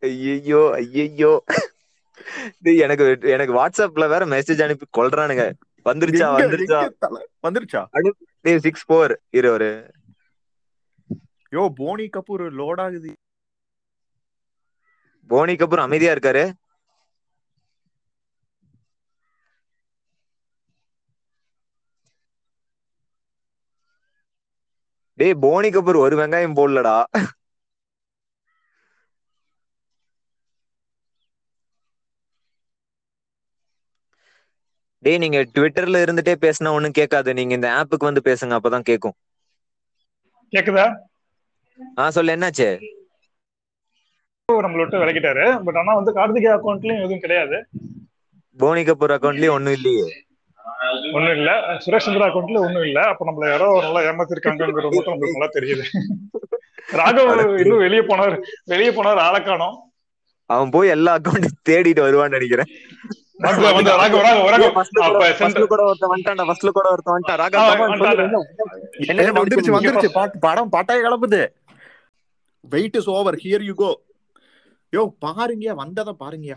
ஐயோ 0.00 0.70
ஐயோ 0.72 1.44
எனக்கு 2.78 3.04
எனக்கு 3.30 3.54
வாட்ஸ்அப்ல 3.54 4.08
வேற 4.08 4.26
மெசேஜ் 4.26 4.62
அனுப்பி 4.62 4.86
கொல்றானுங்க. 4.98 5.44
வந்துருச்சா 5.86 6.26
வந்துருச்சா? 6.36 6.80
வந்துருச்சா? 7.46 7.82
டேய் 8.44 8.60
சிக்ஸ் 8.60 8.86
ஃபோர் 8.88 9.12
இரு 9.30 9.50
ஒரு 9.50 9.70
யோ 11.52 11.62
போனி 11.78 12.06
கபூர் 12.12 12.44
லோட் 12.58 12.82
ஆகுது. 12.86 13.12
போனிக்கு 15.30 15.62
அப்புறம் 15.62 15.86
அமைதியா 15.86 16.12
இருக்காரு. 16.14 16.44
டேய் 25.18 25.34
போனி 25.40 25.68
கபூர் 25.68 25.98
ஒரு 25.98 26.14
வெங்காயம் 26.16 26.56
போடலடா. 26.56 26.96
டேய் 35.02 35.18
நீங்க 35.18 35.38
ட்விட்டர்ல 35.54 36.02
இருந்துட்டே 36.04 36.34
பேசினா 36.40 36.72
ஒண்ணும் 36.72 36.90
கேட்காது. 36.90 37.34
நீங்க 37.34 37.54
இந்த 37.54 37.68
ஆப்புக்கு 37.70 38.08
வந்து 38.08 38.22
பேசுங்க 38.24 38.56
அப்பதான் 38.58 38.88
கேக்கும். 38.90 39.16
கேக்குதா? 40.52 40.86
ஆ 41.98 42.10
சொல்லு 42.10 42.32
என்னாச்சு? 42.36 42.68
நம்மள 44.48 44.76
விட்டு 44.76 45.00
விளக்கிட்டாரு 45.00 45.44
பட் 45.66 45.76
ஆனா 45.76 45.92
வந்து 45.94 46.12
கார்த்திகே 46.12 46.50
அக்கௌண்ட்லயும் 46.54 47.02
எதுவும் 47.04 47.18
கிடையாது. 47.18 47.56
போனி 48.58 48.82
கபூர் 48.82 49.14
அக்கௌண்ட்லயும் 49.16 49.56
ஒண்ணும் 49.56 49.72
இல்லையே. 49.72 50.06
ஒண்ணும் 51.16 51.36
இல்ல. 51.36 51.50
சுரேஷ் 51.84 52.06
சந்திரா 52.06 52.26
அக்கௌண்ட்ல 52.28 52.58
ஒண்ணும் 52.58 52.82
இல்ல. 52.82 53.00
அப்ப 53.02 53.26
நம்மள 53.26 53.48
யாரோ 53.48 53.68
நல்லா 53.82 54.00
ஏமாத்திருக்காங்கிறது 54.10 54.74
மட்டும் 54.96 55.12
நம்மளுக்கு 55.12 55.36
நல்லா 55.36 55.50
தெரியுது. 55.58 55.84
ராகவ் 56.92 57.30
இன்னும் 57.62 57.78
வெளியே 57.78 58.02
போனவர் 58.02 58.36
வெளியே 58.64 58.92
போனவர் 58.92 59.18
ஆளை 59.18 59.42
காணோம். 59.42 59.76
அவன் 60.50 60.70
போய் 60.70 60.88
எல்லா 60.88 61.18
அக்கௌண்ட்டையும் 61.18 61.60
தேடிட்டு 61.68 62.06
வருவான்னு 62.06 62.36
நினைக்கிறேன். 62.38 62.70
படம் 70.40 70.70
பட்டாய 70.70 71.00
கலப்புது 71.02 71.42
wait 72.64 72.96
is 72.96 73.10
over 73.10 73.34
here 73.34 73.64
you 73.64 73.74
go 73.74 73.90
yo 74.92 75.14
பாருங்க 75.18 75.74
வந்தத 75.74 76.12
பாருங்க 76.12 76.56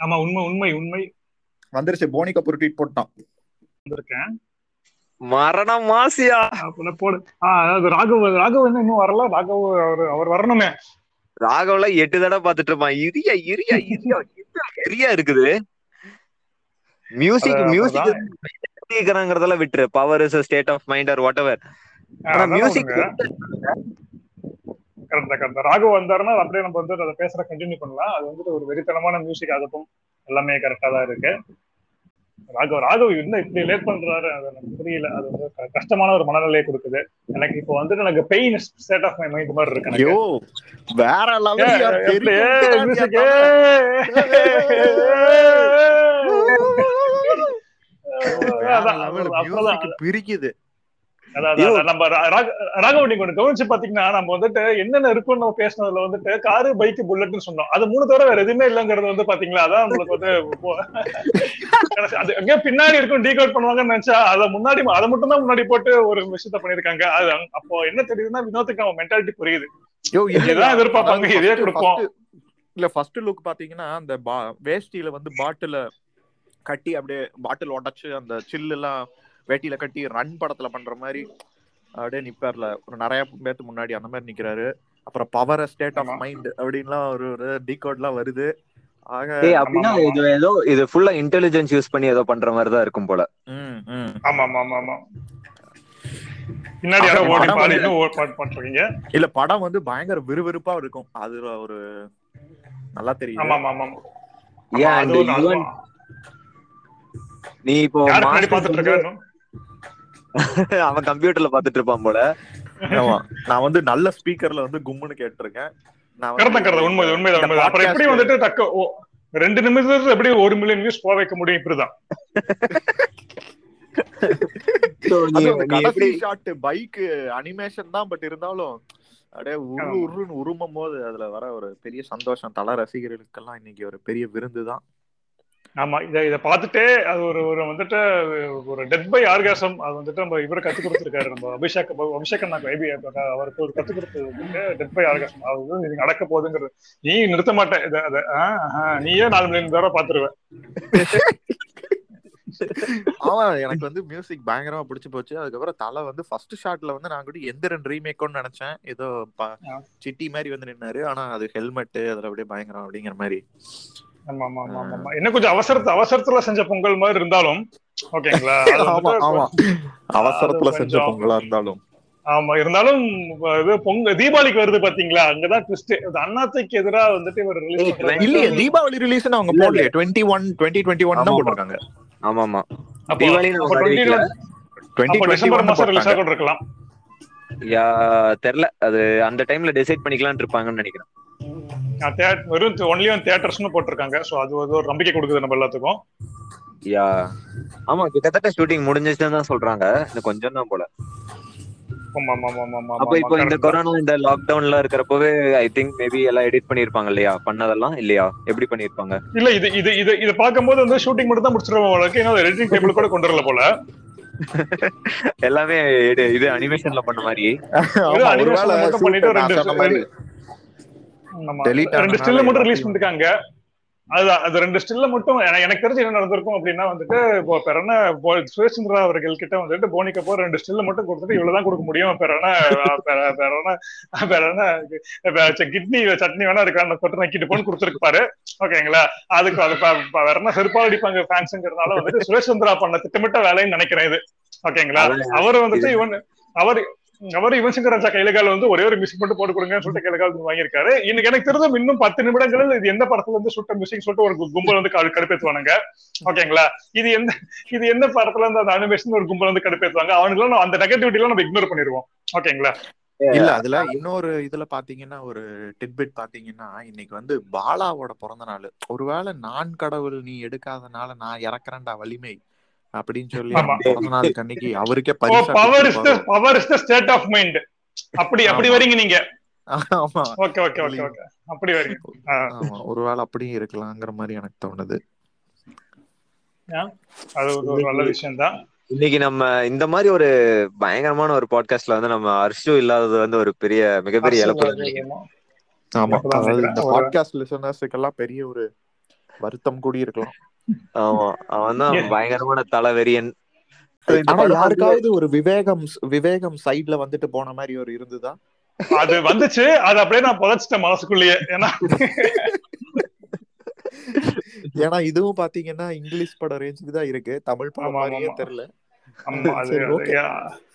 ஆமா 0.00 0.16
உண்மை 0.18 0.42
உண்மை 0.44 0.72
உண்மை. 0.72 1.02
வந்துருச்சு. 1.72 2.06
போனி 2.06 2.32
கபூர் 2.32 2.56
ட்வீட் 2.56 2.78
போட்டான். 2.78 3.10
வந்திருக்கேன். 3.82 4.32
மரணம் 5.20 5.84
மாசியா. 5.90 6.40
போடு. 6.96 7.16
ராகவ் 7.94 8.26
ராகவ் 8.36 8.66
இன்னும் 8.66 9.00
வரல. 9.00 9.28
ராகவ் 9.28 9.64
அவர் 9.84 10.08
அவர் 10.08 10.28
வரணுமே. 10.28 10.68
ராகவ்ல 11.46 11.86
எட்டு 12.02 12.16
தடவை 12.22 12.42
பாத்துட்டு 12.44 12.72
இருப்பான் 12.72 12.96
இரியா 13.06 13.34
இரியா 13.52 13.76
இரியா 13.94 14.18
இரியா, 14.88 15.08
இருக்குது. 15.16 15.46
மியூசிக் 17.08 17.62
மியூசிக் 17.74 18.06
அதான். 18.06 18.28
கேக்குறாங்கறதெல்லாம் 18.92 19.62
விட்டுரு. 19.62 19.84
Power 19.98 20.24
is 20.26 20.36
state 20.46 20.70
of 20.74 20.86
mind 20.92 21.10
or 21.14 21.22
whatever 21.44 21.60
music 22.56 22.92
கரெக்டா 25.12 25.36
கரெக்டா 25.40 25.62
ராகவ் 25.68 25.96
வந்தாருன்னா 25.96 26.34
அப்படியே 26.42 26.62
நம்ம 26.66 26.78
வந்து 26.80 26.94
அதை 27.04 27.14
பேசுற 27.22 27.42
கண்டினியூ 27.50 27.78
பண்ணலாம். 27.82 28.14
அது 28.16 28.24
வந்துட்டு 28.28 28.52
ஒரு 28.56 28.64
வெறித்தனமான 28.70 29.20
மியூசிக் 29.26 29.54
ஆகட்டும். 29.56 29.86
எல்லாமே 30.28 30.54
கரெக்டா 30.64 30.88
தான் 30.94 31.06
இருக்கு. 31.08 31.32
ராகவ் 32.48 32.82
ராகவ் 32.82 33.18
என்ன 33.18 33.38
இப்படி 33.38 33.66
லேட் 33.66 33.86
பண்றாரு? 33.86 34.28
அது 34.36 34.46
எனக்கு 34.50 34.70
புரியல. 34.76 35.08
அது 35.08 35.30
வந்து 35.30 35.52
கஷ்டமான 35.72 36.12
ஒரு 36.12 36.24
மனநிலையை 36.24 36.64
கொடுக்குது. 36.66 37.00
எனக்கு 37.26 37.56
இப்போ 37.56 37.82
வந்துட்டு 37.82 37.98
எனக்கு 37.98 38.24
pain 38.24 38.58
state 38.58 39.04
of 39.04 39.18
my 39.18 39.28
mind 39.28 39.50
மாதிரி 39.50 39.80
இருக்கு 39.80 39.92
ஐயோ 39.92 40.40
வேற 40.94 41.38
லெவல். 41.38 41.70
பிரிக்குது. 50.02 50.50
நம்ம 51.34 52.08
ரா- 52.08 52.28
ராக- 52.28 52.54
ராகவன் 52.74 53.08
நீங்க 53.08 53.26
கவனிச்சு 53.32 53.64
பாத்தீங்கன்னா 53.68 54.12
நம்ம 54.12 54.38
வந்துட்டு 54.38 54.78
என்னென்ன 54.78 55.08
இருக்குன்னு 55.08 55.40
நம்ம 55.40 55.54
பேசினதுல 55.58 56.02
வந்துட்டு 56.06 56.38
காரு 56.38 56.76
பைக் 56.76 57.06
புல்லட்னு 57.08 57.46
சொன்னோம். 57.46 57.70
அது 57.70 57.86
மூணு 57.86 58.06
தவிர 58.06 58.24
வேற 58.24 58.40
எதுவுமே 58.40 58.66
இல்லங்கிறது 58.66 59.06
வந்து 59.06 59.22
பாத்தீங்களா? 59.22 59.62
அதான் 59.62 59.84
நம்மளுக்கு 59.84 60.16
வந்து 60.16 60.32
அது 62.16 62.34
எங்க 62.34 62.56
பின்னாடி 62.56 62.94
இருக்கும் 62.94 63.24
டீகோட் 63.24 63.54
பண்ணுவாங்கன்னு 63.54 63.94
நினைச்சா 63.94 64.16
அதை 64.24 64.48
முன்னாடி 64.48 64.82
அதை 64.92 65.08
மட்டும் 65.08 65.28
தான் 65.28 65.42
முன்னாடி 65.42 65.64
போட்டு 65.64 66.06
ஒரு 66.06 66.20
விஷயத்த 66.26 66.60
பண்ணிருக்காங்க 66.62 67.02
அது 67.10 67.30
அப்போ 67.50 67.80
என்ன 67.82 68.02
தெரியுதுன்னா 68.02 68.42
வினோத்துக்கு 68.42 68.80
அவன் 68.80 68.96
மென்டாலிட்டி 68.96 69.34
புரியுது. 69.38 69.66
இதுதான் 70.30 70.76
எதிர்பார்ப்பாங்க, 70.76 71.26
இதே 71.34 71.54
கொடுப்போம். 71.54 71.98
இல்ல 72.76 72.88
ஃபர்ஸ்ட் 72.88 73.18
லுக் 73.18 73.44
பாத்தீங்கன்னா 73.44 73.94
அந்த 73.94 74.18
வேஷ்டியில 74.64 75.08
வந்து 75.08 75.30
பாட்டில 75.38 75.76
கட்டி 76.62 76.96
அப்படியே 76.96 77.28
பாட்டில் 77.42 77.70
உடைச்சு 77.70 78.14
அந்த 78.14 78.38
சில்லு 78.50 78.70
எல்லாம் 78.70 79.02
வேட்டியில 79.48 79.76
கட்டி 79.76 80.02
ரன் 80.08 80.34
படத்துல 80.40 80.68
பண்ற 80.68 80.94
மாதிரி 80.96 81.22
அப்படியே 81.94 82.22
நிப்பார்ல. 82.26 82.66
ஒரு 82.86 82.96
நிறைய 82.96 83.22
பேத்து 83.44 83.62
முன்னாடி 83.62 83.92
அந்த 83.96 84.08
மாதிரி 84.08 84.28
நிக்கிறாரு. 84.30 84.66
அப்புறம் 85.06 85.28
பவர் 85.30 85.62
ஸ்டேட் 85.66 85.98
ஆஃப். 85.98 86.12
மைண்ட் 86.20 86.48
அப்படின்லாம் 86.58 87.06
ஒரு 87.14 87.26
ஒரு 87.32 87.48
டீகோட் 87.68 88.00
எல்லாம் 88.00 88.18
வருது. 88.20 88.46
ஆக 89.10 89.28
ஏய் 89.46 89.58
அப்படின்னா 89.60 89.90
இது 90.08 90.20
ஏதோ 90.36 90.50
இது 90.66 90.82
ஃபுல்லா 90.90 91.12
இன்டெலிஜென்ஸ் 91.22 91.74
யூஸ் 91.74 91.92
பண்ணி 91.92 92.06
ஏதோ 92.06 92.22
பண்ற 92.22 92.52
மாதிரி 92.52 92.70
தான் 92.70 92.84
இருக்கும் 92.86 93.06
போல. 93.06 93.22
ம், 93.54 93.78
ம். 93.96 94.12
ஆமா 94.22 94.42
ஆமா 94.46 94.60
ஆமா 94.60 94.76
ஆமா 94.82 94.96
இல்ல 99.12 99.26
படம் 99.36 99.64
வந்து 99.66 99.82
பயங்கர 99.82 100.20
விறுவிறுப்பா 100.28 100.74
இருக்கும். 100.76 101.06
அதுல 101.22 101.50
ஒரு 101.58 101.76
நல்லா 102.94 103.12
தெரியும் 103.14 103.42
நீ 107.64 107.74
இப்போ 107.82 108.00
அவன் 110.88 111.06
கம்ப்யூட்டர்ல 111.08 111.48
பாத்துட்டு 111.52 111.78
இருப்பான் 111.78 112.04
போல. 112.04 112.18
ஆமா. 112.98 113.16
நான் 113.48 113.64
வந்து 113.64 113.80
நல்ல 113.88 114.12
ஸ்பீக்கர்ல 114.16 114.64
வந்து 114.66 114.80
கும்முன்னு 114.86 115.16
கேட்டிருக்கேன். 115.18 115.72
உண்மை 116.82 117.06
உண்மை 117.12 117.30
அப்புறம் 117.60 117.86
எப்படி 117.86 118.06
வந்துட்டு 118.12 118.36
தக்க 118.38 118.66
ஓ, 118.74 118.82
ரெண்டு 119.34 119.60
நிமிஷத்துல 119.66 120.14
எப்படி 120.14 120.30
ஒரு 120.42 120.54
மில்லியன் 120.56 120.82
வியூஸ் 120.82 121.02
போக 121.02 121.14
வைக்க 121.14 121.36
முடியும்? 121.36 121.60
இப்படிதான். 121.60 121.92
கடைசி 125.72 126.08
ஷாட் 126.18 126.50
பைக் 126.60 126.98
அனிமேஷன் 127.38 127.94
தான் 127.96 128.08
பட் 128.10 128.24
இருந்தாலும் 128.28 128.74
அப்படியே 129.32 129.56
உரு. 129.66 129.86
உருன்னு 130.02 130.34
உருமும் 130.40 130.74
போது 130.74 130.96
அதுல 131.08 131.28
வர 131.28 131.44
ஒரு 131.52 131.68
பெரிய 131.84 132.02
சந்தோஷம். 132.10 132.54
தல 132.58 132.74
ரசிகர்களுக்கெல்லாம் 132.80 133.58
இன்னைக்கு 133.60 133.82
ஒரு 133.90 133.98
பெரிய 134.08 134.24
விருந்து 134.34 134.62
தான் 134.64 134.82
ஆமா 135.76 135.98
இத 136.06 136.22
இத 136.28 136.36
பார்த்துட்டே 136.42 136.82
அது 137.10 137.20
ஒரு 137.22 137.40
ஒரு 137.46 137.62
வந்துட்டு 137.68 137.98
ஒரு 138.72 138.82
டெத் 138.86 139.08
பை 139.08 139.20
ஆர்காசம் 139.24 139.76
அது 139.84 139.94
வந்துட்டு 139.98 140.22
நம்ம 140.24 140.40
இவரை 140.40 140.60
கத்து 140.64 140.80
கொடுத்துருக்காரு. 140.80 141.28
நம்ம 141.32 141.52
அபிஷேக் 141.56 141.92
அபிஷேக் 142.18 142.44
நான் 142.48 142.66
மேபி 142.66 142.88
அவருக்கு 143.36 143.64
ஒரு 143.66 143.72
கத்து 143.76 143.92
கொடுத்தது 143.94 144.24
வந்துட்டு 144.30 144.62
டெத் 144.80 144.94
பை 144.96 145.04
ஆர்காசம் 145.12 145.46
அது 145.50 145.64
வந்து 145.70 145.88
இது 145.88 146.02
நடக்க 146.02 146.24
போகுதுங்கிறது. 146.24 146.70
நீ 147.04 147.14
நிறுத்த 147.26 147.52
மாட்டேன். 147.60 147.84
இத 147.88 148.02
அத 148.08 148.18
நீயே 149.06 149.28
நாலு 149.34 149.48
மில்லியன் 149.48 149.74
தடவை 149.76 149.92
பாத்துருவ 149.96 150.28
ஆமா 153.26 153.44
எனக்கு 153.64 153.84
வந்து 153.86 154.00
மியூசிக் 154.10 154.46
பயங்கரமா 154.48 154.82
பிடிச்சு 154.88 155.10
போச்சு. 155.10 155.34
அதுக்கப்புறம் 155.38 155.78
தலை 155.78 156.00
வந்து 156.08 156.22
ஃபர்ஸ்ட் 156.28 156.54
ஷாட்ல 156.62 156.94
வந்து 156.96 157.12
நான் 157.12 157.26
கூட 157.28 157.38
எந்திரன் 157.50 157.86
ரீமேக்னு 157.92 158.38
நினைச்சேன். 158.40 158.76
ஏதோ. 158.92 159.08
சிட்டி 160.04 160.28
மாதிரி 160.34 160.50
வந்து 160.54 160.70
நின்னாரு. 160.70 161.00
ஆனா 161.12 161.24
அது 161.36 161.46
ஹெல்மெட் 161.54 162.00
அதுல 162.12 162.28
அப்படியே 162.28 162.50
பயங்கரம் 162.52 162.84
அப்படிங்கிற 162.84 163.16
மாதிரி. 163.22 163.38
ஆமா 164.26 164.44
ஆமா 164.46 164.60
ஆமா 164.64 164.80
ஆமா, 164.80 164.96
ஆமா 164.96 165.10
என்ன 165.18 165.30
கொஞ்சம் 165.34 165.54
அவசரத்து 165.54 165.90
அவசரத்துல 165.94 166.42
செஞ்ச 166.46 166.62
பொங்கல் 166.68 167.00
மாதிரி 167.00 167.20
இருந்தாலும் 167.20 167.60
ஓகேங்களா? 168.12 168.56
ஆமா 168.92 169.10
ஆமா. 169.26 169.44
அவசரத்துல 170.18 170.70
செஞ்ச 170.76 170.94
பொங்கலா 171.06 171.36
இருந்தாலும். 171.40 171.80
ஆமா 172.26 172.52
இருந்தாலும் 172.60 173.00
இது 173.60 173.74
பொங்க 173.86 174.12
தீபாவளிக்கு 174.20 174.62
வருது 174.62 174.78
பாத்தீங்களா? 174.84 175.22
அங்கதான் 175.30 175.64
ட்விஸ்ட் 175.66 175.92
அண்ணாத்தைக்கு 176.22 176.76
எதிரா 176.80 177.02
வந்துட்டு 177.14 177.42
இவர் 177.44 177.60
ஏய், 177.62 177.70
ரிலீஸ் 177.70 178.22
இல்லையே 178.26 178.50
தீபாவளி 178.58 178.98
ரிலீஸ் 179.04 179.26
அவங்க 179.30 179.54
போடலையே. 179.54 179.90
Twenty 179.96 180.24
one 180.34 180.44
twenty 180.60 180.82
twenty 180.86 181.08
one 181.10 181.20
தான். 181.20 181.36
போட்டிருக்காங்க 181.38 181.78
ஆமா. 182.22 182.42
ஆமா 182.46 182.62
அப்போ 183.08 183.20
தீபாவளி 183.22 183.50
நம்ம 183.52 183.66
அப்போ 183.66 183.76
டுவெண்ட்டி 183.76 184.04
21 184.04 184.28
டுவெண்ட்டி 184.96 185.18
அப்போ 185.18 185.26
டுவெண்ட்டி 185.26 185.32
டிசம்பர் 185.34 185.66
மாசம் 185.70 185.90
ரிலீஸ் 185.90 186.10
இருக்கலாம் 186.26 186.60
யா 187.70 187.84
தெரியல. 188.44 188.66
அது 188.86 189.00
அந்த 189.26 189.42
டைம்ல 189.48 189.72
டிசைட் 189.76 190.04
பண்ணிக்கலாம்னு 190.04 190.42
இருப்பாங்கன்னு 190.42 190.80
நினைக்கிறேன். 190.80 191.10
வெறும் 192.52 192.76
ஒன்லி 192.92 193.08
ஒன் 193.12 193.24
தியேட்டர்ஸ்னு 193.26 193.72
போட்டிருக்காங்க. 193.74 194.18
சோ 194.28 194.34
அது 194.42 194.52
ஒரு 194.78 194.86
நம்பிக்கை 194.90 195.12
கொடுக்குது 195.14 195.42
நம்ம 195.44 195.56
எல்லாத்துக்கும். 195.58 195.98
யா. 196.94 197.06
ஆமா 197.90 198.04
கிட்டத்தட்ட 198.14 198.48
ஷூட்டிங் 198.56 198.86
முடிஞ்சிச்சுன்னு 198.86 199.36
தான் 199.38 199.50
சொல்றாங்க. 199.50 199.84
இன்னும் 200.08 200.28
கொஞ்சம் 200.28 200.56
தான் 200.58 200.70
போல. 200.72 200.84
ஆமா 202.16 202.32
ஆமா 202.34 202.48
ஆமா 202.62 202.78
ஆமா 202.78 202.94
அப்ப 203.02 203.14
இப்போ 203.20 203.36
இந்த 203.42 203.56
கொரோனா 203.64 203.92
இந்த 204.00 204.14
லாக்டவுன்ல 204.24 204.80
இருக்கிறப்பவே 204.82 205.28
ஐ 205.60 205.66
திங்க் 205.76 205.94
மேபி 206.00 206.20
எல்லாம் 206.30 206.46
எடிட் 206.48 206.68
பண்ணிருப்பாங்க 206.70 207.10
இல்லையா? 207.12 207.32
பண்ணதெல்லாம் 207.46 207.94
இல்லையா? 208.02 208.26
எப்படி 208.50 208.66
பண்ணிருப்பாங்க 208.72 209.14
இல்ல 209.38 209.50
இது 209.58 209.68
இது 209.80 209.92
இது 210.02 210.14
இது 210.24 210.32
பார்க்கும்போது 210.40 210.80
வந்து 210.84 210.98
ஷூட்டிங் 211.04 211.28
மட்டும் 211.30 211.46
தான் 211.46 211.54
முடிச்சிருவோம் 211.54 211.88
உங்களுக்கு 211.88 212.20
இன்னும் 212.22 212.40
எடிட்டிங் 212.42 212.72
டேபிள் 212.74 212.98
கூட 212.98 213.08
கொண்டு 213.14 213.28
வரல 213.28 213.44
போல. 213.48 213.62
எல்லாமே 215.48 215.78
இது- 216.10 216.30
இது 216.36 216.46
அனிமேஷன்ல 216.54 217.00
பண்ண 217.08 217.20
மாதிரி 217.26 217.46
ஆமா 217.72 218.28
animation 218.30 218.42
ஒருவேளை 218.44 218.76
மட்டும் 218.76 218.92
shoot 218.94 219.06
பண்ணிட்டு 219.06 219.32
நான் 219.32 220.20
ரெண்டு 221.96 222.18
ஸ்டில்ல 222.18 222.42
மட்டும் 222.42 222.62
ரிலீஸ் 222.62 222.84
பண்ணிருக்காங்க 222.84 223.26
அது 224.10 224.30
அது 224.38 224.60
ரெண்டு 224.60 224.78
ஸ்டில்ல 224.78 225.08
மட்டும் 225.08 225.38
என- 225.38 225.58
எனக்கு 225.58 225.84
தெரிஞ்சு 225.84 225.96
என்ன 225.96 226.10
நடந்திருக்கும் 226.10 226.56
அப்படின்னா 226.56 226.84
வந்துட்டு 226.88 227.18
இப்போ 227.36 227.62
பெறன 227.66 227.92
சுரேஷ்சந்திரா 228.50 228.98
அவர்கள் 228.98 229.36
கிட்ட 229.36 229.56
வந்துட்டு 229.58 229.88
போனி 229.90 230.10
கபூர் 230.10 230.34
ரெண்டு 230.36 230.58
ஸ்டில்ல 230.58 230.82
மட்டும் 230.82 231.08
கொடுத்துட்டு 231.08 231.32
இவ்வளவுதான் 231.32 231.64
கொடுக்க 231.64 231.84
முடியும். 231.84 232.18
பெறன 232.18 232.46
பெற- 233.04 233.32
பெறன 233.32 233.76
பெறன 234.28 234.66
கிட்னி 235.72 236.00
சட்னி 236.16 236.44
வேணா 236.44 236.60
இருக்கா 236.60 236.82
அந்த 236.82 236.94
கொட்டு 236.96 237.22
நக்கிட்டு 237.22 237.46
போன்னு 237.46 237.66
கொடுத்துருப்பாரு. 237.66 238.22
ஓகேங்களா? 238.64 239.02
அதுக்கு 239.32 239.62
அது 239.62 239.76
ப- 239.78 240.10
ப- 240.12 240.24
வேற 240.24 240.38
என்ன 240.38 240.50
செருப்பா 240.50 240.82
அடிப்பாங்க 240.82 241.24
ஃபேன்ஸுங்கிறதுனால 241.30 241.98
வந்துட்டு 241.98 242.26
சுரேஷ்சந்திரா 242.28 242.74
பண்ண 242.78 242.98
திட்டமிட்ட 242.98 243.38
வேலைன்னு 243.42 243.68
நினைக்கிறேன் 243.68 244.06
இது. 244.06 244.20
ஓகேங்களா? 244.68 245.04
அவர் 245.32 245.62
வந்துட்டு 245.64 245.90
இவன் 245.90 246.14
அவர் 246.56 246.82
அவர் 247.30 247.52
யுவன் 247.52 247.76
சங்கர் 247.76 247.88
ராஜா 247.88 248.08
கையில 248.08 248.34
கால 248.34 248.48
வந்து 248.48 248.68
ஒரே 248.68 248.84
ஒரு 248.84 248.94
மியூசிக் 248.94 249.18
மட்டும் 249.18 249.36
போட்டு 249.36 249.64
கொடுங்கன்னு 249.64 249.80
சொல்லிட்டு 249.80 250.14
கையில 250.14 250.18
கால 250.18 250.32
வாங்கியிருக்காரு. 250.46 251.06
இன்னைக்கு 251.06 251.22
எனக்கு 251.22 251.52
தெரிஞ்ச 251.52 251.78
இன்னும் 251.78 251.96
பத்து 251.96 252.22
நிமிடங்களில் 252.22 252.76
இது 252.76 252.88
எந்த 252.88 253.04
படத்துல 253.04 253.30
இருந்து 253.30 253.50
சுட்ட 253.50 253.72
மியூசிக் 253.72 254.00
சொல்லிட்டு 254.00 254.34
ஒரு 254.34 254.50
கும்பல் 254.52 254.82
வந்து 254.82 254.88
கடு- 254.88 255.12
கடுப்பேத்துவானுங்க. 255.12 255.70
ஓகேங்களா? 256.24 256.60
இது 256.92 257.10
எந்த 257.10 257.34
இது 257.70 257.86
எந்த 257.86 258.06
படத்துல 258.06 258.38
இருந்து 258.38 258.58
அந்த 258.58 258.72
அனிமேஷன் 258.72 259.10
ஒரு 259.10 259.26
கும்பல் 259.26 259.52
வந்து 259.52 259.70
கடுப்பேத்துவாங்க? 259.70 260.08
அவனுக்கு 260.08 260.56
அந்த 260.56 260.76
நெகட்டிவிட்டி 260.76 261.14
எல்லாம் 261.14 261.32
நம்ம 261.32 261.42
இக்னோர் 261.42 261.68
பண்ணிடுவோம். 261.70 262.24
ஓகேங்களா? 262.38 262.74
இல்ல 263.16 263.52
அதுல 263.52 263.84
இன்னொரு 263.90 264.48
இதுல 264.52 264.62
பாத்தீங்கன்னா 264.74 265.20
ஒரு 265.20 265.72
டிட்பிட் 265.84 266.18
பாத்தீங்கன்னா 266.20 266.84
இன்னைக்கு 266.84 267.14
வந்து 267.14 267.42
பாலாவோட 267.52 268.10
பிறந்த 268.18 268.44
நாள். 268.44 268.72
ஒருவேளை 268.86 269.32
நான் 269.40 269.74
கடவுள் 269.76 270.20
நீ 270.22 270.44
எடுக்காதனால 270.44 271.14
நான் 271.18 271.40
இறக்குறேன்டா 271.40 271.96
வலிமை. 271.96 272.40
அப்படின்னு 272.94 273.30
சொல்லி 273.36 273.54
அன்னைக்கு 274.40 274.70
அவருக்கே 274.76 275.14
power 275.14 275.38
is 275.40 275.48
the 275.48 275.52
கொடுத்திருப்பாரோ. 275.52 276.24
Power 276.26 276.56
is 276.56 276.66
the 276.66 276.76
state 276.76 277.10
of 277.10 277.28
mind 277.28 277.58
அப்படி 278.14 278.42
அப்படி. 278.46 278.68
வரீங்க 278.70 278.94
நீங்க. 278.94 279.16
ஆமா. 279.96 280.22
Okay 280.44 280.60
okay 280.66 280.80
okay 280.86 281.00
okay. 281.06 281.24
அப்படி 281.46 281.72
வரீங்க. 281.72 281.96
ஆமா 282.56 282.78
ஒருவேளை 282.84 283.18
அப்படியும் 283.18 283.56
இருக்கலாங்கிற 283.58 284.12
மாதிரி 284.12 284.34
எனக்கு 284.34 284.58
தோணுது. 284.66 284.98
அது 287.34 287.50
ஒரு 287.72 287.82
நல்ல 287.82 288.02
விஷயம் 288.02 288.36
தான் 288.36 288.54
இன்னைக்கு 288.86 289.18
நம்ம 289.18 289.42
இந்த 289.64 289.84
மாதிரி 289.86 290.08
ஒரு 290.08 290.28
பயங்கரமான 290.78 291.32
ஒரு 291.32 291.46
பாட்காஸ்ட்ல 291.50 291.96
வந்து 291.96 292.08
நம்ம 292.08 292.28
அர்ஷு 292.46 292.72
இல்லாதது 292.76 293.18
வந்து 293.18 293.36
ஒரு 293.36 293.52
பெரிய 293.58 293.82
மிகப்பெரிய 294.04 294.44
இழப்பு. 294.46 294.68
ஆமா. 295.92 296.18
அதாவது 296.34 296.62
இந்த 296.68 296.82
பாட்காஸ்ட் 296.92 297.38
லிசனர்ஸுக்கு 297.40 297.92
எல்லாம் 297.92 298.16
பெரிய 298.16 298.40
ஒரு 298.48 298.64
வருத்தம் 299.40 299.80
கூடி 299.80 299.98
இருக்கலாம் 299.98 300.34
ஆமா. 300.94 301.32
அவன் 301.32 301.76
தான். 301.76 302.08
பயங்கரமான 302.08 302.62
தலைவெறியன். 302.76 303.30
ஆனா 304.24 304.42
யாருக்காவது 304.52 305.12
ஒரு 305.12 305.28
விவேகம் 305.28 305.84
விவேகம் 306.00 306.56
சைடுல 306.64 306.96
வந்துட்டு 307.04 307.26
போன 307.26 307.52
மாதிரி 307.52 307.76
ஒரு 307.76 307.92
இருந்துதா? 307.92 308.32
அது 308.98 309.22
வந்துச்சு. 309.22 309.64
அது 309.88 309.98
அப்படியே 309.98 310.20
நான் 310.20 310.38
புதைச்சிட்டேன் 310.38 310.80
மனசுக்குள்ளேயே. 310.80 311.32
ஏன்னா 311.32 311.68
ஏன்னா 314.78 315.02
இதுவும் 315.02 315.36
பாத்தீங்கன்னா 315.36 315.90
இங்கிலீஷ் 315.90 316.36
படம் 316.36 316.58
ரேஞ்சுக்கு 316.58 316.90
தான் 316.90 317.06
இருக்கு. 317.06 317.40
தமிழ் 317.44 317.70
படம் 317.72 317.92
மாதிரியே. 317.92 318.32
தெரியல. 318.36 318.64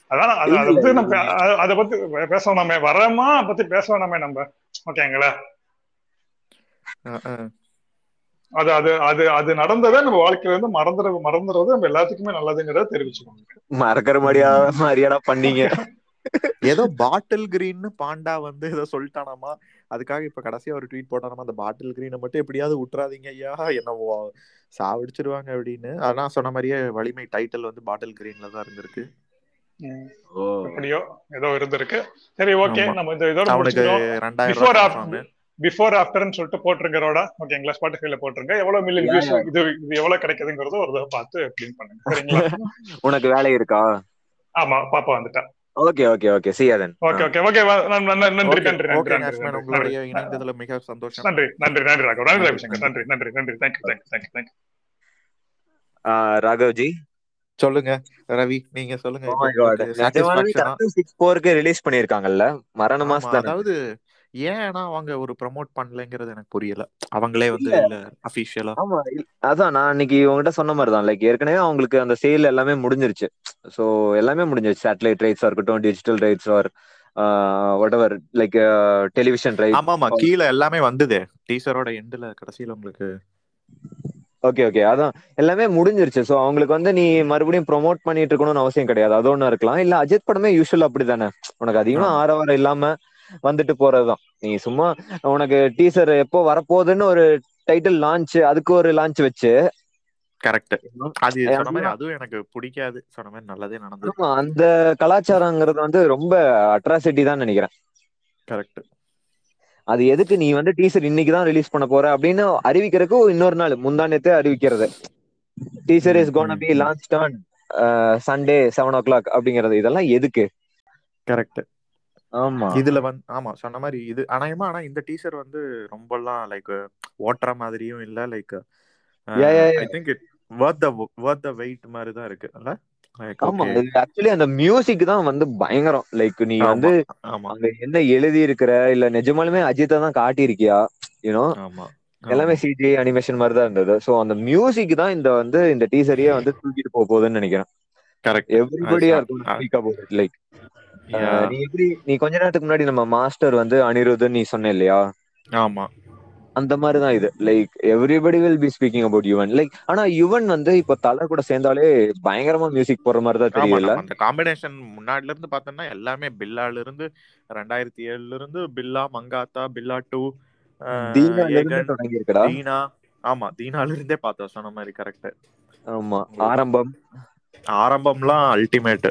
அதான் 0.09 0.33
அது 0.43 0.57
அதை 0.57 0.73
பத்தி 0.73 0.93
நம்ம 0.93 1.17
அதை 1.55 1.75
பத்தி 1.75 1.97
பேச 2.27 2.53
வேணாமே. 2.53 2.77
வரமா? 2.79 3.47
பத்தி 3.47 3.63
பேச 3.63 3.97
வேணாமே 3.97 4.17
நம்ம. 4.17 4.47
ஓகேங்களா. 4.91 5.31
அது 8.53 8.73
அது 8.73 9.01
அது 9.01 9.29
அது 9.29 9.55
நடந்ததை 9.55 10.01
நம்ம 10.01 10.19
வாழ்க்கையில 10.19 10.53
இருந்து 10.53 10.79
மறந்துட 10.79 11.07
மறந்துடுறது 11.23 11.73
நம்ம 11.73 11.87
எல்லாத்துக்குமே 11.87 12.35
நல்லதுங்கிறத 12.37 12.85
தெரிவிச்சுக்கோங்க. 12.91 13.43
மறக்கிற 13.79 14.21
மாதிரியா 14.21 14.49
மாதிரியாடா 14.79 15.17
பண்ணீங்க. 15.27 15.63
ஏதோ 16.61 16.87
பாட்டில் 16.95 17.47
கிரீன்னு 17.47 17.89
பாண்டா 17.99 18.41
வந்து 18.41 18.67
ஏதோ 18.71 18.85
சொல்லிட்டானாமா? 18.91 19.51
அதுக்காக 19.91 20.23
இப்ப 20.23 20.41
கடைசியா 20.41 20.73
ஒரு 20.73 20.87
ட்வீட் 20.91 21.11
போட்டானாமா? 21.11 21.39
அந்த 21.39 21.51
பாட்டில் 21.53 21.93
கிரீனை 21.93 22.17
மட்டும் 22.17 22.41
எப்படியாவது 22.41 22.75
விட்டுறாதீங்க 22.77 23.27
ஐயா 23.27 23.51
என்ன 23.73 23.91
வா- 24.01 24.31
சாவடிச்சிருவாங்க 24.73 25.49
அப்படின்னு. 25.53 25.99
ஆனா 25.99 26.27
சொன்ன 26.27 26.51
மாதிரியே 26.51 26.89
வலிமை 26.89 27.27
டைட்டில் 27.31 27.61
வந்து 27.61 27.83
பாட்டில் 27.83 28.15
கிரீன்ல 28.19 28.51
தான் 28.51 28.65
இருந்திருக்கு. 28.65 29.03
எப்படியோ 30.65 30.99
ஏதோ 31.35 31.47
இருந்திருக்கு. 31.57 31.99
சரி 32.39 32.53
ஓகே. 32.55 32.85
நம்ம 32.93 33.13
இந்த 33.13 33.25
இதோட 33.25 33.49
ரெண்டாயிரம் 34.19 34.61
பிஃபோர் 35.59 35.95
ஆஃப்டர்னு 35.99 36.35
சொல்லிட்டு 36.37 36.59
போட்டுருங்க 36.65 36.99
ரோடா? 37.03 37.23
ஓகேங்களா 37.43 37.75
ஸ்பாட்டிஃபைல 37.77 38.17
போட்டுருங்க. 38.23 38.55
எவ்வளவு 38.63 38.85
மில்லியன் 38.87 39.09
வியூஸ். 39.11 39.29
இது 39.49 39.59
இது 39.83 39.93
எவ்வளவு 40.01 40.21
கிடைக்குதுங்கிறத 40.23 40.77
ஒரு 40.83 40.91
தடவை 40.91 41.09
பார்த்து 41.15 41.37
க்ளீன் 41.57 41.77
பண்ணுங்க. 41.79 42.01
சரிங்களா? 42.09 42.41
உனக்கு 43.07 43.29
வேலை 43.35 43.51
இருக்கா? 43.57 43.81
ஆமா 44.55 44.77
பாப்பா 44.93 45.11
வந்துட்டா. 45.17 45.43
Okay 45.77 46.03
okay 46.11 46.27
okay 46.35 46.51
see 46.57 46.67
you 46.69 46.77
then. 46.81 46.91
Okay 47.07 47.23
okay 47.25 47.39
okay 47.47 47.61
நன்றி 47.65 48.13
நன்றி 48.37 48.59
Okay, 48.59 48.63
நன்றி 48.67 49.57
உங்களுடைய 49.59 49.97
நன்றி. 49.97 50.11
இணைந்ததுல 50.11 50.53
மிக 50.61 50.79
சந்தோஷம். 50.87 51.25
நன்றி 51.27 51.45
நன்றி 51.63 51.83
நன்றி 51.89 52.05
ராகவ். 52.07 52.27
நன்றி 52.29 52.39
நன்றி, 52.39 52.53
ரவிசங்கர். 52.53 52.83
நன்றி 52.85 53.03
நன்றி. 53.11 53.29
நன்றி 53.37 53.53
thank you 53.63 53.83
thank you 53.89 54.09
thank you 54.13 54.31
thank you 54.37 54.55
Raghavji? 56.45 56.87
சொல்லுங்க 57.59 57.91
ரவி 58.39 58.57
நீங்க 58.77 58.95
சொல்லுங்க. 59.03 59.27
Oh 59.27 59.33
இப்போ 59.33 59.45
my 59.45 59.53
God. 59.53 59.77
உங்களுக்கு 59.77 60.01
நிஜமாலுமே 60.01 60.03
satisfaction-ஆ? 60.03 60.65
கரெக்டா 60.65 60.95
சிக்ஸ் 60.97 61.15
ஃபோருக்கு 61.19 61.51
ரிலீஸ் 61.59 61.83
பண்ணிருக்காங்கல்ல 61.85 62.45
மரண 62.81 63.05
மாசம் 63.11 63.33
தானே. 63.35 63.45
அதாவது 63.45 63.73
ஏன்னா 64.47 64.81
அவங்க 64.89 65.11
ஒரு 65.19 65.33
ப்ரோமோட் 65.41 65.69
பண்ணலைங்கிறது 65.75 66.29
எனக்கு 66.29 66.51
புரியல. 66.51 66.83
அவங்களே 67.17 67.47
வந்து 67.51 67.71
அபிஷியலா 68.27 68.73
ஆமா 68.77 68.97
அதான் 69.49 69.71
நான் 69.71 69.89
அன்னைக்கு 69.89 70.17
உங்ககிட்ட 70.27 70.51
சொன்ன 70.51 70.73
மாதிரி 70.73 70.91
தான் 70.91 71.07
லைக் 71.07 71.25
ஏற்கனவே 71.29 71.57
அவங்களுக்கு 71.57 71.97
அந்த 71.99 72.15
சேல் 72.23 72.49
எல்லாமே 72.51 72.73
முடிஞ்சிருச்சு. 72.83 73.27
சோ 73.75 73.83
எல்லாமே 74.15 74.43
முடிஞ்சிருச்சு. 74.43 74.85
சேட்டலைட் 74.87 75.23
ரைட்ஸா 75.25 75.47
இருக்கட்டும் 75.47 75.83
digital 75.87 76.19
rights 76.25 76.49
are 76.57 76.69
what 77.81 77.95
like 78.41 78.57
television 79.15 79.57
right 79.57 79.77
ஆமா 79.79 79.95
ஆமா. 79.97 80.09
கீழே 80.17 80.45
எல்லாமே 80.47 80.81
வந்ததே. 80.81 81.21
டீசரோட 81.49 81.89
எண்ட்ல 82.01 82.27
கடைசியில 82.41 82.75
உங்களுக்கு. 82.77 83.09
ஓகே 84.43 84.63
ஓகே 84.67 84.81
அதான். 84.87 85.13
எல்லாமே 85.35 85.65
முடிஞ்சிருச்சு. 85.77 86.21
சோ 86.29 86.33
அவங்களுக்கு 86.41 86.75
வந்து 86.75 86.91
நீ 86.93 87.05
மறுபடியும் 87.23 87.67
ப்ரோமோட் 87.69 87.99
பண்ணிட்டு 88.03 88.33
இருக்கணும்னு 88.33 88.63
அவசியம் 88.63 88.87
கிடையாது. 88.87 89.13
அது 89.13 89.29
ஒண்ணு 89.33 89.47
இருக்கலாம். 89.47 89.79
இல்ல 89.79 90.03
அஜித் 90.03 90.27
படமே 90.29 90.49
யூஸ்வல் 90.57 90.87
அப்படிதானே. 90.87 91.27
உனக்கு 91.57 91.79
அதிகமா. 91.79 92.09
ஆரவாரம் 92.19 92.57
இல்லாம 92.59 92.91
வந்துட்டு 93.43 93.73
போறதுதான். 93.79 94.21
நீ 94.43 94.51
சும்மா 94.65 94.87
உனக்கு 95.33 95.59
டீசர் 95.77 96.11
எப்போ 96.23 96.39
வரப்போகுதுன்னு 96.47 97.05
ஒரு 97.13 97.23
டைட்டில் 97.69 97.99
லான்ச் 98.05 98.35
அதுக்கு 98.49 98.71
ஒரு 98.73 98.89
லான்ச் 98.99 99.21
வச்சு. 99.25 99.51
கரெக்ட் 100.41 100.75
அது 101.27 101.45
சொன்ன 101.55 101.71
மாதிரி. 101.75 101.89
அதுவும் 101.93 102.15
எனக்கு 102.17 102.37
பிடிக்காது. 102.55 102.99
சொன்ன 103.15 103.29
மாதிரி 103.29 103.47
நல்லதே 103.51 103.77
நடந்தது. 103.85 104.13
அந்த 104.41 104.63
கலாச்சாரங்கிறது 105.01 105.79
வந்து 105.85 106.01
ரொம்ப 106.13 106.33
அட்ராசிட்டி 106.75 107.23
தான் 107.29 107.41
நினைக்கிறேன். 107.43 107.73
கரெக்ட் 108.47 108.81
அது 109.87 110.03
எதுக்கு 110.13 110.35
நீ 110.37 110.47
வந்து 110.57 110.71
டீசர் 110.77 111.09
இன்னைக்கு 111.09 111.33
தான் 111.33 111.47
ரிலீஸ் 111.49 111.73
பண்ண 111.73 111.85
போற 111.91 112.05
அப்படின்னு 112.15 112.45
அறிவிக்கிறதுக்கு 112.69 113.19
இன்னொரு 113.33 113.57
நாள் 113.61 113.75
முந்தானத்தே 113.85 114.31
அறிவிக்கிறது. 114.39 114.87
Teaser 115.89 116.19
is 116.21 116.33
gonna 116.37 116.57
be. 116.63 116.69
Launch 116.81 117.07
on 117.21 117.35
Sunday 118.27 118.57
seven 118.77 118.97
o'clock 119.07 119.27
அப்படிங்கிறது. 119.37 119.75
இதெல்லாம் 119.81 120.07
எதுக்கு? 120.17 120.45
கரெக்ட் 121.27 121.61
இதுல 122.79 122.99
வந்து 123.05 123.23
ஆமா 123.35 123.51
சொன்ன 123.61 123.79
மாதிரி 123.83 123.99
இது 124.11 124.21
அநேகமா 124.35 124.65
ஆனா 124.69 124.79
இந்த 124.87 124.99
டீசர் 125.07 125.35
வந்து 125.41 125.59
ரொம்பலாம் 125.93 126.43
லைக் 126.51 126.73
ஓட்டுற 127.25 127.51
மாதிரியும் 127.61 128.03
இல்ல 128.07 128.25
like. 128.33 128.55
I 129.77 129.85
think 129.93 130.09
it 130.13 130.23
worth 130.51 130.81
the 130.83 130.89
worth 131.23 131.45
the 131.45 131.51
wait 131.61 131.85
மாதிரி 131.95 132.11
தான் 132.17 132.27
இருக்கு. 132.29 132.49
இல்ல? 132.59 132.71
ஆமா 133.47 133.63
ஆக்சுவலி 134.01 134.31
அந்த 134.33 134.45
மியூசிக் 134.59 135.03
தான் 135.09 135.27
வந்து 135.29 135.45
பயங்கரம். 135.61 136.07
லைக் 136.19 136.41
நீ 136.51 136.57
வந்து 136.65 136.91
ஆமா. 137.27 137.47
அங்க 137.53 137.67
என்ன 137.85 137.97
எழுதி 138.15 138.39
இருக்கிற 138.47 138.71
இல்ல 138.95 139.05
நிஜமாலுமே 139.17 139.61
அஜித்தை 139.69 139.99
தான் 140.05 140.17
காட்டியிருக்கியா? 140.19 140.79
யூனோ 141.23 141.45
ஆமா 141.63 141.85
எல்லாமே 142.23 142.53
சிஜி 142.61 142.89
அனிமேஷன் 143.01 143.39
மாதிரி 143.41 143.55
தான் 143.57 143.67
இருந்தது. 143.67 143.93
சோ 144.05 144.11
அந்த 144.23 144.33
மியூசிக் 144.47 144.93
தான் 145.01 145.15
இந்த 145.17 145.29
வந்து 145.41 145.59
இந்த 145.75 145.85
டீசரையே 145.93 146.31
வந்து 146.37 146.51
தூக்கிட்டு 146.57 146.91
போக 146.91 147.05
போகுதுன்னு 147.05 147.39
நினைக்கிறேன். 147.39 147.69
கரெக்ட் 148.23 148.53
எவ்ரிபடியா 148.59 149.17
இருக்கும் 149.19 149.43
லைக் 150.19 150.35
நீ 151.49 151.57
எப்படி 151.65 151.85
நீ 152.03 152.15
கொஞ்ச 152.17 152.35
நேரத்துக்கு 152.35 152.67
முன்னாடி 152.67 152.89
நம்ம 152.89 153.03
மாஸ்டர் 153.13 153.55
வந்து 153.61 153.77
அனிருத்னு 153.87 154.29
நீ 154.31 154.43
சொன்ன 154.51 154.71
இல்லையா? 154.73 154.99
ஆமா. 155.49 155.85
அந்த 156.55 156.73
மாதிரி 156.81 156.99
தான் 157.01 157.15
இது. 157.17 157.29
Like 157.47 157.73
everybody 157.91 158.37
will 158.43 158.61
be 158.63 158.69
speaking 158.75 159.05
about 159.07 159.27
Yuvan 159.31 159.51
like 159.57 159.73
ஆனா 159.91 160.03
யுவன் 160.15 160.47
வந்து 160.53 160.71
இப்ப 160.81 160.97
தலை 161.05 161.25
கூட 161.27 161.41
சேர்ந்தாலே 161.49 161.85
பயங்கரமா 162.23 162.69
மியூசிக் 162.75 162.99
போடுற 163.01 163.21
மாதிரி 163.25 163.41
தான் 163.41 163.51
நம்ம 163.55 163.79
அந்த 163.99 164.13
காம்பினேஷன் 164.21 164.75
முன்னாடில 164.95 165.31
இருந்து 165.33 165.49
பார்த்தோம்னா 165.51 165.85
எல்லாமே 165.95 166.27
பில்லால 166.39 166.83
இருந்து 166.83 167.05
ரெண்டாயிரத்தி 167.49 168.01
ஏழுல 168.09 168.37
இருந்து 168.39 168.61
பில்லா 168.77 169.03
மங்காத்தா 169.13 169.63
பில்லா 169.75 169.97
டூ 170.07 170.21
ஏகன் 171.53 171.87
தொடங்கி 171.89 172.17
இருக்கடா 172.19 172.45
தீனா. 172.45 172.77
ஆமா 173.23 173.47
தீனால 173.57 173.95
இருந்தே 173.95 174.17
பார்த்தோம் 174.21 174.53
சொன்ன 174.55 174.71
மாதிரி 174.73 174.91
கரெக்ட் 174.95 175.29
ஆமா 175.87 176.19
ஆரம்பம். 176.47 176.91
ஆரம்பம்லாம் 177.79 178.45
அல்டிமேட் 178.53 179.07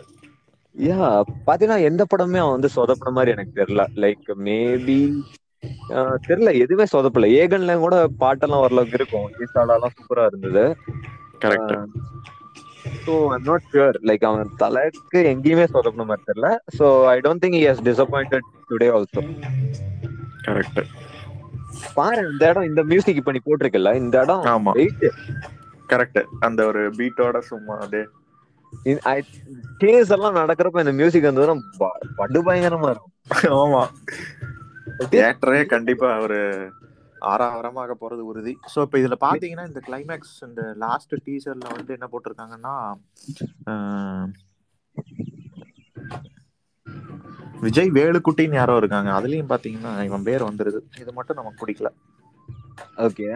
யா 0.76 1.06
பாத்தீங்கன்னா 1.46 1.78
எந்த 1.88 2.02
படமே 2.04 2.38
அவன் 2.40 2.56
வந்து 2.56 2.70
சொதப்பின 2.74 3.12
மாதிரி 3.16 3.34
எனக்கு 3.34 3.58
தெரியல. 3.60 3.84
லைக் 4.02 4.30
மேபி 4.46 4.98
தெரியல. 6.26 6.50
எதுவுமே 6.64 6.86
சொதப்பல. 6.92 7.28
ஏகன்ல 7.40 7.74
கூட 7.84 7.94
பாட்டெல்லாம் 8.22 8.64
ஓரளவுக்கு 8.64 8.98
இருக்கும். 9.00 9.28
ஈசாலாலாம் 9.44 9.94
சூப்பரா 9.96 10.24
இருந்தது. 10.30 10.64
Correct 11.44 11.74
so 13.04 13.14
I'm 13.34 13.46
not 13.48 13.66
sure 13.70 13.96
like 14.08 14.24
அவன் 14.28 14.52
தலைக்கு 14.62 15.20
எங்கேயுமே 15.32 15.66
சொதப்பின 15.72 16.06
மாதிரி 16.10 16.26
தெரியல. 16.28 16.48
So 16.78 16.84
I 17.08 17.16
don't 17.24 17.42
think 17.44 17.58
has 17.62 17.84
disappointed 17.88 18.46
today 18.70 18.88
also 18.96 19.22
correct 20.46 20.80
பாரு 21.96 22.20
இந்த 22.26 22.44
இடம் 22.50 22.68
இந்த 22.68 22.82
மியூசிக் 22.90 23.20
இப்ப 23.20 23.32
நீ 23.32 23.40
போட்டிருக்கல 23.42 23.92
இந்த 24.02 24.16
இடம் 24.24 24.44
ஆமா. 24.52 24.72
கரெக்ட் 25.88 26.18
அந்த 26.46 26.60
ஒரு 26.70 26.82
பீட்டோட 26.98 27.38
சும்மா 27.50 27.74
அப்படியே 27.80 28.04
கேஸ் 29.82 30.10
எல்லாம் 30.16 30.38
நடக்கிறப்ப 30.40 30.84
இந்த 30.84 30.94
மியூசிக் 31.00 31.28
வந்ததுன்னா 31.28 31.56
படு 32.18 32.40
பயங்கரமா 32.48 32.90
இருக்கும். 32.94 33.14
ஆமா. 33.62 33.82
தியேட்டரே 35.12 35.62
கண்டிப்பா 35.74 36.08
ஒரு 36.24 36.40
ஆறாவரமாக 37.32 37.94
போறது 38.00 38.22
உறுதி. 38.30 38.52
சோ 38.72 38.78
இப்ப 38.86 38.98
இதுல 39.02 39.16
பாத்தீங்கன்னா 39.26 39.66
இந்த 39.70 39.80
கிளைமேக்ஸ் 39.88 40.34
இந்த 40.48 40.62
லாஸ்ட் 40.84 41.14
டீசர்ல 41.26 41.68
வந்து 41.76 41.94
என்ன 41.96 42.08
போட்டிருக்காங்கன்னா 42.12 42.74
விஜய் 47.64 47.90
வேலுக்குட்டின்னு 47.98 48.58
யாரோ 48.60 48.74
இருக்காங்க. 48.80 49.10
அதுலயும் 49.18 49.50
பாத்தீங்கன்னா 49.52 49.92
இவன் 50.08 50.26
பேர் 50.28 50.48
வந்துருது. 50.48 50.80
இது 51.02 51.12
மட்டும் 51.18 51.38
நமக்கு 51.40 51.60
பிடிக்கல. 51.62 51.90
ஓகே 53.06 53.28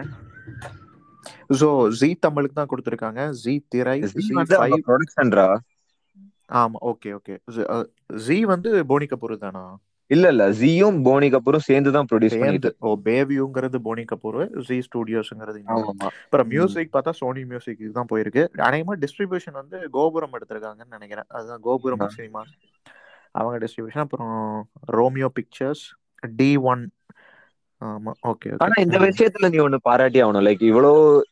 சோ 1.51 1.69
ஜி 1.99 2.09
தமிழுக்கு 2.25 2.57
தான் 2.57 2.71
கொடுத்திருக்காங்க. 2.71 3.21
ஜி 3.43 3.55
திரை 3.73 3.97
ப்ரொடக்ஷன்ரா 4.89 5.47
ஆமா 6.61 6.79
ஓகே 6.91 7.11
ஓகே 7.19 7.35
ஜி 8.25 8.37
வந்து 8.53 8.71
போனி 8.91 9.07
கபூர் 9.11 9.35
தானா? 9.45 9.63
இல்ல 10.11 10.27
இல்ல. 10.33 10.45
ஜியும் 10.61 10.97
போனி 11.07 11.27
கபூரும் 11.35 11.67
சேர்ந்து 11.67 11.91
தான் 11.97 12.09
ப்ரொடியூஸ் 12.11 12.41
பண்ணிட்டு 12.41 12.71
ஓ 12.81 12.95
பேவியூங்கிறது 13.05 13.79
போனி 13.85 14.05
கபூர் 14.13 14.39
ஜி 14.69 14.77
ஸ்டுடியோஸ்ங்கிறது 14.87 15.61
அப்புறம் 16.09 16.49
மியூசிக் 16.55 16.95
பார்த்தா 16.97 17.13
சோனி 17.21 17.43
மியூசிக் 17.53 17.85
தான் 17.99 18.11
போயிருக்கு. 18.13 18.43
அநேகமா 18.69 18.97
டிஸ்ட்ரிபியூஷன் 19.05 19.59
வந்து 19.61 19.79
கோபுரம் 19.97 20.35
எடுத்திருக்காங்கன்னு 20.39 20.97
நினைக்கிறேன். 20.99 21.29
அதுதான் 21.37 21.63
கோபுரம். 21.69 22.05
சினிமா. 22.17 22.43
அவங்க 23.35 23.57
டிஸ்ட்ரிபியூஷன் 23.65 24.05
அப்புறம் 24.07 24.35
ரோமியோ 24.99 25.31
பிக்சர்ஸ் 25.37 25.85
டி 26.39 26.51
ஒன் 26.73 26.83
ஆமா 27.83 28.13
ஓகே 28.31 28.49
ஆனா 28.65 28.77
இந்த 28.85 28.97
விஷயத்துல 29.05 29.49
நீ 29.53 29.59
ஒண்ணு 29.67 29.79
பாராட்டி 29.87 30.19
ஆகணும். 30.25 30.47
லைக் 30.49 30.65
இவ்வளோ 30.71 30.91
ஆம், 30.97 31.30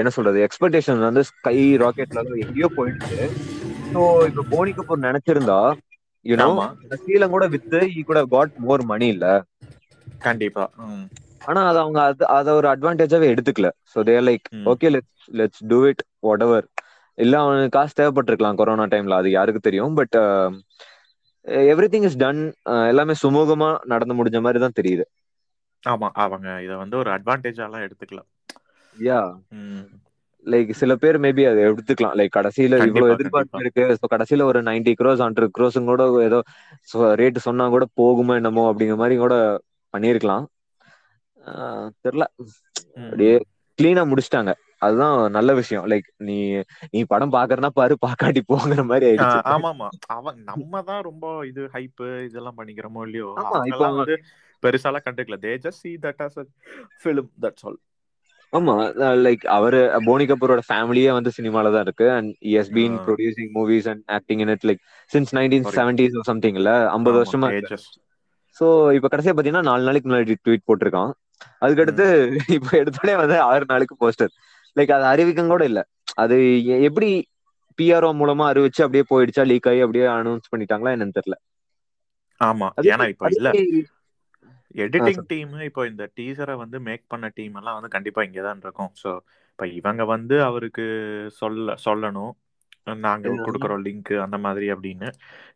என்ன 0.00 0.10
சொல்றது? 0.16 0.38
எக்ஸ்பெக்டேஷன் 0.46 1.06
வந்து 1.08 1.22
ஸ்கை 1.30 1.58
ராக்கெட்ல 1.82 2.22
எங்கேயோ 2.44 2.68
போயிடுச்சு. 2.78 3.18
ஸோ 3.94 4.00
இப்ப 4.30 4.44
போனி 4.52 4.72
கபூர் 4.76 5.06
நினைச்சிருந்தா 5.08 5.58
யூனோ 6.26 6.48
இந்த 6.84 6.96
சீலம் 7.04 7.34
கூட 7.34 7.44
வித்து 7.54 7.78
ஈ 7.96 8.02
கூட 8.10 8.20
காட் 8.34 8.52
மோர் 8.66 8.82
மணி 8.92 9.06
இல்ல. 9.14 9.26
கண்டிப்பா. 10.26 10.64
ஆனா 11.48 11.60
அது 11.70 11.78
அவங்க 11.84 11.98
அது 12.10 12.24
அதை 12.36 12.50
ஒரு 12.58 12.68
அட்வான்டேஜாவே 12.72 13.30
எடுத்துக்கல. 13.34 13.68
So 13.92 14.04
there 14.08 14.26
like. 14.28 14.46
Okay 14.72 14.90
let's 14.94 15.26
let's 15.40 15.62
do 15.72 15.78
it 15.90 16.02
whatever 16.46 16.66
இல்ல 17.18 17.34
அவனுக்கு 17.44 17.74
காசு 17.76 17.92
தேவைப்பட்டிருக்கலாம் 17.98 18.60
கொரோனா 18.60 18.84
டைம்ல 18.92 19.18
அது 19.20 19.30
யாருக்கு 19.30 19.66
தெரியும். 19.68 19.96
But 20.00 20.16
every 21.72 21.88
thing 21.92 22.06
is 22.08 22.20
done 22.22 22.42
எல்லாமே 22.90 23.14
சுமூகமா 23.22 23.70
நடந்து 23.92 24.16
முடிஞ்ச 24.18 24.40
மாதிரி 24.46 24.60
தான் 24.64 24.78
தெரியுது. 24.80 25.04
ஆமா 25.84 26.08
அவங்க 26.24 26.48
இத 26.66 26.72
வந்து 26.82 26.96
ஒரு 27.02 27.10
அட்வான்டேஜாலாம் 27.16 27.84
எடுத்துக்கலாம் 27.86 28.28
யா. 28.96 29.20
லைக் 30.44 30.70
சில 30.70 30.92
பேர் 30.96 31.16
மேபி 31.20 31.42
அதை 31.48 31.60
எடுத்துக்கலாம். 31.64 32.14
லைக் 32.18 32.36
கடைசியில 32.36 32.78
இவ்வளவு 32.86 33.14
எதிர்பார்ப்பு. 33.16 33.60
இருக்கு. 33.60 33.84
ஸோ 33.98 34.06
கடைசியில 34.14 34.46
ஒரு 34.50 34.62
நைன்டி 34.62 34.92
க்ரோஸ் 35.00 35.22
ஹண்ட்ரட் 35.24 35.54
க்ரோஸும் 35.58 35.90
கூட 35.90 36.04
ஏதோ 36.28 36.40
ரேட் 37.20 37.46
சொன்னா 37.48 37.66
கூட 37.68 37.86
போகுமோ 38.00 38.34
என்னமோ 38.40 38.64
அப்படிங்கிற 38.72 38.96
மாதிரி 38.96 39.16
கூட 39.16 39.36
பண்ணியிருக்கலாம். 39.94 40.44
தெரியல. 42.06 42.26
அப்படியே 43.04 43.36
கிளீனா 43.78 44.02
முடிச்சிட்டாங்க. 44.10 44.52
அதுதான் 44.78 45.16
நல்ல 45.30 45.50
விஷயம். 45.54 45.84
லைக் 45.90 46.08
நீ 46.28 46.36
நீ 46.90 47.00
படம் 47.04 47.34
பாக்குறனா 47.34 47.70
பாரு 47.78 47.94
பாக்காட்டி 48.06 48.40
போங்கிற 48.48 48.82
மாதிரி 48.84 49.06
ஆயிடுச்சு. 49.10 49.38
ஆமாமா. 49.54 49.88
அவன் 50.16 50.38
நம்ம 50.42 50.82
தான் 50.82 51.02
ரொம்ப 51.02 51.26
இது 51.46 51.64
ஹைப் 51.72 52.02
இதெல்லாம் 52.28 52.58
பண்ணிக்கிறோமோ 52.58 53.04
இல்லையோ? 53.08 53.28
ஆமா, 53.42 54.04
பெருசாலாம் 54.62 55.06
கண்டுக்கல. 55.06 55.38
They 55.46 55.54
just 55.66 55.82
see 55.84 55.96
that 55.96 56.20
as 56.26 56.36
a 56.42 56.46
film 57.04 57.28
that's 57.44 57.64
all. 57.68 57.78
ஆமா 58.52 58.74
லைக் 59.22 59.44
அவரு 59.56 59.78
போனி 60.06 60.24
கபூரோட 60.28 60.62
ஃபேமிலியே 60.66 61.10
வந்து 61.16 61.30
சினிமால 61.36 61.70
தான் 61.74 61.84
இருக்கு. 61.86 62.06
And 62.16 62.30
has 62.54 62.72
been. 62.74 62.96
Producing 63.06 63.50
movies 63.54 63.88
and 63.92 64.02
acting 64.16 64.42
in 64.44 64.52
it 64.54 64.66
like 64.68 64.82
since 65.10 65.32
nineteen 65.38 65.66
seventies 65.72 66.18
சம்திங்ல 66.30 66.72
ஐம்பது 66.96 67.16
ஆமா 67.16 67.20
வருஷமா 67.20 67.48
சோ 68.56 68.66
இப்ப 68.96 69.08
கடைசியா 69.10 69.32
பாத்தீங்கன்னா 69.32 69.68
நாலு 69.68 69.86
நாளைக்கு 69.86 70.08
முன்னாடி 70.08 70.34
ட்வீட் 70.40 70.66
போட்டிருக்கான். 70.68 71.12
அதுக்கடுத்து 71.62 72.06
இப்ப 72.56 72.70
எடுத்தோடனே 72.80 73.14
வந்து 73.20 73.36
ஆறு 73.46 73.64
நாளுக்கு 73.70 73.94
போஸ்டர் 73.98 74.32
லைக் 74.76 74.92
அது 74.96 75.04
அறிவிக்கம் 75.12 75.52
கூட 75.52 75.62
இல்ல. 75.70 75.80
அது 76.22 76.36
எப்படி 76.88 77.08
பிஆர்ஓ 77.78 78.10
மூலமா 78.18 78.44
அறிவிச்சு 78.50 78.84
அப்படியே 78.84 79.04
போயிடுச்சா 79.10 79.44
லீக் 79.50 79.68
ஆகி 79.70 79.82
அப்படியே 79.84 80.06
அனௌன்ஸ் 80.14 80.50
பண்ணிட்டாங்களா 80.52 80.94
என்னன்னு 80.94 81.16
தெரியல. 81.18 81.36
ஆமா 82.40 82.68
ஏன்னா 82.90 83.06
இப்போ 83.12 83.28
இல்ல. 83.32 83.48
எடிட்டிங் 84.82 85.24
டீம் 85.30 85.52
இப்போ 85.68 85.82
இந்த 85.90 86.04
டீசரை 86.16 86.54
வந்து 86.62 86.78
மேக் 86.88 87.04
பண்ண 87.08 87.26
டீம் 87.36 87.56
எல்லாம் 87.60 87.78
வந்து 87.78 87.94
கண்டிப்பா 87.94 88.22
இங்கே 88.28 88.42
தான் 88.46 88.62
இருக்கும். 88.64 88.92
ஸோ 89.02 89.10
இப்போ 89.50 89.66
இவங்க 89.78 90.02
வந்து 90.12 90.36
அவருக்கு 90.48 90.84
சொல்ல 91.40 91.74
சொல்லணும். 91.86 92.32
நாங்க? 93.02 93.26
கொடுக்குறோம் 93.46 93.82
லிங்க் 93.86 94.12
அந்த 94.24 94.38
மாதிரி 94.46 94.68
அப்படின்னு. 94.74 95.08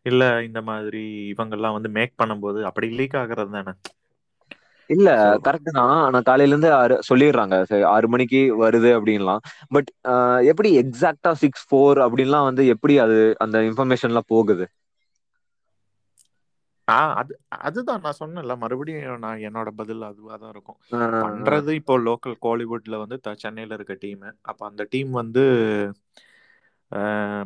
இல்ல 0.05 0.23
இந்த 0.47 0.61
மாதிரி 0.63 1.03
இவங்கெல்லாம் 1.33 1.77
வந்து 1.77 1.91
மேக் 1.97 2.19
பண்ணும்போது 2.21 2.61
அப்படி 2.69 2.89
லீக் 2.99 3.17
ஆகுறது 3.21 3.51
தானே? 3.57 3.73
இல்ல 4.89 5.09
கரெக்ட் 5.45 5.71
தான். 5.77 5.93
ஆனா 6.05 6.19
காலையில 6.21 6.53
இருந்து 6.53 6.69
ஆறு 6.77 6.95
சொல்லிடுறாங்க. 7.09 7.55
ஆறு 7.93 8.07
மணிக்கு 8.07 8.41
வருது 8.63 8.89
அப்படின்லாம். 8.97 9.41
பட் 9.75 9.89
எப்படி 10.51 10.69
எக்ஸாக்டா 10.83 11.33
சிக்ஸ் 11.43 11.65
ஃபோர் 11.67 11.99
அப்படின்லாம் 12.07 12.47
வந்து 12.49 12.65
எப்படி 12.75 12.95
அது 13.05 13.17
அந்த 13.45 13.59
இன்ஃபர்மேஷன்லாம் 13.69 14.31
போகுது? 14.35 14.67
ஆ 16.87 16.97
அது 17.21 17.33
அதுதான் 17.67 18.03
நான் 18.03 18.19
சொன்னேன்ல. 18.21 18.53
மறுபடியும் 18.63 19.23
நான் 19.25 19.43
என்னோட 19.47 19.69
பதில் 19.79 20.03
அதுவா 20.09 20.35
தான் 20.37 20.53
இருக்கும். 20.53 20.79
பண்றது 21.21 21.71
இப்போ 21.79 21.93
லோக்கல் 22.07 22.35
கோலிவுட்ல 22.45 22.97
வந்து 23.03 23.15
சென்னையில 23.43 23.77
இருக்க 23.77 23.95
டீம். 24.03 24.21
அப்ப 24.43 24.61
அந்த 24.69 24.83
டீம் 24.93 25.11
வந்து 25.21 25.43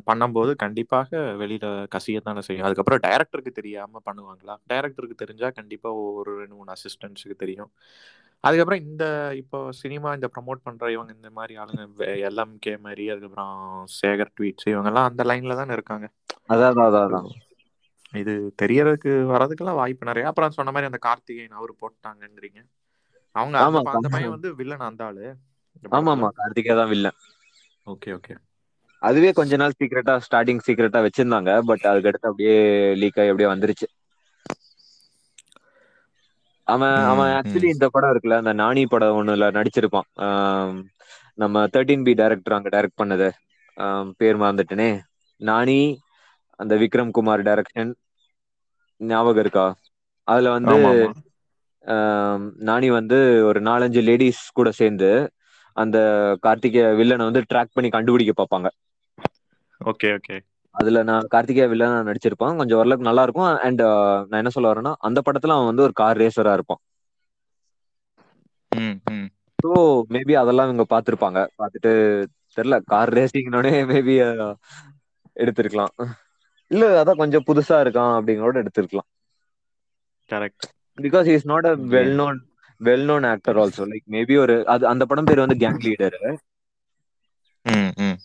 பண்ணும்போது 0.07 0.51
கண்டிப்பாக 0.63 1.09
வெளியில 1.41 1.65
கசியத்தானே 1.95 2.41
செய்யும். 2.47 2.65
அதுக்கப்புறம் 2.67 3.03
டைரக்டருக்கு 3.05 3.53
தெரியாம 3.59 4.01
பண்ணுவாங்களா? 4.07 4.55
டைரக்டருக்கு 4.71 5.21
தெரிஞ்சா 5.23 5.49
கண்டிப்பா 5.59 5.89
ஒரு 6.11 6.31
ரெண்டு 6.41 6.55
மூணு 6.55 6.71
அசிஸ்டன்ட்ஸுக்கு 6.75 7.37
தெரியும். 7.43 7.71
அதுக்கப்புறம் 8.43 8.83
இந்த 8.85 9.03
இப்போ 9.41 9.57
சினிமா 9.81 10.09
இந்த 10.17 10.27
ப்ரமோட் 10.35 10.63
பண்ற 10.63 10.85
இவங்க 10.91 11.11
இந்த 11.17 11.29
மாதிரி 11.31 11.53
ஆளுங்க 11.61 11.83
எல்எம்கே 12.29 12.73
மாதிரி 12.85 13.03
அதுக்கப்புறம் 13.13 13.55
சேகர் 13.99 14.33
ட்வீட்ஸ் 14.37 14.69
இவங்கெல்லாம் 14.73 15.09
அந்த 15.09 15.23
லைன்ல 15.31 15.59
தானே 15.61 15.75
இருக்காங்க. 15.77 16.07
அதான் 16.49 16.79
அதான். 17.03 17.29
இது 18.13 18.31
தெரியறதுக்கு 18.61 19.11
வரதுக்கெல்லாம் 19.31 19.79
வாய்ப்பு 19.79 20.09
நிறைய. 20.09 20.29
அப்புறம் 20.29 20.55
சொன்ன 20.57 20.71
மாதிரி 20.71 20.89
அந்த 20.89 20.99
கார்த்திகேயன் 21.05 21.57
அவரு 21.59 21.73
போட்டாங்கன்றீங்க. 21.81 22.59
அவங்க 23.35 23.55
அந்த 23.61 23.77
ஆமா 23.77 23.93
அந்த 23.93 24.07
பையன் 24.13 24.33
வந்து 24.35 24.49
வில்லன் 24.59 24.87
அந்த 24.87 25.03
ஆளு. 25.07 25.25
ஆமா 25.91 26.11
ஆமா 26.13 26.29
கார்த்திகா 26.37 26.75
தான் 26.75 26.91
வில்ல 26.91 27.09
ஓகே 27.87 28.11
ஓகே. 28.17 28.35
அதுவே 29.01 29.29
கொஞ்ச 29.37 29.57
நாள் 29.57 29.75
சீக்கிரட்டா 29.77 30.13
ஸ்டார்டிங் 30.25 30.63
சீக்கிரட்டா 30.65 31.01
வச்சிருந்தாங்க. 31.03 31.51
பட் 31.69 31.85
அதுக்கடுத்து 31.91 32.29
அப்படியே 32.29 32.55
லீக் 33.01 33.19
ஆகி 33.21 33.31
அப்படியே 33.31 33.51
வந்துருச்சு. 33.51 33.87
அவன் 36.67 36.97
அவன் 37.09 37.31
ஆக்சுவலி 37.37 37.69
இந்த 37.73 37.85
படம் 37.89 38.11
இருக்குல்ல 38.11 38.41
அந்த 38.41 38.53
நானி 38.55 38.83
படம் 38.87 39.17
ஒண்ணுல 39.19 39.47
நடிச்சிருப்பான். 39.57 40.07
நம்ம 41.37 41.63
தேர்ட்டீன் 41.73 42.05
பி 42.05 42.13
டைரக்டர் 42.15 42.57
அங்க 42.57 42.69
டைரக்ட் 42.69 43.01
பண்ணது. 43.01 43.27
பேர் 44.19 44.41
மறந்துட்டேனே. 44.41 44.89
நானி 45.41 45.79
அந்த 46.61 46.73
விக்ரம் 46.83 47.13
குமார் 47.17 47.45
டைரக்ஷன் 47.47 47.91
ஞாபகம் 49.01 49.43
இருக்கா? 49.43 49.65
அதுல 50.27 50.49
வந்து 50.55 50.75
நானி 52.69 52.89
வந்து 52.97 53.17
ஒரு 53.49 53.59
நாலஞ்சு 53.67 54.01
லேடிஸ் 54.07 54.43
கூட 54.53 54.69
சேர்ந்து 54.79 55.09
அந்த 55.77 55.97
கார்த்திகேய 56.43 56.85
வில்லனை 56.99 57.27
வந்து 57.29 57.43
ட்ராக் 57.51 57.75
பண்ணி 57.75 57.89
கண்டுபிடிக்க 57.91 58.33
பார்ப்பாங்க. 58.37 58.69
Okay 59.81 60.11
okay. 60.17 60.37
அதுல 60.75 60.99
நான் 61.07 61.29
கார்த்திகேய 61.33 61.65
வில்லனா 61.71 61.97
நடிச்சிருப்பான். 62.07 62.57
கொஞ்சம் 62.59 62.79
ஓரளவுக்கு 62.79 63.07
நல்லா 63.07 63.25
இருக்கும். 63.25 63.47
அண்ட் 63.67 63.83
நான் 64.29 64.41
என்ன 64.41 64.53
சொல்ல 64.55 64.71
வரேன்னா 64.71 64.93
அந்த 65.07 65.21
படத்துல 65.27 65.57
அவன் 65.57 65.71
வந்து 65.71 65.87
ஒரு 65.87 65.95
கார் 66.01 66.21
ரேசரா 66.21 66.53
இருப்பான். 66.57 66.81
ஸோ 69.59 69.69
மேபி 70.13 70.33
அதெல்லாம் 70.39 70.67
இவங்க 70.67 70.85
பார்த்திருப்பாங்க. 70.91 71.39
பார்த்துட்டு 71.59 71.91
தெரியல 72.57 72.77
கார் 72.87 73.11
ரேசிங்னோடனே 73.17 73.73
மேபி 73.91 74.15
எடுத்திருக்கலாம். 75.37 75.93
இல்ல 76.71 76.83
அதான் 77.01 77.19
கொஞ்சம் 77.21 77.45
புதுசா 77.47 77.77
இருக்கான் 77.83 78.15
அப்படிங்கறோட 78.17 78.55
எடுத்திருக்கலாம். 78.61 79.09
Correct 80.29 80.65
because 80.97 81.27
is 81.33 81.47
not 81.47 81.67
a 81.67 81.73
well 81.91 82.13
known 82.17 82.37
well 82.81 83.05
known 83.05 83.25
actor 83.31 83.59
also 83.61 83.85
like 83.91 84.05
maybe 84.15 84.35
ஒரு 84.39 84.55
அது 84.73 84.83
அந்த 84.91 85.03
படம் 85.05 85.27
பேர் 85.27 85.43
வந்து 85.43 85.57
கேங் 85.63 85.81
லீடர் 85.85 86.19
ம் 87.65 87.91
ம். 87.99 88.17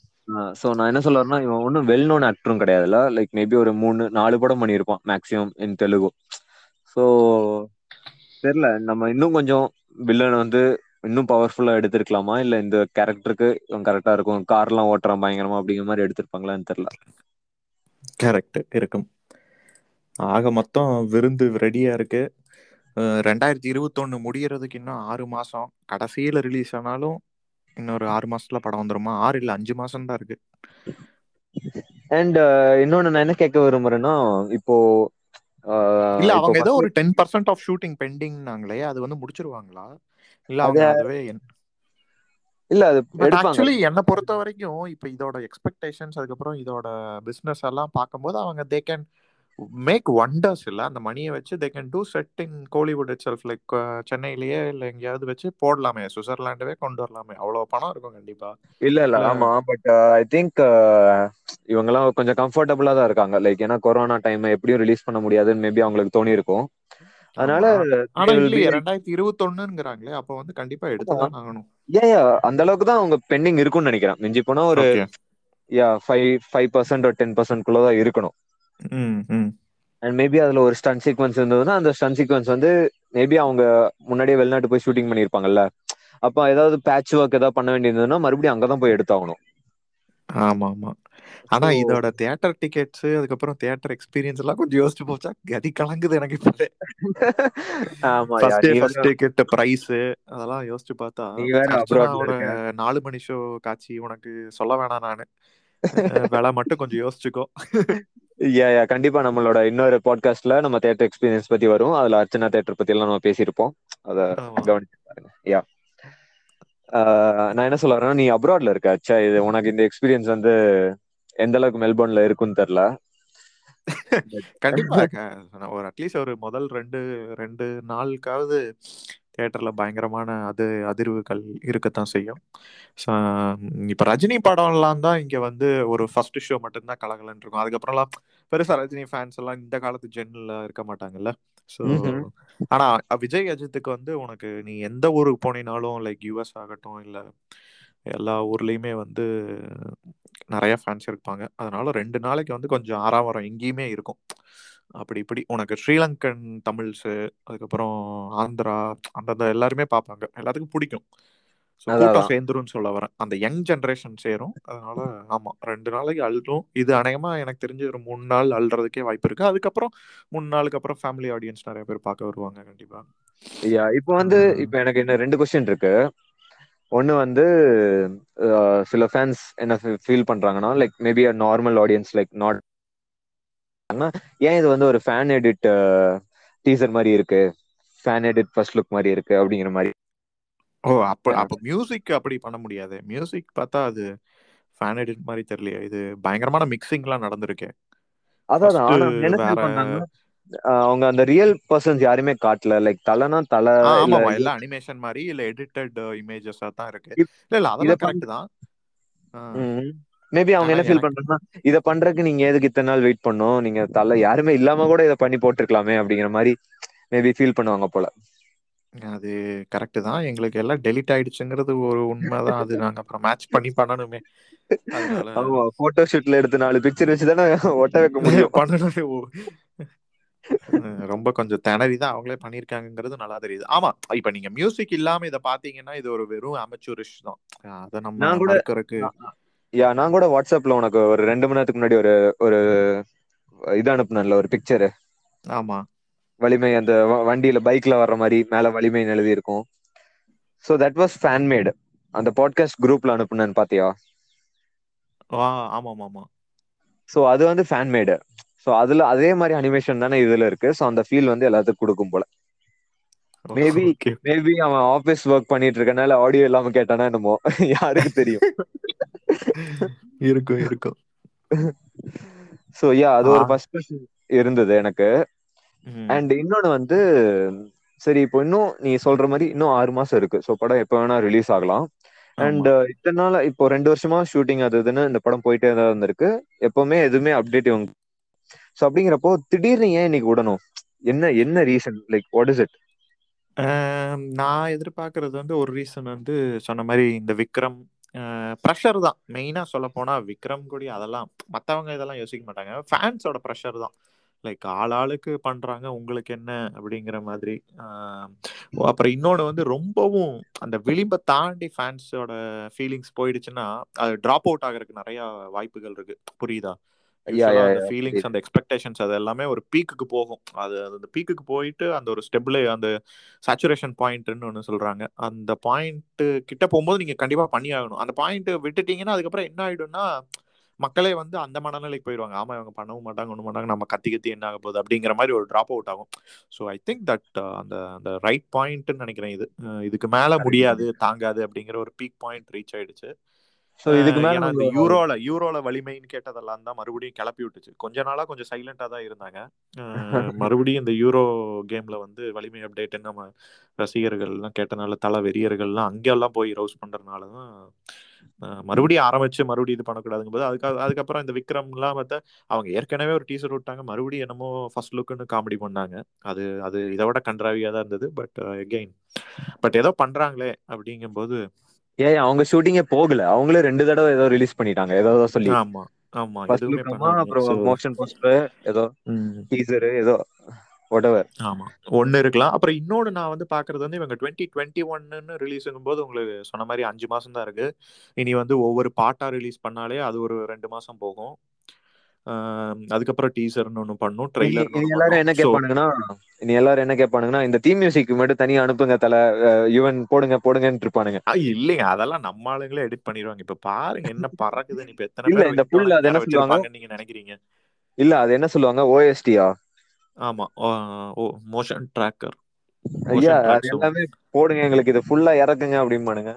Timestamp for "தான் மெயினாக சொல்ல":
299.07-299.87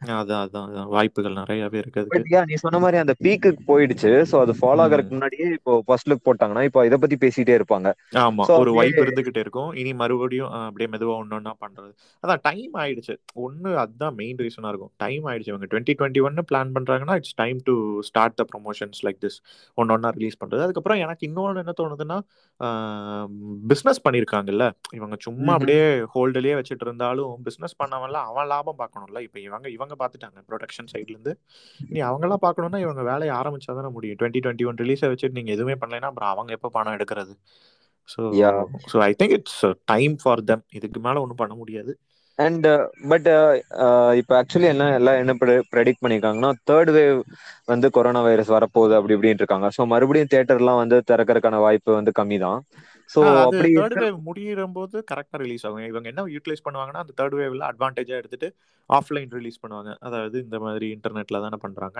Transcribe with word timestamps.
அதான் 0.00 0.42
அதான் 0.42 0.66
அதான் 0.66 0.90
வாய்ப்புகள் 0.92 1.38
நிறையவே 1.38 1.78
இருக்கு 1.80 2.02
நீ 2.46 2.56
சொன்ன 2.62 2.78
மாதிரி 2.84 2.98
அந்த 3.00 3.14
பீக்குக்கு 3.24 3.62
போயிடுச்சு. 3.66 4.10
சோ 4.30 4.36
அது 4.44 4.52
ஃபாலோ. 4.60 4.80
ஆகறதுக்கு 4.84 5.16
முன்னாடியே 5.16 5.46
இப்போ 5.56 5.72
ஃபர்ஸ்ட் 5.86 6.08
லுக் 6.10 6.24
போட்டாங்கன்னா 6.28 6.62
இப்போ 6.68 6.84
இத 6.88 6.96
பத்தி 6.98 7.16
பேசிட்டே 7.24 7.54
இருப்பாங்க. 7.58 7.88
ஆமா 8.22 8.44
ஒரு 8.56 8.70
வைப் 8.78 9.00
இருந்துகிட்டே 9.02 9.42
இருக்கும். 9.44 9.70
இனி 9.80 9.92
மறுபடியும் 9.94 10.50
அப்படியே 10.60 10.88
மெதுவா 10.94 11.16
ஒன்னொன்னா 11.20 11.52
பண்றது. 11.64 11.90
அதான் 12.24 12.42
டைம் 12.48 12.74
ஆயிடுச்சு. 12.82 13.16
ஒன்னு 13.46 13.72
அதுதான் 13.78 14.16
மெயின் 14.16 14.40
ரீசனா 14.42 14.70
இருக்கும். 14.72 14.92
டைம் 14.96 15.26
ஆயிடுச்சு 15.28 15.52
இவங்க. 15.52 15.68
டுவெண்ட்டி 15.72 15.96
டுவெண்ட்டி 16.00 16.22
ஒன்னு 16.28 16.44
பிளான் 16.50 16.72
பண்றாங்கன்னா 16.76 17.16
it's 17.20 17.36
time 17.36 17.60
to 17.68 17.74
start 18.10 18.38
the 18.40 18.46
promotions 18.52 19.02
like 19.06 19.20
this 19.26 19.38
ஒன்னொன்னா 19.78 20.10
ரிலீஸ் 20.18 20.40
பண்றது. 20.42 20.64
அதுக்கப்புறம் 20.66 21.02
எனக்கு 21.04 21.26
இன்னொன்று 21.30 21.62
என்ன 21.64 21.74
தோணுதுன்னா 21.80 22.18
பிஸ்னஸ் 23.70 24.00
பண்ணியிருக்காங்கல்ல 24.04 24.64
இவங்க 24.94 25.16
சும்மா. 25.20 25.52
அப்படியே 25.52 25.84
ஹோல்டுலயே 26.14 26.54
வச்சுட்டு 26.58 26.86
இருந்தாலும் 26.86 27.42
பிஸ்னஸ் 27.46 27.76
பண்ணவன்ல 27.78 28.18
அவன் 28.30 28.46
லாபம் 28.46 28.78
பார்க்கணும்ல. 28.78 29.20
இப்போ 29.20 29.40
இவங்க 29.40 29.70
இவங்க 29.70 29.96
பார்த்துட்டாங்க 29.98 30.40
ப்ரொடக்ஷன் 30.48 30.90
சைட்ல 30.92 31.14
இருந்து. 31.14 31.34
இனி 31.90 32.02
அவங்களாம் 32.02 32.44
பார்க்கணும்னா 32.46 32.78
இவங்க 32.78 33.02
வேலையை 33.02 33.34
ஆரம்பிச்சா 33.36 33.74
தானே 33.74 33.88
முடியும். 33.88 34.18
டுவெண்ட்டி 34.20 34.42
டுவெண்ட்டி 34.44 34.66
ஒன் 34.66 34.76
ரிலீஸை 34.76 35.10
வச்சுட்டு 35.12 35.30
நீங்க 35.30 35.52
எதுவுமே 35.52 35.76
பண்ணலைன்னா 35.82 36.10
அப்புறம் 36.12 36.28
அவங்க 36.28 36.52
எப்போ 36.52 36.68
பணம் 36.68 36.96
எடுக்கிறது? 36.98 37.34
So. 38.08 38.22
So 38.92 38.98
I 38.98 39.14
think 39.18 39.36
it's 39.38 39.64
time 39.84 40.16
for 40.22 40.44
them 40.44 40.64
இதுக்கு 40.72 41.00
மேல 41.00 41.20
ஒன்றும் 41.20 41.36
பண்ண 41.36 41.54
முடியாது. 41.54 41.94
அண்ட் 42.44 42.66
பட் 43.10 43.28
இப்போ 44.20 44.32
ஆக்சுவலி 44.40 44.68
என்ன 44.72 44.84
எல்லாம் 44.98 45.18
என்ன 45.22 45.32
ப்ரெடிக்ட் 45.74 46.02
பண்ணிருக்காங்கன்னா 46.04 46.50
தேர்ட் 46.70 46.90
வேவ் 46.96 47.18
வந்து 47.72 47.86
கொரோனா 47.96 48.20
வைரஸ் 48.28 48.54
வரப்போகுது 48.56 48.94
அப்படி 48.98 49.16
இப்படின்னு 49.16 49.42
இருக்காங்க. 49.42 49.68
ஸோ 49.76 49.84
மறுபடியும் 49.92 50.30
தியேட்டர்லாம் 50.32 50.80
வந்து 50.82 50.98
திறக்கறதுக்கான 51.10 51.60
வாய்ப்பு 51.66 51.98
வந்து 52.00 52.14
கம்மி 52.20 52.38
தான் 52.46 52.60
ஸோ 53.10 53.20
அப்படி 53.44 53.70
தேர்ட் 53.78 53.96
வேவ் 54.02 54.18
முடியிற 54.28 54.64
போது 54.76 54.96
கரெக்டாக 55.10 55.38
ரிலீஸ் 55.42 55.64
ஆகும் 55.68 55.86
இவங்க 55.92 56.08
என்ன 56.12 56.24
யூட்டிலைஸ் 56.34 56.64
பண்ணுவாங்கன்னா 56.66 57.02
அந்த 57.04 57.14
தேர்ட் 57.20 57.36
வேவ்ல 57.40 57.64
அட்வான்டேஜா 57.70 58.14
எடுத்துட்டு 58.20 58.48
ஆஃப்லைன் 58.90 59.30
ரிலீஸ் 59.38 59.60
பண்ணுவாங்க. 59.62 59.90
அதாவது 60.06 60.36
இந்த 60.46 60.58
மாதிரி 60.64 60.86
இன்டர்நெட்ல 60.96 61.40
தானே 61.44 61.58
பண்றாங்க. 61.64 61.98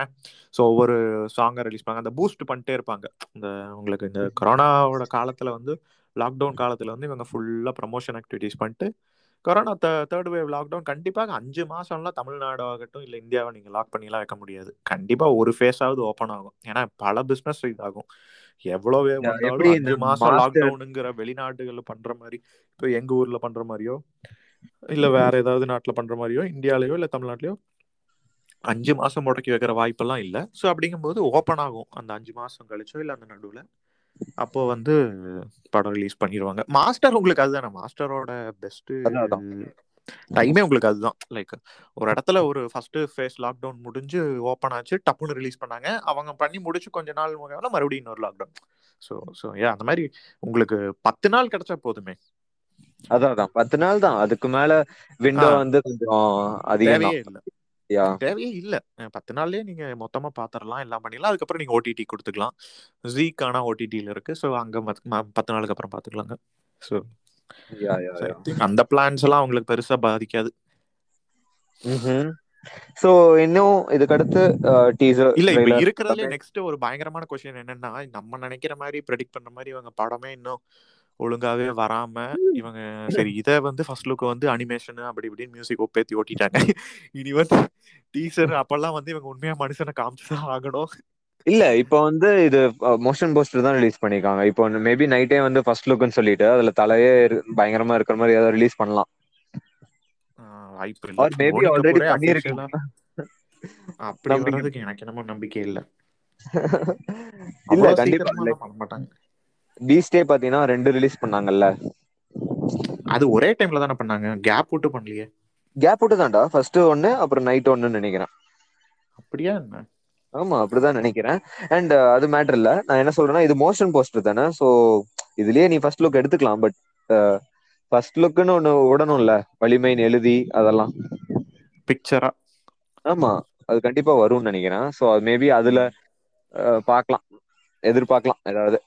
ஸோ 0.53 0.61
ஒவ்வொரு 0.71 0.95
சாங்கை 1.37 1.63
ரிலீஸ் 1.67 1.83
பண்ணுவாங்க. 1.83 2.05
அந்த 2.05 2.15
பூஸ்ட் 2.19 2.43
பண்ணிட்டே 2.49 2.75
இருப்பாங்க. 2.77 3.05
இந்த 3.37 3.47
உங்களுக்கு 3.79 4.09
இந்த 4.11 4.23
கொரோனாவோட 4.41 5.05
காலத்துல 5.17 5.51
வந்து 5.57 5.75
லாக்டவுன் 6.15 6.59
காலத்துல 6.63 6.93
வந்து 6.95 7.09
இவங்க 7.09 7.25
ஃபுல்லா 7.29 7.73
ப்ரமோஷன் 7.79 8.17
ஆக்டிவிட்டிஸ் 8.21 8.59
பண்ணிட்டு 8.61 8.87
கொரோனா 9.45 9.73
தேர்ட் 9.81 10.29
வேவ் 10.29 10.49
லாக்டவுன் 10.49 10.81
கண்டிப்பாக 10.81 11.33
அஞ்சு 11.33 11.63
மாசம்லாம் 11.65 12.11
தமிழ்நாடு 12.11 12.63
ஆகட்டும் 12.63 13.01
இல்லை 13.01 13.19
இந்தியாவை 13.19 13.51
நீங்கள் 13.51 13.71
லாக் 13.71 13.91
பண்ணிலாம் 13.93 14.21
வைக்க 14.21 14.35
முடியாது. 14.35 14.71
கண்டிப்பாக 14.83 15.33
ஒரு 15.33 15.51
ஃபேஸாவது 15.59 16.01
ஓப்பன் 16.01 16.29
ஆகும். 16.29 16.55
ஏன்னா 16.65 16.85
பல 16.95 17.23
பிஸ்னஸ் 17.23 17.63
இதாகும். 17.65 18.07
எவ்வளோ 18.65 18.97
வேவ் 19.01 19.23
Yeah, 19.23 19.39
எப்படி 19.41 19.69
வந்தாலும் 19.69 19.73
அஞ்சு 19.73 19.95
மாசம் 19.97 20.37
லாக்டவுனுங்கிற 20.39 21.09
வெளிநாடுகள்ல 21.15 21.79
பண்ற 21.81 22.13
மாதிரி 22.13 22.37
இப்போ 22.71 22.89
எங்க 22.89 23.13
ஊர்ல 23.13 23.37
பண்ற 23.37 23.63
மாதிரியோ 23.63 23.95
இல்ல 24.89 25.09
வேற 25.09 25.37
ஏதாவது 25.37 25.65
நாட்டுல 25.65 25.93
பண்ற 25.93 26.15
மாதிரியோ 26.15 26.43
இந்தியாலயோ 26.53 26.93
இல்ல 26.93 27.07
தமிழ்நாட்டிலயோ 27.11 27.55
அஞ்சு 28.63 28.93
மாசம் 28.95 29.25
முடக்கி 29.25 29.51
வைக்கிற 29.51 29.73
வாய்ப்பெல்லாம் 29.73 30.17
இல்ல. 30.17 30.37
ஸோ 30.61 30.65
அப்படிங்கும்போது 30.71 31.19
ஓப்பன் 31.31 31.57
ஆகும். 31.57 31.87
அந்த 31.89 32.13
அஞ்சு 32.13 32.33
மாசம் 32.33 32.67
கழிச்சோ 32.69 32.99
இல்ல 32.99 33.13
அந்த 33.13 33.25
நடுவுல. 33.25 33.61
அப்போ 34.35 34.65
வந்து 34.65 34.93
படம் 35.69 35.93
ரிலீஸ் 35.93 36.21
பண்ணிடுவாங்க 36.23 36.61
மாஸ்டர் 36.67 37.13
உங்களுக்கு 37.13 37.43
அதுதானே? 37.43 37.69
மாஸ்டரோட 37.73 38.31
பெஸ்ட். 38.59 38.93
டைமே 40.33 40.61
உங்களுக்கு 40.61 40.87
அதுதான். 40.87 41.17
லைக் 41.33 41.53
ஒரு 41.93 42.11
இடத்துல 42.11 42.45
ஒரு 42.45 42.61
ஃபர்ஸ்ட் 42.71 42.97
ஃபேஸ் 42.97 43.35
லாக்டவுன் 43.41 43.79
முடிஞ்சு 43.81 44.21
ஓப்பன் 44.41 44.71
ஆச்சு 44.71 44.95
டப்புன்னு 44.97 45.37
ரிலீஸ் 45.39 45.61
பண்ணாங்க. 45.65 45.87
அவங்க 46.01 46.33
பண்ணி 46.33 46.59
முடிச்சு 46.59 46.89
கொஞ்ச 46.89 47.11
நாள் 47.11 47.35
மறுபடியும் 47.71 48.03
இன்னொரு 48.03 48.23
லாக்டவுன் 48.27 48.53
ஸோ 49.01 49.15
ஸோ 49.41 49.47
ஏ 49.57 49.63
அந்த 49.63 49.83
மாதிரி 49.83 50.03
உங்களுக்கு 50.39 50.77
பத்து 51.01 51.29
நாள் 51.29 51.47
கிடைச்சா 51.47 51.73
போதுமே. 51.73 52.15
அதான் 53.09 53.31
அதான். 53.33 53.53
பத்து 53.53 53.77
நாள் 53.77 53.99
தான். 53.99 54.17
அதுக்கு 54.17 54.47
மேல 54.47 54.71
விண்டோ. 55.19 55.47
வந்து 55.55 55.81
கொஞ்சம் 55.81 56.59
அதிகம் 56.63 57.01
இல்லை. 57.11 57.41
தேவையே 58.21 58.49
இல்ல. 58.59 58.75
பத்து 59.15 59.31
நாள்லயே 59.33 59.63
நீங்க 59.63 59.83
மொத்தமா 60.03 60.29
பாத்திரலாம் 60.39 60.83
எல்லாம் 60.85 61.03
பண்ணிடலாம். 61.03 61.31
அதுக்கப்புறம் 61.31 61.61
நீங்க 61.63 61.75
ஓடிடி 61.77 62.03
கொடுத்துக்கலாம். 62.07 62.55
ஜீக்கான 63.13 63.61
ஓடிடில 63.69 64.13
இருக்கு. 64.15 64.33
ஸோ 64.41 64.49
அங்க 64.61 64.81
பத்து 65.33 65.53
நாளுக்கு 65.53 65.75
அப்புறம் 65.75 65.93
பாத்துக்கலாங்க. 65.95 66.35
ஸோ 66.81 66.95
அந்த 68.67 68.81
பிளான்ஸ் 68.91 69.25
எல்லாம் 69.25 69.41
அவங்களுக்கு 69.41 69.71
பெருசா 69.71 69.97
பாதிக்காது. 70.05 70.51
சோ 72.97 73.09
இன்னும் 73.43 73.77
இதுக்கு 73.95 74.15
அடுத்து 74.17 74.41
டீசர் 74.99 75.29
இல்ல 75.39 75.51
இப்ப 75.57 75.69
இருக்கிறதுல 75.77 76.25
நெக்ஸ்ட் 76.33 76.57
ஒரு 76.61 76.77
பயங்கரமான 76.77 77.25
கொஸ்டின் 77.29 77.61
என்னன்னா 77.61 77.91
நம்ம 78.17 78.37
நினைக்கிற 78.37 78.73
மாதிரி 78.75 78.99
ப்ரெடிக்ட் 79.07 79.35
பண்ற 79.35 79.51
மாதிரி 79.51 79.69
இவங்க 79.69 79.91
படமே 80.01 80.31
இன்னும் 80.31 80.61
ஒழுங்காவே 81.19 81.67
வராம 81.79 82.15
இவங்க 82.59 82.79
சரி 83.15 83.31
இத 83.41 83.59
வந்து 83.61 83.83
ஃபர்ஸ்ட் 83.87 84.09
லுக் 84.09 84.25
வந்து 84.25 84.47
அனிமேஷன் 84.53 84.99
அப்படி 85.09 85.29
இப்படின்னு 85.29 85.55
மியூசிக் 85.57 85.83
ஒப்பேத்தி 85.85 86.17
ஓட்டிட்டாங்க. 86.21 86.59
இனி 87.19 87.33
வந்து 87.39 87.59
டீசர் 88.13 88.53
அப்பெல்லாம் 88.61 88.97
வந்து 88.97 89.13
இவங்க 89.13 89.29
உண்மையா 89.33 89.55
மனுஷனை 89.63 89.95
காமிச்சுதான் 89.95 90.47
ஆகணும். 90.55 90.93
இல்ல 91.47 91.63
இப்போ 91.81 91.97
வந்து 92.07 92.29
இது 92.47 92.59
மோஷன் 93.05 93.33
போஸ்டர் 93.35 93.65
தான் 93.65 93.77
ரிலீஸ் 93.77 94.01
பண்ணிருக்காங்க. 94.03 94.41
இப்போ 94.51 94.67
மேபி 94.87 95.05
நைட்டே 95.13 95.39
வந்து 95.47 95.63
ஃபர்ஸ்ட் 95.65 95.89
லுக்னு 95.91 96.17
சொல்லிட்டு 96.19 96.47
அதுல 96.53 96.73
தலையே 96.81 97.11
பயங்கரமா 97.59 97.97
இருக்கிற 97.97 98.17
மாதிரி 98.21 98.37
ஏதாவது 98.37 98.55
ரிலீஸ் 98.57 98.79
பண்ணலாம். 98.81 99.09
வாய்ப்பு 100.75 101.07
already 101.43 101.69
கபூரே 101.77 102.09
பண்ணிருக்கலாம். 102.13 102.75
அப்படி 104.07 104.35
எனக்கு 104.81 105.03
என்னமோ 105.05 105.23
நம்பிக்கை 105.31 105.63
இல்ல. 105.67 105.79
இல்ல 107.75 107.87
கண்டிப்பா 107.99 108.31
பண்ண 108.61 108.73
மாட்டாங்க. 108.81 109.07
பீஸ்டே 109.81 110.21
பாத்தீங்கன்னா 110.29 110.61
ரெண்டு 110.71 110.89
ரிலீஸ் 110.97 111.21
பண்ணாங்கல்ல. 111.21 111.65
அது 113.13 113.25
ஒரே 113.35 113.49
டைம்ல 113.59 113.81
தானே 113.83 113.95
பண்ணாங்க. 114.01 114.27
கேப் 114.47 114.71
விட்டு 114.73 114.89
பண்ணலையே. 114.95 115.25
கேப் 115.75 116.01
விட்டு 116.01 116.15
தான்டா. 116.21 116.41
ஃபர்ஸ்ட் 116.53 116.79
ஒன்னு 116.93 117.09
அப்புறம் 117.23 117.47
நைட் 117.49 117.71
ஒன்னு 117.73 117.97
நினைக்கிறேன். 117.97 118.31
அப்படியா 119.19 119.53
என்ன? 119.61 119.81
ஆமா 120.33 120.57
அப்படிதான் 120.63 120.97
நினைக்கிறேன். 120.99 121.39
அண்ட் 121.77 121.93
அது 122.15 122.25
மேட்டர் 122.27 122.57
இல்ல. 122.59 122.71
நான் 122.87 123.01
என்ன 123.01 123.11
சொல்றேன்னா 123.17 123.43
இது 123.47 123.55
மோஷன் 123.63 123.93
போஸ்டர் 123.95 124.27
தானே. 124.29 124.45
சோ 124.59 124.67
இதுலயே 125.41 125.65
நீ 125.73 125.77
ஃபர்ஸ்ட் 125.83 126.03
லுக் 126.03 126.19
எடுத்துக்கலாம். 126.21 126.61
பட் 126.65 126.77
ஃபர்ஸ்ட் 127.91 128.19
லுக்குன்னு 128.23 128.55
ஒண்ணு 128.57 128.71
விடணும்ல. 128.91 129.31
வலிமைன்னு 129.63 130.05
எழுதி 130.09 130.37
அதெல்லாம். 130.59 130.93
பிக்சரா 131.87 132.29
ஆமா 133.05 133.31
அது 133.69 133.79
கண்டிப்பா 133.81 134.13
வரும்னு 134.21 134.49
நினைக்கிறேன். 134.49 134.87
சோ 134.97 135.03
அது 135.13 135.21
மேபி 135.29 135.47
அதுல 135.59 135.79
பார்க்கலாம். 136.89 137.25
எதிர்பார்க்கலாம் 137.83 138.41
ஏதாவது. 138.51 138.77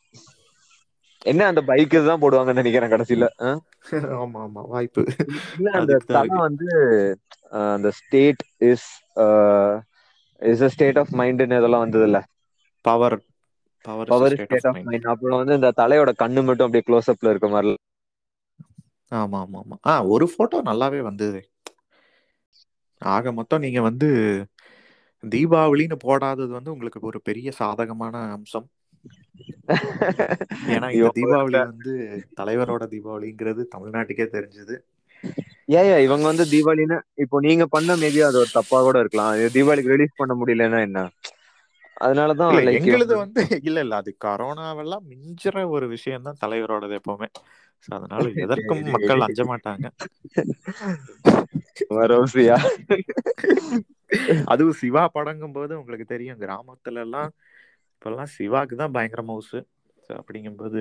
என்ன 1.24 1.42
அந்த 1.50 1.60
பைக் 1.68 1.96
தான் 2.02 2.22
போடுவாங்கன்னு 2.22 2.62
நினைக்கிறேன் 2.62 2.92
கடைசியில? 2.92 3.26
ஆமா 4.16 4.40
ஆமா 4.46 4.62
வாய்ப்பு. 4.70 5.02
இல்ல 5.52 5.68
அந்த 5.74 5.94
அதுக்கு 5.94 6.06
தான் 6.08 6.16
தலை 6.16 6.36
இருக்கு. 6.36 6.42
வந்து 6.46 6.68
அந்த 7.72 7.88
state 8.00 8.42
is 8.68 8.88
is 10.42 10.62
a 10.62 10.70
state 10.74 11.00
of 11.02 11.12
மைண்ட்னு 11.20 11.58
இதெல்லாம் 11.60 11.84
வந்தது 11.84 12.06
இல்ல 12.06 12.20
power 12.84 13.18
power 13.84 14.12
power 14.12 14.34
state 14.34 14.66
of 14.70 14.82
mind 14.86 15.08
அப்புறம் 15.12 15.40
வந்து 15.40 15.58
இந்த 15.58 15.70
தலையோட 15.80 16.10
கண்ணு 16.22 16.42
மட்டும் 16.44 16.66
அப்படியே 16.66 16.86
க்ளோஸ் 16.88 17.10
அப்ல 17.12 17.32
இருக்க 17.32 17.48
மாதிரி 17.50 17.72
ஆமா 19.12 19.38
ஆமா 19.42 19.58
ஆமா. 19.62 19.76
ஆ 19.84 19.94
ஒரு 20.12 20.26
போட்டோ 20.34 20.58
நல்லாவே 20.68 21.00
வந்தது. 21.06 21.40
ஆக 23.02 23.32
மொத்தம் 23.38 23.62
நீங்க 23.64 23.80
வந்து 23.86 24.08
தீபாவளின்னு 25.22 25.96
போடாதது 26.02 26.52
வந்து 26.56 26.72
உங்களுக்கு 26.74 27.00
ஒரு 27.10 27.20
பெரிய 27.28 27.48
சாதகமான 27.60 28.14
அம்சம். 28.34 28.66
ஏன்னா 30.72 30.88
இந்த 30.94 31.08
தீபாவளி 31.16 31.58
வந்து 31.64 31.92
தலைவரோட 32.38 32.82
தீபாவளிங்கிறது 32.92 33.62
தமிழ்நாட்டுக்கே 33.74 34.26
தெரிஞ்சது. 34.34 34.74
ஏன் 35.74 36.04
இவங்க 36.04 36.26
வந்து 36.26 36.50
தீபாவளின்னு 36.50 36.98
இப்போ 37.24 37.40
நீங்க 37.40 37.66
பண்ண 37.66 37.96
மேபி 37.96 38.26
அது 38.26 38.38
ஒரு 38.38 38.48
தப்பா 38.52 38.82
கூட 38.82 38.98
இருக்கலாம். 39.02 39.36
தீபாவளிக்கு 39.56 39.94
ரிலீஸ் 39.94 40.16
பண்ண 40.16 40.34
முடியலன்னா 40.34 40.88
என்ன? 40.88 41.10
அதனாலதான் 41.96 42.76
எங்களுது 42.76 43.20
வந்து 43.20 43.60
இல்ல 43.62 43.80
இல்ல 43.80 43.96
அது 43.96 44.16
கரோனாவெல்லாம் 44.24 45.02
மிஞ்சுற 45.10 45.74
ஒரு 45.74 45.86
விஷயம் 45.94 46.22
தான் 46.22 46.36
தலைவரோடது 46.40 47.00
எப்பவுமே. 47.00 47.26
அதனால 47.88 48.28
எதற்கும் 48.44 48.82
மக்கள் 48.94 49.26
அஞ்ச 49.26 49.44
மாட்டாங்க. 49.44 49.90
அதுவும் 54.50 54.76
சிவா 54.80 55.08
படங்கும் 55.14 55.52
போது 55.52 55.80
உங்களுக்கு 55.80 56.06
தெரியும் 56.06 56.40
கிராமத்துல 56.40 56.98
எல்லாம் 56.98 57.32
இப்பெல்லாம் 58.04 58.32
சிவாக்கு 58.32 58.74
தான் 58.76 58.94
பயங்கர 58.94 59.22
மவுசு 59.28 59.58
அப்படிங்கும்போது 60.10 60.80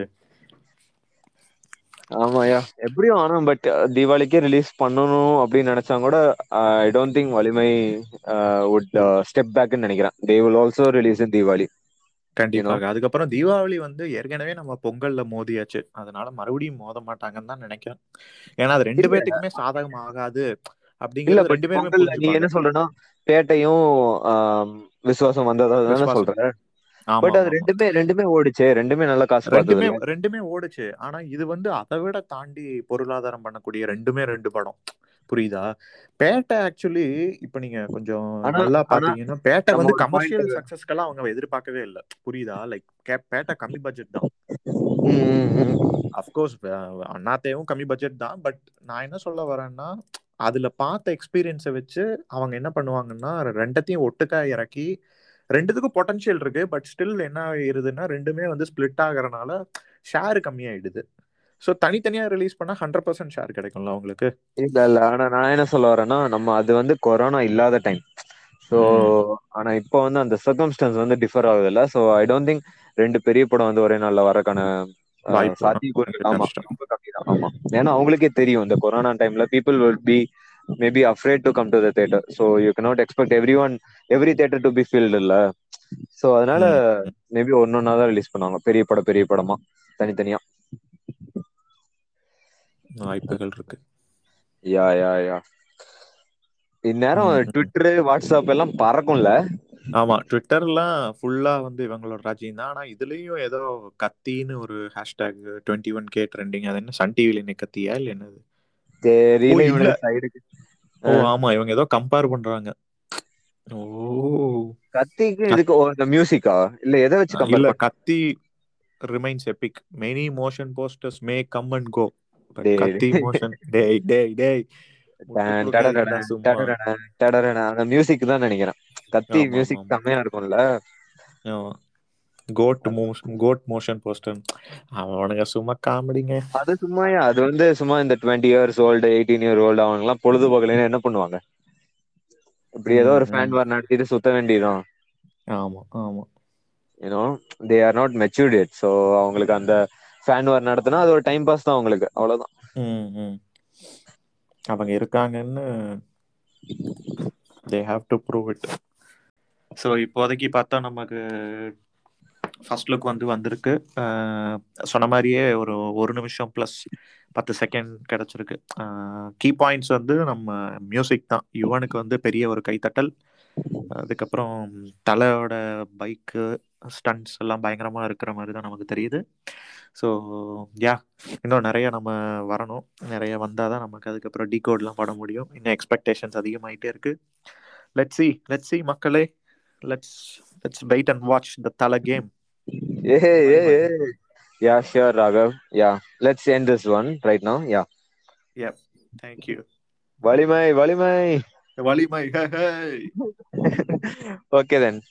ஆமாயா 2.18 2.58
எப்படியும் 2.86 3.20
ஆனா 3.20 3.36
பட் 3.48 3.66
தீபாவளிக்கே 3.96 4.40
ரிலீஸ் 4.46 4.72
பண்ணணும் 4.82 5.36
அப்படின்னு 5.44 5.72
நினைச்சா 5.74 5.98
கூட 6.06 6.18
I 6.82 6.90
don't 6.96 7.16
think 7.18 7.38
Valimai 7.38 7.68
would 8.74 8.92
step 9.30 9.56
பேக்னு 9.56 9.86
நினைக்கிறேன். 9.86 10.18
They 10.30 10.38
will 10.46 10.60
also 10.62 10.88
release 10.98 11.24
in 11.26 11.36
Deepavali. 11.38 11.68
கண்டிப்பாக 12.38 12.84
அதுக்கப்புறம் 12.90 13.32
தீபாவளி 13.34 13.78
வந்து 13.86 14.04
ஏற்கனவே 14.18 14.54
நம்ம 14.60 14.78
பொங்கல்ல 14.84 15.22
மோதியாச்சு. 15.34 15.82
அதனால 16.02 16.28
மறுபடியும் 16.40 16.80
மோத 16.82 17.00
மாட்டாங்கன்னு 17.10 17.52
தான் 17.52 17.66
நினைக்கிறேன். 17.66 18.00
ஏன்னா 18.58 18.74
அது 18.78 18.90
ரெண்டு 18.92 19.08
இல்ல. 19.08 19.14
பேத்துக்குமே 19.14 19.52
சாதகம் 19.60 20.00
ஆகாது. 20.06 20.46
பட் 21.02 21.14
ரெண்டு 21.54 21.68
பேருமே 21.72 21.90
நீ 22.22 22.30
என்ன. 22.38 22.50
சொல்றேன்னா 22.56 22.84
பேட்டையும் 23.28 23.84
ஆம், 24.32 24.74
விசுவாசம் 25.06 25.50
வந்ததா 25.52 25.78
தானே 25.88 25.94
விசுவாசம். 25.94 26.16
சொல்ற 26.16 26.34
ஆமா, 26.36 26.50
பட் 27.24 27.38
அது. 27.40 27.50
ரெண்டுமே 27.56 27.88
ரெண்டுமே 28.00 28.26
ஓடிச்சே. 28.36 28.68
ரெண்டுமே 28.80 29.06
நல்ல 29.12 29.26
காசு 29.26 29.56
ரெண்டுமே 29.60 29.88
ரெண்டுமே 30.12 30.42
ஓடுச்சு. 30.54 30.86
ஆனா 31.06 31.20
இது 31.36 31.46
வந்து 31.54 31.72
அதை 31.82 32.00
விட 32.04 32.20
தாண்டி 32.34 32.66
பொருளாதாரம் 32.92 33.46
பண்ணக்கூடிய 33.46 33.90
ரெண்டுமே 33.94 34.26
ரெண்டு 34.34 34.52
படம். 34.58 34.78
புரியுதா? 35.32 35.64
பேட்டை 36.22 36.56
ஆக்சுவலி 36.68 37.06
இப்ப 37.46 37.60
நீங்க 37.64 37.80
கொஞ்சம் 37.96 38.28
நல்லா 38.46 38.82
பாத்தீங்கன்னா 38.90 39.38
பேட்டை 39.48 39.74
வந்து 39.80 39.94
கமர்ஷியல் 40.02 40.50
சக்சஸ்க்கெல்லாம் 40.56 41.08
அவங்க 41.08 41.30
எதிர்பார்க்கவே 41.34 41.82
இல்லை. 41.90 42.02
புரியுதா? 42.26 42.58
லைக் 42.72 42.88
பேட்டை 43.34 43.54
கம்மி 43.64 43.80
பட்ஜெட் 43.86 44.16
தான். 44.18 44.30
அஃப்கோர்ஸ் 46.22 46.56
அண்ணாத்தையும் 47.16 47.66
கம்மி 47.72 47.86
பட்ஜெட் 47.92 48.22
தான். 48.26 48.38
பட் 48.42 48.60
நான் 48.90 49.06
என்ன 49.08 49.18
சொல்ல 49.26 49.42
வரேன்னா 49.54 49.90
அதுல 50.48 50.70
பார்த்த 50.84 51.16
எக்ஸ்பீரியன்ஸை 51.18 51.72
வச்சு 51.80 52.04
அவங்க 52.28 52.54
என்ன 52.60 52.72
பண்ணுவாங்கன்னா 52.76 53.34
ரெண்டத்தையும் 53.62 54.06
ஒட்டுக்கா 54.08 54.40
இறக்கி 54.54 54.88
ரெண்டுத்துக்கும் 55.50 55.96
பொட்டன்ஷியல் 55.98 56.42
இருக்கு 56.44 56.64
பட் 56.74 56.88
ஸ்டில் 56.92 57.20
என்ன 57.28 57.40
ஆயிருதுன்னா 57.52 58.06
ரெண்டுமே 58.14 58.46
வந்து 58.52 58.68
ஸ்பிளிட் 58.70 59.04
ஆகுறனால 59.08 59.52
ஷேர் 60.06 60.40
கம்மியாயிடுது. 60.46 61.02
ஸோ 61.64 61.72
தனித்தனியா 61.84 62.24
ரிலீஸ் 62.34 62.58
பண்ணா 62.60 62.74
ஹண்ட்ரட் 62.82 63.06
பர்சன்ட் 63.08 63.34
ஷேர் 63.36 63.56
கிடைக்கும்ல 63.58 63.94
அவங்களுக்கு 63.94 64.28
இல்ல 64.58 64.78
இல்ல. 64.88 65.00
ஆனா 65.12 65.26
நான் 65.36 65.54
என்ன 65.54 65.66
சொல்ல 65.74 65.92
வரேன்னா 65.94 66.18
நம்ம 66.34 66.56
அது 66.60 66.72
வந்து 66.80 66.96
கொரோனா 67.08 67.40
இல்லாத 67.50 67.80
டைம் 67.86 68.02
ஸோ 68.72 68.80
ஆனா 69.60 69.72
இப்போ 69.82 69.98
வந்து 70.06 70.20
அந்த 70.22 70.36
சர்க்கம்ஸ்டன்ஸ் 70.46 70.98
வந்து 71.02 71.16
டிஃபர் 71.24 71.48
ஆகுது 71.52 71.70
இல்ல 71.72 71.82
ஸோ 71.94 72.02
ஐ 72.18 72.24
டோன்ட் 72.32 72.50
திங்க் 72.50 72.66
ரெண்டு 72.98 73.20
பெரிய 73.28 73.44
படம் 73.46 73.70
வந்து 73.70 73.86
ஒரே 73.86 73.98
நாள்ல 74.04 74.24
வரக்கான 74.28 74.60
சாத்தியக்கூறுகள். 75.62 76.24
ஆமா 76.30 76.46
ரொம்ப 76.68 76.84
கம்மி 76.92 77.10
தான் 77.16 77.28
ஆமா. 77.34 77.48
ஏன்னா 77.78 77.92
அவங்களுக்கே 77.96 78.30
தெரியும் 78.40 78.66
இந்த 78.66 78.76
கொரோனா 78.84 79.12
டைம்ல 79.22 79.46
people 79.54 79.78
will 79.84 80.02
be 80.10 80.18
maybe 80.70 81.02
afraid 81.10 81.44
to 81.44 81.52
come 81.54 81.70
to 81.70 81.80
the 81.82 81.92
theatre 81.94 82.26
so 82.36 82.46
you 82.64 82.72
cannot 82.74 83.00
expect 83.04 83.36
every 83.38 83.56
one 83.60 83.76
every 84.10 84.34
theatre 84.40 84.64
to 84.64 84.72
be 84.78 84.84
filled 84.90 85.20
இல்ல. 85.22 85.34
ஸோ 86.20 86.28
அதனால 86.38 86.64
ம் 86.64 86.80
மேபி 87.36 87.54
ஒன்னொன்னா 87.60 87.94
தான் 88.00 88.12
ரிலீஸ் 88.12 88.34
பண்ணுவாங்க. 88.34 88.60
பெரிய 88.68 88.84
படம் 88.86 89.10
பெரிய 89.10 89.26
படமா. 89.28 89.58
தனித்தனியா. 90.00 90.40
வாய்ப்புகள் 92.90 93.54
இருக்கு. 93.54 93.78
யா 94.66 94.86
யா 94.98 95.12
யா 95.22 95.38
இந்நேரம் 96.84 97.32
ம். 97.32 97.48
ட்விட்டரு 97.50 97.94
வாட்ஸ்அப் 98.08 98.52
எல்லாம் 98.54 98.76
பறக்கும்ல. 98.80 99.30
ஆமா 100.00 100.16
ட்விட்டர்லாம் 100.28 100.98
ஃபுல்லா 101.18 101.54
வந்து 101.66 101.82
இவங்களோட 101.88 102.22
ராஜ்யம் 102.28 102.60
தான். 102.60 102.72
ஆனா 102.72 102.84
இதுலயும் 102.94 103.42
ஏதோ 103.46 103.60
கத்தின்னு 104.04 104.56
ஒரு 104.64 104.78
hashtag 104.96 105.38
twenty 105.66 105.94
one 105.98 106.10
K 106.10 106.24
trending 106.34 106.68
அது 106.72 106.82
என்ன 106.84 106.98
சன் 107.00 107.16
டிவில 107.18 107.44
என்ன 107.44 107.56
கத்தியா 107.64 107.96
இல்ல 108.02 108.14
என்னது? 108.16 108.40
தெரியல 109.04 109.88
ஓ 111.04 111.10
ஆமா 111.10 111.54
இவங்க 111.54 111.72
ஏதோ 111.72 111.88
கம்பேர் 111.96 112.30
பண்றாங்க. 112.30 112.74
ஓ. 113.72 113.82
கத்திக்கு 114.94 115.44
கத்- 115.44 115.52
இதுக்கு 115.52 115.76
ஓ, 115.76 115.88
இந்த 115.88 116.06
மியூசிக்கா 116.06 116.76
இல்ல 116.82 116.98
எதை 117.00 117.18
வச்சு 117.18 117.38
compare 117.38 117.76
Kaththi 117.76 118.38
remains 119.02 119.46
epic 119.46 119.82
many 120.00 120.32
motion 120.32 120.72
posters 120.76 121.20
may 121.20 121.44
come 121.44 121.72
and 121.72 121.90
go 121.90 122.14
Kaththi 122.78 123.12
motion 123.12 123.54
டேய் 123.70 124.00
டேய் 124.06 124.34
டேய். 124.34 124.66
அந்த 127.68 127.86
மியூசிக் 127.86 128.28
தான் 128.28 128.40
நினைக்கிறேன். 128.40 128.78
கத்தி 129.10 129.48
மியூசிக் 129.48 129.80
செம்மையா 129.88 130.20
இருக்கும்ல. 130.20 130.58
ஆமா. 131.44 131.72
Goat 132.50 132.88
motion 132.96 133.36
goat 133.38 133.64
motion 133.68 134.02
poster 134.04 134.40
அவனுங்க 135.02 135.46
சும்மா 135.54 135.74
காமெடிங்க. 135.88 136.36
அது 136.60 136.74
சும்மாயா 136.82 137.20
அது 137.30 137.40
வந்து 137.42 137.66
சும்மா 137.80 137.98
இந்த 138.02 138.16
twenty 138.22 138.50
years 138.52 138.82
old 138.86 139.14
eighteen 139.16 139.46
year 139.48 139.64
old 139.66 139.86
அவங்க 139.86 140.06
எல்லாம் 140.06 140.24
பொழுதுபோக்கலைன்னு 140.26 140.90
என்ன 140.90 141.00
பண்ணுவாங்க? 141.04 141.40
இப்படி 142.74 142.96
ஏதோ 143.02 143.12
ஒரு 143.14 143.26
ஃபேன் 143.30 143.56
வார் 143.56 143.74
நடத்திட்டு 143.74 144.12
சுத்த 144.12 144.30
வேண்டியதுதான். 144.32 144.82
ஆமா 145.56 145.82
ஆமா. 146.02 146.24
You know 147.02 147.22
they 147.70 147.78
are 147.86 147.98
not 148.00 148.16
matured 148.22 148.56
it 148.60 148.74
so 148.82 148.90
அவங்களுக்கு 149.22 149.56
அந்த 149.56 149.74
ஃபேன் 150.26 150.50
வார் 150.52 150.70
நடத்தினா 150.70 151.00
அது 151.04 151.14
ஒரு 151.16 151.24
டைம் 151.24 151.46
பாஸ் 151.46 151.66
தான் 151.66 151.76
அவங்களுக்கு. 151.76 152.10
அவ்வளவுதான். 152.14 152.54
ம் 152.78 153.10
ம். 153.18 153.36
அவங்க 154.66 154.92
இருக்காங்கன்னு 154.98 155.66
they 157.66 157.80
have 157.90 158.04
to 158.08 158.18
prove 158.28 158.50
it 158.50 158.68
so 159.72 159.90
இப்போதைக்கு 160.06 160.48
பார்த்தா 160.54 160.80
நமக்கு 160.82 161.20
ஃபர்ஸ்ட் 162.68 162.90
லுக் 162.92 163.10
வந்து 163.12 163.26
வந்திருக்கு. 163.34 163.74
சொன்ன 164.92 165.08
மாதிரியே 165.14 165.44
ஒரு 165.62 165.76
ஒரு 166.02 166.14
நிமிஷம் 166.20 166.52
ப்ளஸ் 166.56 166.78
பத்து 167.38 167.54
செகண்ட் 167.62 167.94
கிடச்சிருக்கு. 168.12 168.58
கீ 169.42 169.50
பாயிண்ட்ஸ் 169.62 169.92
வந்து 169.98 170.16
நம்ம 170.32 170.58
மியூசிக் 170.94 171.32
தான். 171.34 171.46
யுவனுக்கு 171.62 171.98
வந்து 172.04 172.18
பெரிய 172.28 172.44
ஒரு 172.54 172.64
கைத்தட்டல். 172.70 173.12
அதுக்கப்புறம் 174.02 174.54
தலையோட 175.08 175.56
பைக்கு 176.02 176.44
ஸ்டண்ட்ஸ் 176.96 177.36
எல்லாம் 177.44 177.64
பயங்கரமாக 177.66 178.08
இருக்கிற 178.10 178.30
மாதிரி 178.38 178.52
தான் 178.56 178.66
நமக்கு 178.68 178.86
தெரியுது. 178.94 179.20
ஸோ 180.00 180.08
யா 180.86 180.94
இன்னும் 181.44 181.66
நிறைய 181.68 181.88
நம்ம 181.96 182.10
வரணும். 182.52 182.86
நிறைய 183.14 183.34
வந்தால் 183.46 183.72
தான் 183.74 183.84
நமக்கு 183.86 184.10
அதுக்கப்புறம் 184.12 184.50
டீகோட்லாம் 184.54 185.00
பட 185.02 185.12
முடியும். 185.22 185.50
இன்னும் 185.58 185.76
எக்ஸ்பெக்டேஷன்ஸ் 185.76 186.40
அதிகமாயிட்டே 186.42 186.90
இருக்கு. 186.94 187.14
லெட்ஸ் 188.00 188.20
சி 188.22 188.30
லெட்ஸ் 188.52 188.72
சி 188.74 188.80
மக்களே. 188.92 189.24
Let's 189.82 190.16
let's 190.64 190.84
wait 190.94 191.12
and 191.14 191.26
watch 191.32 191.52
the 191.68 191.72
Thala 191.84 192.00
game 192.10 192.28
Yeah, 193.04 193.20
yeah, 193.54 193.70
yeah. 193.70 193.90
Yeah, 194.62 194.82
sure, 194.82 195.12
Raghav. 195.14 195.54
Yeah, 195.72 196.00
let's 196.22 196.48
end 196.48 196.68
this 196.68 196.86
one 196.86 197.20
right 197.24 197.42
now. 197.44 197.62
Yeah. 197.62 197.86
Yep. 198.56 198.78
Thank 199.22 199.48
you. 199.48 199.66
Valimai, 200.24 200.74
Valimai. 200.74 201.44
Valimai, 201.78 202.32
hey, 202.34 203.12
hey. 203.54 204.38
okay 204.54 204.78
then. 204.80 205.02